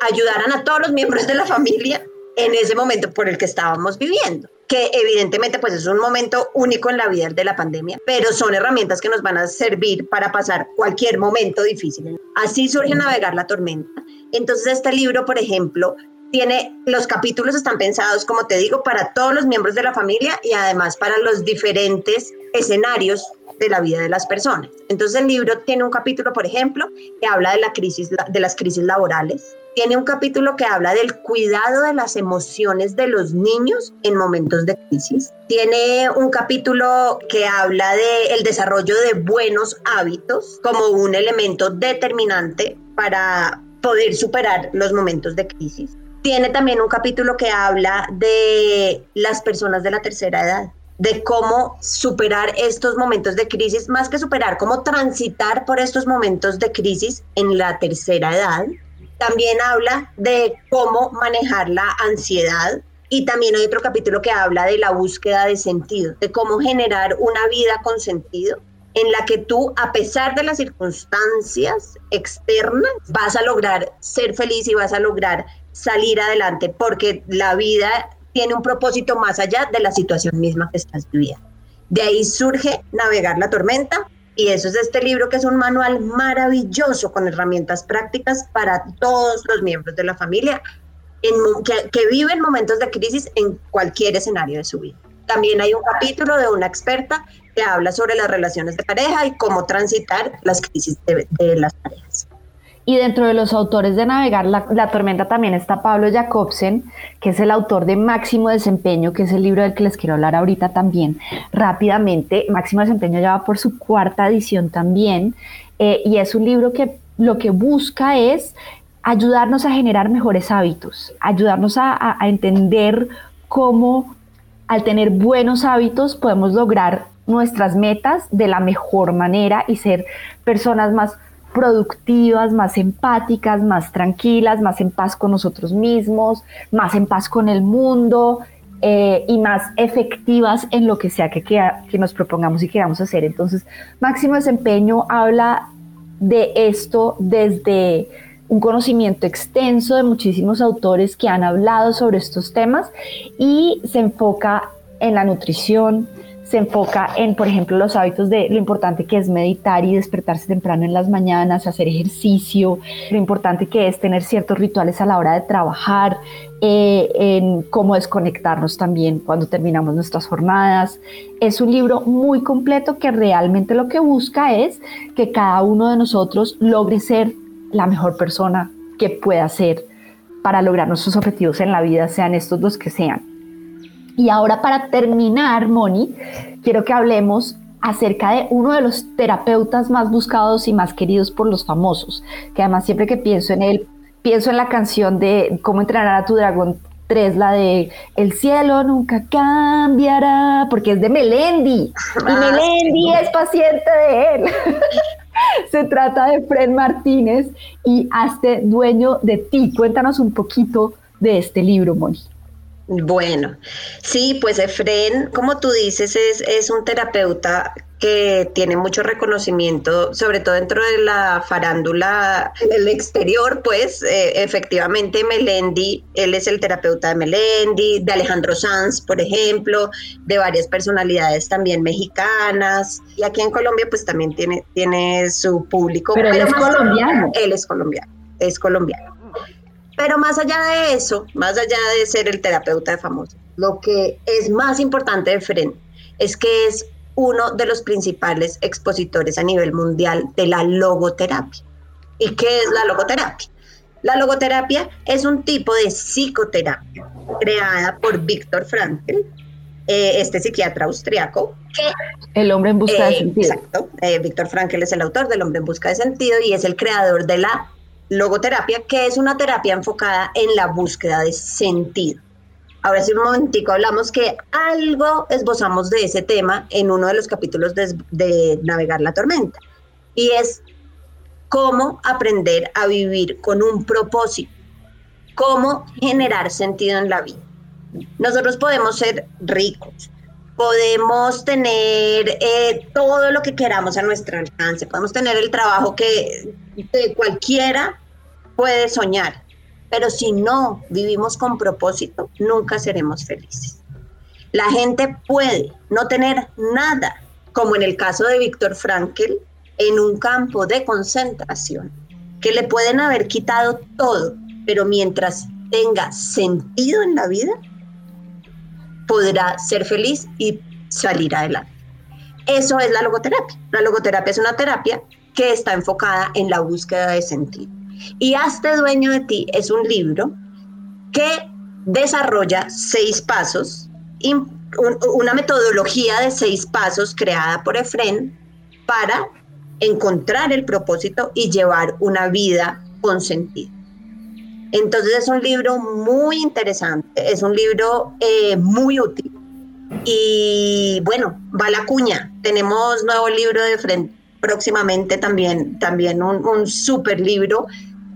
ayudaran 0.00 0.52
a 0.52 0.64
todos 0.64 0.80
los 0.80 0.92
miembros 0.92 1.26
de 1.26 1.34
la 1.34 1.44
familia 1.44 2.04
en 2.36 2.54
ese 2.54 2.74
momento 2.74 3.12
por 3.12 3.28
el 3.28 3.36
que 3.36 3.44
estábamos 3.44 3.98
viviendo 3.98 4.48
que 4.68 4.90
evidentemente 4.92 5.58
pues 5.58 5.72
es 5.72 5.86
un 5.86 5.98
momento 5.98 6.50
único 6.54 6.90
en 6.90 6.98
la 6.98 7.08
vida 7.08 7.30
de 7.30 7.44
la 7.44 7.56
pandemia, 7.56 7.98
pero 8.04 8.32
son 8.32 8.54
herramientas 8.54 9.00
que 9.00 9.08
nos 9.08 9.22
van 9.22 9.38
a 9.38 9.46
servir 9.46 10.08
para 10.08 10.30
pasar 10.30 10.68
cualquier 10.76 11.18
momento 11.18 11.62
difícil. 11.62 12.20
Así 12.36 12.68
surge 12.68 12.94
Navegar 12.94 13.34
la 13.34 13.46
Tormenta. 13.46 14.04
Entonces 14.32 14.74
este 14.74 14.92
libro, 14.92 15.24
por 15.24 15.38
ejemplo, 15.38 15.96
tiene, 16.30 16.78
los 16.84 17.06
capítulos 17.06 17.54
están 17.54 17.78
pensados, 17.78 18.26
como 18.26 18.46
te 18.46 18.58
digo, 18.58 18.82
para 18.82 19.14
todos 19.14 19.32
los 19.32 19.46
miembros 19.46 19.74
de 19.74 19.82
la 19.82 19.94
familia 19.94 20.38
y 20.42 20.52
además 20.52 20.98
para 20.98 21.16
los 21.18 21.42
diferentes 21.46 22.34
escenarios 22.52 23.24
de 23.58 23.68
la 23.68 23.80
vida 23.80 24.00
de 24.00 24.08
las 24.08 24.26
personas. 24.26 24.70
Entonces 24.88 25.20
el 25.20 25.26
libro 25.26 25.58
tiene 25.60 25.84
un 25.84 25.90
capítulo, 25.90 26.32
por 26.32 26.46
ejemplo, 26.46 26.88
que 27.20 27.26
habla 27.26 27.52
de, 27.52 27.60
la 27.60 27.72
crisis, 27.72 28.10
de 28.10 28.40
las 28.40 28.56
crisis 28.56 28.82
laborales, 28.82 29.56
tiene 29.78 29.96
un 29.96 30.02
capítulo 30.02 30.56
que 30.56 30.64
habla 30.64 30.92
del 30.92 31.14
cuidado 31.20 31.82
de 31.82 31.94
las 31.94 32.16
emociones 32.16 32.96
de 32.96 33.06
los 33.06 33.32
niños 33.32 33.94
en 34.02 34.16
momentos 34.16 34.66
de 34.66 34.76
crisis. 34.88 35.32
Tiene 35.46 36.10
un 36.10 36.30
capítulo 36.30 37.20
que 37.28 37.46
habla 37.46 37.94
del 37.94 38.42
desarrollo 38.42 38.96
de 39.02 39.20
buenos 39.20 39.76
hábitos 39.84 40.58
como 40.64 40.88
un 40.88 41.14
elemento 41.14 41.70
determinante 41.70 42.76
para 42.96 43.62
poder 43.80 44.16
superar 44.16 44.68
los 44.72 44.92
momentos 44.92 45.36
de 45.36 45.46
crisis. 45.46 45.96
Tiene 46.22 46.48
también 46.50 46.80
un 46.80 46.88
capítulo 46.88 47.36
que 47.36 47.48
habla 47.48 48.08
de 48.14 49.06
las 49.14 49.42
personas 49.42 49.84
de 49.84 49.92
la 49.92 50.02
tercera 50.02 50.42
edad, 50.42 50.72
de 50.98 51.22
cómo 51.22 51.78
superar 51.80 52.52
estos 52.56 52.96
momentos 52.96 53.36
de 53.36 53.48
crisis, 53.48 53.88
más 53.88 54.08
que 54.08 54.18
superar, 54.18 54.58
cómo 54.58 54.82
transitar 54.82 55.64
por 55.64 55.80
estos 55.80 56.06
momentos 56.06 56.58
de 56.58 56.72
crisis 56.72 57.22
en 57.36 57.56
la 57.56 57.78
tercera 57.78 58.36
edad. 58.36 58.66
También 59.18 59.58
habla 59.60 60.12
de 60.16 60.54
cómo 60.70 61.10
manejar 61.10 61.68
la 61.68 61.96
ansiedad 62.04 62.80
y 63.08 63.24
también 63.24 63.54
hay 63.54 63.64
otro 63.64 63.80
capítulo 63.80 64.20
que 64.20 64.30
habla 64.30 64.66
de 64.66 64.78
la 64.78 64.90
búsqueda 64.90 65.46
de 65.46 65.56
sentido, 65.56 66.14
de 66.20 66.30
cómo 66.30 66.58
generar 66.58 67.16
una 67.18 67.46
vida 67.48 67.80
con 67.82 67.98
sentido 68.00 68.58
en 68.94 69.10
la 69.12 69.24
que 69.24 69.38
tú, 69.38 69.72
a 69.76 69.92
pesar 69.92 70.34
de 70.34 70.42
las 70.42 70.56
circunstancias 70.56 71.94
externas, 72.10 72.90
vas 73.08 73.36
a 73.36 73.42
lograr 73.42 73.92
ser 74.00 74.34
feliz 74.34 74.66
y 74.66 74.74
vas 74.74 74.92
a 74.92 74.98
lograr 74.98 75.46
salir 75.72 76.20
adelante, 76.20 76.68
porque 76.76 77.22
la 77.28 77.54
vida 77.54 78.10
tiene 78.38 78.54
un 78.54 78.62
propósito 78.62 79.16
más 79.16 79.40
allá 79.40 79.68
de 79.72 79.80
la 79.80 79.90
situación 79.90 80.38
misma 80.38 80.70
que 80.70 80.76
estás 80.76 81.10
viviendo. 81.10 81.44
De 81.88 82.02
ahí 82.02 82.24
surge 82.24 82.84
Navegar 82.92 83.36
la 83.36 83.50
Tormenta, 83.50 84.08
y 84.36 84.46
eso 84.46 84.68
es 84.68 84.76
este 84.76 85.02
libro 85.02 85.28
que 85.28 85.38
es 85.38 85.44
un 85.44 85.56
manual 85.56 85.98
maravilloso 85.98 87.10
con 87.10 87.26
herramientas 87.26 87.82
prácticas 87.82 88.44
para 88.52 88.84
todos 89.00 89.42
los 89.48 89.62
miembros 89.62 89.96
de 89.96 90.04
la 90.04 90.14
familia 90.14 90.62
en, 91.22 91.34
que, 91.64 91.90
que 91.90 92.06
viven 92.06 92.40
momentos 92.40 92.78
de 92.78 92.88
crisis 92.90 93.28
en 93.34 93.58
cualquier 93.72 94.14
escenario 94.14 94.58
de 94.58 94.64
su 94.64 94.78
vida. 94.78 94.96
También 95.26 95.60
hay 95.60 95.74
un 95.74 95.82
capítulo 95.82 96.36
de 96.36 96.48
una 96.48 96.66
experta 96.66 97.26
que 97.56 97.62
habla 97.62 97.90
sobre 97.90 98.14
las 98.14 98.28
relaciones 98.28 98.76
de 98.76 98.84
pareja 98.84 99.26
y 99.26 99.36
cómo 99.36 99.66
transitar 99.66 100.38
las 100.42 100.60
crisis 100.60 100.96
de, 101.06 101.26
de 101.28 101.56
las 101.56 101.74
parejas. 101.74 102.28
Y 102.88 102.96
dentro 102.96 103.26
de 103.26 103.34
los 103.34 103.52
autores 103.52 103.96
de 103.96 104.06
Navegar 104.06 104.46
la, 104.46 104.90
Tormenta 104.90 105.26
también 105.26 105.52
está 105.52 105.82
Pablo 105.82 106.10
Jacobsen, 106.10 106.84
que 107.20 107.28
es 107.28 107.38
el 107.38 107.50
autor 107.50 107.84
de 107.84 107.96
Máximo 107.96 108.48
Desempeño, 108.48 109.12
que 109.12 109.24
es 109.24 109.32
el 109.32 109.42
libro 109.42 109.60
del 109.60 109.74
que 109.74 109.82
les 109.82 109.98
quiero 109.98 110.14
hablar 110.14 110.34
ahorita 110.34 110.70
también 110.70 111.18
rápidamente. 111.52 112.46
Máximo 112.48 112.80
Desempeño 112.80 113.20
ya 113.20 113.36
va 113.36 113.44
por 113.44 113.58
su 113.58 113.78
cuarta 113.78 114.26
edición 114.26 114.70
también, 114.70 115.34
eh, 115.78 116.00
y 116.02 116.16
es 116.16 116.34
un 116.34 116.46
libro 116.46 116.72
que 116.72 116.96
lo 117.18 117.36
que 117.36 117.50
busca 117.50 118.16
es 118.16 118.56
ayudarnos 119.02 119.66
a 119.66 119.70
generar 119.70 120.08
mejores 120.08 120.50
hábitos, 120.50 121.12
ayudarnos 121.20 121.76
a 121.76 122.16
entender 122.22 123.08
cómo 123.48 124.14
al 124.66 124.82
tener 124.82 125.10
buenos 125.10 125.66
hábitos 125.66 126.16
podemos 126.16 126.54
lograr 126.54 127.04
nuestras 127.26 127.76
metas 127.76 128.24
de 128.30 128.48
la 128.48 128.60
mejor 128.60 129.12
manera 129.12 129.64
y 129.68 129.76
ser 129.76 130.06
personas 130.42 130.94
más 130.94 131.18
productivas, 131.52 132.52
más 132.52 132.76
empáticas, 132.78 133.62
más 133.62 133.92
tranquilas, 133.92 134.60
más 134.60 134.80
en 134.80 134.90
paz 134.90 135.16
con 135.16 135.30
nosotros 135.30 135.72
mismos, 135.72 136.42
más 136.70 136.94
en 136.94 137.06
paz 137.06 137.28
con 137.28 137.48
el 137.48 137.62
mundo 137.62 138.40
eh, 138.80 139.24
y 139.26 139.38
más 139.38 139.62
efectivas 139.76 140.66
en 140.70 140.86
lo 140.86 140.98
que 140.98 141.10
sea 141.10 141.30
que, 141.30 141.42
que 141.42 141.98
nos 141.98 142.14
propongamos 142.14 142.62
y 142.62 142.68
queramos 142.68 143.00
hacer. 143.00 143.24
Entonces, 143.24 143.66
Máximo 144.00 144.34
Desempeño 144.34 145.04
habla 145.08 145.68
de 146.20 146.52
esto 146.54 147.16
desde 147.18 148.08
un 148.48 148.60
conocimiento 148.60 149.26
extenso 149.26 149.96
de 149.96 150.02
muchísimos 150.02 150.60
autores 150.60 151.16
que 151.16 151.28
han 151.28 151.44
hablado 151.44 151.92
sobre 151.92 152.18
estos 152.18 152.52
temas 152.52 152.90
y 153.38 153.80
se 153.84 154.00
enfoca 154.00 154.70
en 155.00 155.14
la 155.14 155.24
nutrición, 155.24 156.08
se 156.48 156.56
enfoca 156.56 157.10
en, 157.16 157.34
por 157.34 157.46
ejemplo, 157.46 157.76
los 157.76 157.94
hábitos 157.94 158.30
de 158.30 158.48
lo 158.48 158.56
importante 158.56 159.04
que 159.04 159.18
es 159.18 159.28
meditar 159.28 159.84
y 159.84 159.94
despertarse 159.94 160.46
temprano 160.46 160.84
en 160.84 160.94
las 160.94 161.08
mañanas, 161.08 161.66
hacer 161.66 161.88
ejercicio, 161.88 162.78
lo 163.10 163.18
importante 163.18 163.66
que 163.66 163.86
es 163.86 164.00
tener 164.00 164.22
ciertos 164.22 164.58
rituales 164.58 165.00
a 165.02 165.06
la 165.06 165.18
hora 165.18 165.34
de 165.34 165.42
trabajar, 165.42 166.16
eh, 166.62 167.10
en 167.14 167.62
cómo 167.62 167.94
desconectarnos 167.94 168.78
también 168.78 169.18
cuando 169.18 169.46
terminamos 169.46 169.94
nuestras 169.94 170.26
jornadas. 170.26 170.98
Es 171.40 171.60
un 171.60 171.70
libro 171.70 172.00
muy 172.00 172.42
completo 172.42 172.98
que 172.98 173.10
realmente 173.10 173.74
lo 173.74 173.88
que 173.88 173.98
busca 173.98 174.54
es 174.54 174.80
que 175.14 175.30
cada 175.30 175.62
uno 175.62 175.90
de 175.90 175.98
nosotros 175.98 176.56
logre 176.60 176.98
ser 177.00 177.32
la 177.72 177.86
mejor 177.86 178.16
persona 178.16 178.70
que 178.98 179.10
pueda 179.10 179.46
ser 179.50 179.84
para 180.42 180.62
lograr 180.62 180.88
nuestros 180.88 181.14
objetivos 181.14 181.60
en 181.60 181.72
la 181.72 181.82
vida, 181.82 182.08
sean 182.08 182.34
estos 182.34 182.58
los 182.58 182.78
que 182.78 182.88
sean. 182.88 183.27
Y 184.18 184.30
ahora 184.30 184.60
para 184.60 184.88
terminar, 184.88 185.68
Moni, 185.68 186.12
quiero 186.64 186.84
que 186.84 186.92
hablemos 186.92 187.54
acerca 187.80 188.32
de 188.32 188.48
uno 188.50 188.72
de 188.72 188.80
los 188.80 189.04
terapeutas 189.16 189.90
más 189.90 190.10
buscados 190.10 190.66
y 190.66 190.72
más 190.72 190.92
queridos 190.92 191.30
por 191.30 191.46
los 191.46 191.64
famosos, 191.64 192.24
que 192.52 192.62
además 192.62 192.84
siempre 192.84 193.06
que 193.06 193.16
pienso 193.16 193.52
en 193.52 193.62
él, 193.62 193.86
pienso 194.22 194.50
en 194.50 194.56
la 194.56 194.66
canción 194.66 195.20
de 195.20 195.60
Cómo 195.62 195.82
entrenar 195.82 196.20
a 196.20 196.24
tu 196.24 196.34
dragón 196.34 196.80
tres, 197.06 197.36
la 197.36 197.52
de 197.52 197.92
El 198.16 198.32
cielo 198.32 198.82
nunca 198.82 199.22
cambiará, 199.30 200.66
porque 200.68 200.90
es 200.92 201.00
de 201.00 201.10
Melendi. 201.10 201.84
Y 201.84 201.92
ah, 202.26 202.40
Melendi 202.40 203.12
es 203.22 203.30
paciente 203.30 203.88
de 203.88 204.34
él. 204.34 204.50
Se 205.70 205.84
trata 205.84 206.26
de 206.26 206.42
Fred 206.42 206.70
Martínez 206.70 207.46
y 207.84 208.08
Hazte 208.10 208.62
dueño 208.64 209.20
de 209.22 209.36
ti. 209.38 209.72
Cuéntanos 209.76 210.18
un 210.18 210.34
poquito 210.34 210.94
de 211.20 211.38
este 211.38 211.62
libro, 211.62 211.94
Moni. 211.94 212.18
Bueno, 212.88 213.54
sí, 214.02 214.38
pues 214.40 214.58
Efren, 214.58 215.30
como 215.34 215.60
tú 215.60 215.70
dices, 215.70 216.16
es, 216.16 216.40
es 216.40 216.70
un 216.70 216.86
terapeuta 216.86 217.74
que 217.98 218.50
tiene 218.54 218.76
mucho 218.76 219.02
reconocimiento, 219.02 220.14
sobre 220.14 220.40
todo 220.40 220.54
dentro 220.54 220.82
de 220.82 221.02
la 221.02 221.44
farándula 221.46 222.52
del 222.60 222.88
exterior, 222.88 223.60
pues 223.62 224.02
eh, 224.02 224.42
efectivamente 224.42 225.22
Melendi, 225.24 226.02
él 226.14 226.32
es 226.32 226.46
el 226.46 226.60
terapeuta 226.60 227.08
de 227.08 227.16
Melendi, 227.16 228.00
de 228.00 228.12
Alejandro 228.12 228.54
Sanz, 228.54 229.02
por 229.02 229.20
ejemplo, 229.20 229.90
de 230.26 230.38
varias 230.38 230.66
personalidades 230.68 231.48
también 231.48 231.82
mexicanas, 231.82 233.02
y 233.16 233.22
aquí 233.22 233.42
en 233.42 233.50
Colombia 233.50 233.86
pues 233.90 234.04
también 234.04 234.34
tiene, 234.34 234.64
tiene 234.74 235.28
su 235.30 235.64
público. 235.66 236.14
Pero, 236.14 236.30
él 236.30 236.40
es 236.40 236.54
colombiano. 236.54 237.32
Él 237.34 237.52
es 237.52 237.66
colombiano, 237.66 238.12
es 238.38 238.58
colombiano. 238.58 239.17
Pero 239.98 240.16
más 240.16 240.38
allá 240.38 240.62
de 240.62 240.94
eso, 240.94 241.26
más 241.34 241.58
allá 241.58 241.76
de 241.98 242.06
ser 242.06 242.28
el 242.28 242.40
terapeuta 242.40 242.92
de 242.92 242.98
famoso, 242.98 243.36
lo 243.56 243.80
que 243.80 244.20
es 244.26 244.48
más 244.48 244.78
importante 244.78 245.32
de 245.32 245.40
Fren 245.40 245.74
es 246.18 246.36
que 246.36 246.68
es 246.68 246.86
uno 247.16 247.50
de 247.50 247.66
los 247.66 247.82
principales 247.82 248.58
expositores 248.60 249.38
a 249.38 249.42
nivel 249.42 249.72
mundial 249.72 250.22
de 250.36 250.46
la 250.46 250.62
logoterapia. 250.62 251.64
¿Y 252.20 252.36
qué 252.36 252.60
es 252.60 252.70
la 252.72 252.84
logoterapia? 252.84 253.48
La 254.02 254.14
logoterapia 254.14 254.88
es 255.04 255.24
un 255.24 255.42
tipo 255.42 255.74
de 255.74 255.90
psicoterapia 255.90 257.10
creada 257.40 257.98
por 258.00 258.20
Víctor 258.20 258.66
Frankl, 258.66 259.16
eh, 259.88 260.20
este 260.20 260.38
psiquiatra 260.38 260.86
austriaco. 260.86 261.56
el 262.34 262.52
hombre 262.52 262.70
en 262.70 262.78
busca 262.78 263.06
de 263.06 263.14
eh, 263.14 263.18
sentido. 263.18 263.52
Exacto. 263.52 263.88
Eh, 264.00 264.20
Víctor 264.20 264.46
Frankl 264.46 264.80
es 264.80 264.92
el 264.92 265.02
autor 265.02 265.26
del 265.26 265.42
hombre 265.42 265.58
en 265.58 265.64
busca 265.64 265.88
de 265.88 265.96
sentido 265.96 266.38
y 266.44 266.52
es 266.52 266.64
el 266.64 266.76
creador 266.76 267.26
de 267.26 267.38
la 267.38 267.68
logoterapia, 268.08 268.82
que 268.86 269.06
es 269.06 269.18
una 269.18 269.36
terapia 269.36 269.74
enfocada 269.74 270.30
en 270.34 270.54
la 270.56 270.66
búsqueda 270.68 271.20
de 271.20 271.32
sentido. 271.32 272.20
Ahora 272.82 273.02
sí, 273.02 273.12
un 273.12 273.22
momentico, 273.22 273.72
hablamos 273.72 274.12
que 274.12 274.36
algo 274.52 275.26
esbozamos 275.30 275.90
de 275.90 276.04
ese 276.04 276.22
tema 276.22 276.66
en 276.70 276.90
uno 276.90 277.08
de 277.08 277.14
los 277.14 277.26
capítulos 277.26 277.74
de, 277.74 278.60
Navegar 278.62 279.00
la 279.00 279.12
Tormenta, 279.12 279.58
y 280.14 280.30
es 280.30 280.62
cómo 281.48 282.00
aprender 282.04 282.70
a 282.74 282.86
vivir 282.86 283.40
con 283.40 283.62
un 283.62 283.84
propósito, 283.84 284.50
cómo 285.34 285.86
generar 286.00 286.50
sentido 286.50 286.98
en 286.98 287.08
la 287.08 287.22
vida. 287.22 287.38
Nosotros 288.18 288.56
podemos 288.56 288.98
ser 288.98 289.26
ricos, 289.40 290.10
podemos 290.58 291.44
tener 291.44 292.28
eh, 292.40 292.88
todo 292.92 293.30
lo 293.30 293.42
que 293.42 293.54
queramos 293.54 293.96
a 293.96 294.02
nuestro 294.02 294.40
alcance, 294.40 294.88
podemos 294.88 295.12
tener 295.12 295.36
el 295.36 295.52
trabajo 295.52 295.94
que 295.94 296.52
cualquiera 297.16 298.00
puede 298.56 298.88
soñar, 298.88 299.44
pero 299.88 300.10
si 300.10 300.32
no 300.32 300.82
vivimos 300.90 301.36
con 301.36 301.58
propósito, 301.58 302.28
nunca 302.40 302.80
seremos 302.80 303.24
felices. 303.24 303.78
La 304.50 304.64
gente 304.72 305.16
puede 305.28 305.72
no 305.90 306.08
tener 306.08 306.48
nada, 306.56 307.22
como 307.52 307.76
en 307.76 307.84
el 307.84 307.96
caso 307.96 308.24
de 308.24 308.40
Víctor 308.40 308.74
Frankl, 308.74 309.34
en 309.78 310.00
un 310.00 310.18
campo 310.18 310.66
de 310.66 310.84
concentración, 310.84 311.92
que 312.40 312.50
le 312.50 312.64
pueden 312.64 312.98
haber 312.98 313.28
quitado 313.28 313.78
todo, 313.96 314.34
pero 314.66 314.84
mientras 314.84 315.46
tenga 315.70 316.10
sentido 316.10 317.00
en 317.02 317.14
la 317.14 317.28
vida, 317.28 317.52
podrá 319.08 319.58
ser 319.58 319.84
feliz 319.84 320.28
y 320.38 320.60
salir 320.88 321.34
adelante. 321.34 321.72
Eso 322.46 322.78
es 322.78 322.90
la 322.92 323.02
logoterapia. 323.02 323.58
La 323.72 323.80
logoterapia 323.80 324.30
es 324.30 324.38
una 324.38 324.54
terapia 324.54 325.02
que 325.34 325.52
está 325.52 325.72
enfocada 325.72 326.30
en 326.34 326.48
la 326.48 326.60
búsqueda 326.60 327.12
de 327.12 327.22
sentido. 327.22 327.70
Y 328.18 328.34
Hazte 328.34 328.76
dueño 328.76 329.10
de 329.10 329.20
ti 329.20 329.46
es 329.52 329.70
un 329.70 329.82
libro 329.82 330.32
que 331.12 331.28
desarrolla 331.84 332.68
seis 332.70 333.20
pasos, 333.20 333.88
una 335.14 335.34
metodología 335.34 336.20
de 336.20 336.30
seis 336.30 336.66
pasos 336.66 337.14
creada 337.14 337.62
por 337.64 337.76
Efren 337.76 338.38
para 338.86 339.28
encontrar 339.80 340.52
el 340.52 340.64
propósito 340.64 341.32
y 341.34 341.50
llevar 341.50 341.96
una 342.00 342.28
vida 342.28 342.82
con 343.00 343.20
sentido. 343.20 343.77
Entonces 344.72 345.14
es 345.18 345.28
un 345.28 345.40
libro 345.40 345.78
muy 345.78 346.36
interesante, 346.36 347.32
es 347.32 347.42
un 347.42 347.54
libro 347.54 348.14
eh, 348.20 348.56
muy 348.56 349.00
útil. 349.00 349.32
Y 350.04 351.00
bueno, 351.04 351.38
va 351.58 351.70
la 351.70 351.86
cuña. 351.86 352.32
Tenemos 352.42 353.04
nuevo 353.04 353.28
libro 353.28 353.62
de 353.62 353.74
Efren 353.74 354.12
próximamente 354.40 355.16
también, 355.16 355.78
también 355.78 356.22
un, 356.22 356.46
un 356.46 356.66
super 356.66 357.18
libro 357.18 357.66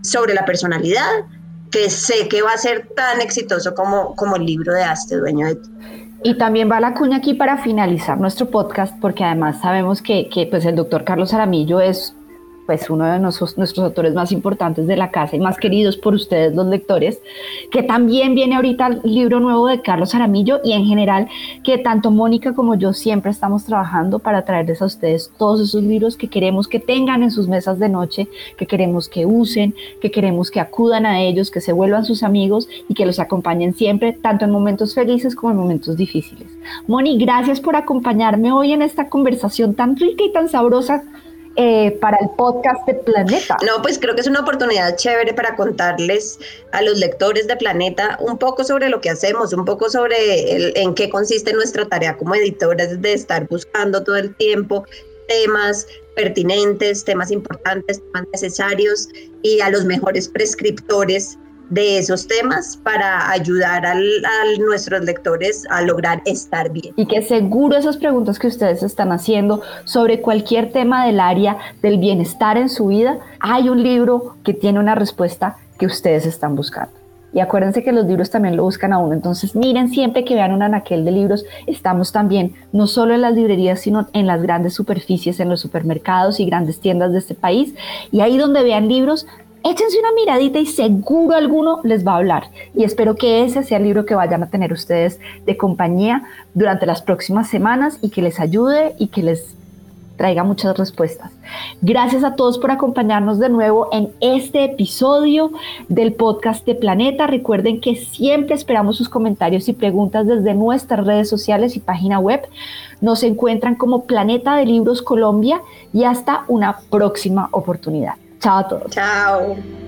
sobre 0.03 0.35
la 0.35 0.45
personalidad, 0.45 1.25
que 1.71 1.89
sé 1.91 2.29
que 2.29 2.43
va 2.43 2.53
a 2.53 2.59
ser 2.59 2.89
tan 2.95 3.21
exitoso 3.21 3.75
como, 3.75 4.15
como 4.15 4.37
el 4.37 4.45
libro 4.45 4.75
de 4.75 4.83
Hazte 4.83 5.17
Dueño 5.17 5.47
de 5.47 5.55
ti. 5.57 5.71
Y 6.25 6.39
también 6.39 6.71
va 6.71 6.79
la 6.79 6.95
cuña 6.95 7.17
aquí 7.17 7.35
para 7.35 7.59
finalizar 7.59 8.21
nuestro 8.21 8.49
podcast, 8.49 8.95
porque 9.01 9.25
además 9.25 9.61
sabemos 9.61 10.03
que, 10.03 10.29
que 10.29 10.47
pues 10.47 10.65
el 10.67 10.77
doctor 10.77 11.03
Carlos 11.05 11.35
Aramillo 11.35 11.81
es 11.81 12.15
pues 12.67 12.89
uno 12.91 13.05
de 13.05 13.19
nuestros, 13.19 13.79
autores 13.79 14.15
más 14.15 14.33
importantes 14.33 14.87
de 14.87 14.97
la 14.97 15.11
casa 15.11 15.37
y 15.37 15.41
más 15.41 15.59
queridos 15.59 15.97
por 15.97 16.15
ustedes 16.15 16.55
los 16.55 16.67
lectores, 16.67 17.21
que 17.71 17.83
también 17.83 18.35
viene 18.35 18.57
ahorita 18.57 18.87
el 18.87 19.01
libro 19.05 19.41
nuevo 19.41 19.67
de 19.67 19.81
Carlos 19.81 20.15
Aramillo 20.15 20.61
y 20.65 20.73
en 20.73 20.85
general 20.85 21.29
que 21.65 21.79
tanto 21.79 22.11
Mónica 22.11 22.55
como 22.55 22.75
yo 22.75 22.93
siempre 22.93 23.31
estamos 23.31 23.65
trabajando 23.65 24.19
para 24.19 24.43
traerles 24.43 24.83
a 24.83 24.87
ustedes 24.87 25.33
todos 25.39 25.61
esos 25.61 25.83
libros 25.83 26.17
que 26.17 26.29
queremos 26.29 26.69
que 26.69 26.79
tengan 26.79 27.23
en 27.23 27.31
sus 27.31 27.49
mesas 27.49 27.79
de 27.79 27.89
noche, 27.89 28.29
que 28.57 28.67
queremos 28.67 29.09
que 29.09 29.27
usen, 29.27 29.75
que 30.01 30.11
queremos 30.11 30.51
que 30.51 30.61
acudan 30.61 31.07
a 31.07 31.21
ellos, 31.21 31.51
que 31.51 31.61
se 31.61 31.73
vuelvan 31.73 32.05
sus 32.05 32.23
amigos 32.23 32.69
y 32.89 32.95
que 32.95 33.07
los 33.07 33.19
acompañen 33.19 33.75
siempre, 33.75 34.13
tanto 34.13 34.45
en 34.45 34.51
momentos 34.51 34.95
felices 34.95 35.35
como 35.35 35.53
en 35.53 35.59
momentos 35.59 35.97
difíciles. 35.97 36.49
Moni, 36.87 37.19
gracias 37.19 37.61
por 37.61 37.77
acompañarme 37.77 38.53
hoy 38.53 38.73
en 38.73 38.83
esta 38.83 39.09
conversación 39.09 39.75
tan 39.75 39.97
rica 39.97 40.25
y 40.25 40.33
tan 40.33 40.49
sabrosa 40.49 41.03
eh, 41.57 41.99
para 42.01 42.19
el 42.19 42.31
podcast 42.37 42.87
de 42.87 42.95
Planeta. 42.95 43.57
No, 43.67 43.83
pues 43.83 43.99
creo 43.99 44.15
que 44.15 44.23
es 44.23 44.27
una 44.27 44.41
oportunidad 44.41 44.97
chévere 44.97 45.35
para 45.35 45.55
contarles 45.57 46.39
a 46.73 46.83
los 46.83 46.99
lectores 46.99 47.47
de 47.47 47.57
Planeta 47.57 48.19
un 48.21 48.39
poco 48.39 48.65
sobre 48.65 48.89
lo 48.89 49.01
que 49.01 49.11
hacemos, 49.11 49.53
un 49.53 49.65
poco 49.65 49.91
sobre 49.91 50.81
en 50.81 50.95
qué 50.95 51.11
consiste 51.11 51.53
nuestra 51.53 51.87
tarea 51.89 52.17
como 52.17 52.35
editores 52.35 53.01
de 53.01 53.13
estar 53.13 53.47
buscando 53.49 54.03
todo 54.03 54.17
el 54.17 54.35
tiempo 54.37 54.85
temas 55.29 55.87
pertinentes, 56.15 57.05
temas 57.05 57.31
importantes, 57.31 58.03
temas 58.03 58.29
necesarios 58.33 59.09
y 59.43 59.61
a 59.61 59.71
los 59.71 59.85
mejores 59.85 60.29
prescriptores 60.29 61.39
de 61.73 61.97
esos 61.97 62.27
temas 62.27 62.77
para 62.77 63.31
ayudar 63.31 63.87
a 63.87 63.95
nuestros 64.59 65.03
lectores 65.05 65.65
a 65.71 65.81
lograr 65.81 66.21
estar 66.27 66.71
bien. 66.71 66.93
Y 66.97 67.07
que 67.07 67.23
seguro 67.23 67.77
esas 67.79 67.97
preguntas 67.97 68.39
que 68.39 68.47
ustedes 68.47 68.83
están 68.83 69.11
haciendo 69.11 69.63
sobre 69.85 70.21
cualquier 70.21 70.71
tema 70.71 71.07
del 71.07 71.19
área 71.19 71.57
del 71.81 71.97
bienestar 71.97 72.59
en 72.59 72.69
su 72.69 72.89
vida, 72.89 73.19
hay 73.41 73.71
un 73.71 73.83
libro 73.83 74.37
que 74.45 74.53
tiene 74.53 74.81
una 74.81 74.95
respuesta 74.95 75.57
que 75.79 75.87
ustedes 75.87 76.27
están 76.27 76.57
buscando. 76.57 76.93
Y 77.33 77.41
acuérdense 77.41 77.83
que 77.83 77.93
los 77.93 78.05
libros 78.05 78.29
también 78.29 78.57
lo 78.57 78.65
buscan 78.65 78.93
a 78.93 78.99
uno. 78.99 79.15
Entonces, 79.15 79.57
miren 79.57 79.89
siempre 79.89 80.27
que 80.27 80.35
vean 80.35 80.53
un 80.53 80.63
anaquel 80.63 81.07
de 81.07 81.13
libros, 81.13 81.47
estamos 81.67 82.13
también 82.13 82.55
no 82.73 82.87
solo 82.87 83.15
en 83.15 83.23
las 83.23 83.33
librerías, 83.33 83.81
sino 83.81 84.09
en 84.13 84.27
las 84.27 84.43
grandes 84.43 84.75
superficies, 84.75 85.41
en 85.41 85.49
los 85.49 85.61
supermercados 85.61 86.39
y 86.39 86.45
grandes 86.45 86.81
tiendas 86.81 87.13
de 87.13 87.19
este 87.19 87.35
país. 87.35 87.75
Y 88.11 88.21
ahí 88.21 88.37
donde 88.37 88.63
vean 88.63 88.87
libros, 88.87 89.27
échense 89.65 89.99
una 89.99 90.13
miradita 90.13 90.59
y 90.59 90.67
seguro 90.67 91.37
alguno 91.37 91.81
les 91.85 92.07
va 92.07 92.13
a 92.13 92.17
hablar. 92.17 92.45
Y 92.75 92.85
espero 92.85 93.15
que 93.15 93.45
ese 93.45 93.63
sea 93.63 93.79
el 93.79 93.85
libro 93.85 94.07
que 94.07 94.15
vayan 94.15 94.43
a 94.43 94.51
tener 94.51 94.73
ustedes 94.73 95.21
de 95.45 95.57
compañía 95.57 96.25
durante 96.55 96.87
las 96.87 97.03
próximas 97.03 97.49
semanas 97.49 97.99
y 98.03 98.11
que 98.11 98.23
les 98.23 98.41
ayude 98.41 98.95
y 98.99 99.09
que 99.09 99.23
les 99.23 99.55
traiga 100.17 100.45
muchas 100.45 100.77
respuestas. 100.77 101.33
Gracias 101.81 102.23
a 102.23 102.37
todos 102.37 102.59
por 102.59 102.71
acompañarnos 102.71 103.39
de 103.39 103.49
nuevo 103.49 103.89
en 103.93 104.13
este 104.21 104.65
episodio 104.65 105.53
del 105.89 106.13
podcast 106.13 106.65
de 106.65 106.75
Planeta. 106.75 107.27
Recuerden 107.27 107.81
que 107.81 107.97
siempre 107.97 108.55
esperamos 108.55 108.97
sus 108.97 109.09
comentarios 109.09 109.69
y 109.69 109.73
preguntas 109.73 110.27
desde 110.27 110.55
nuestras 110.55 111.05
redes 111.07 111.29
sociales 111.29 111.77
y 111.77 111.81
página 111.81 112.19
web. 112.19 112.43
Nos 113.01 113.23
encuentran 113.23 113.75
como 113.75 114.05
Planeta 114.05 114.57
de 114.57 114.67
Libros 114.67 115.03
Colombia 115.03 115.61
y 115.93 116.05
hasta 116.05 116.45
una 116.47 116.79
próxima 116.91 117.49
oportunidad. 117.51 118.22
Chao 118.43 118.59
a 118.59 118.65
todos. 118.65 118.91
Chao. 118.91 119.82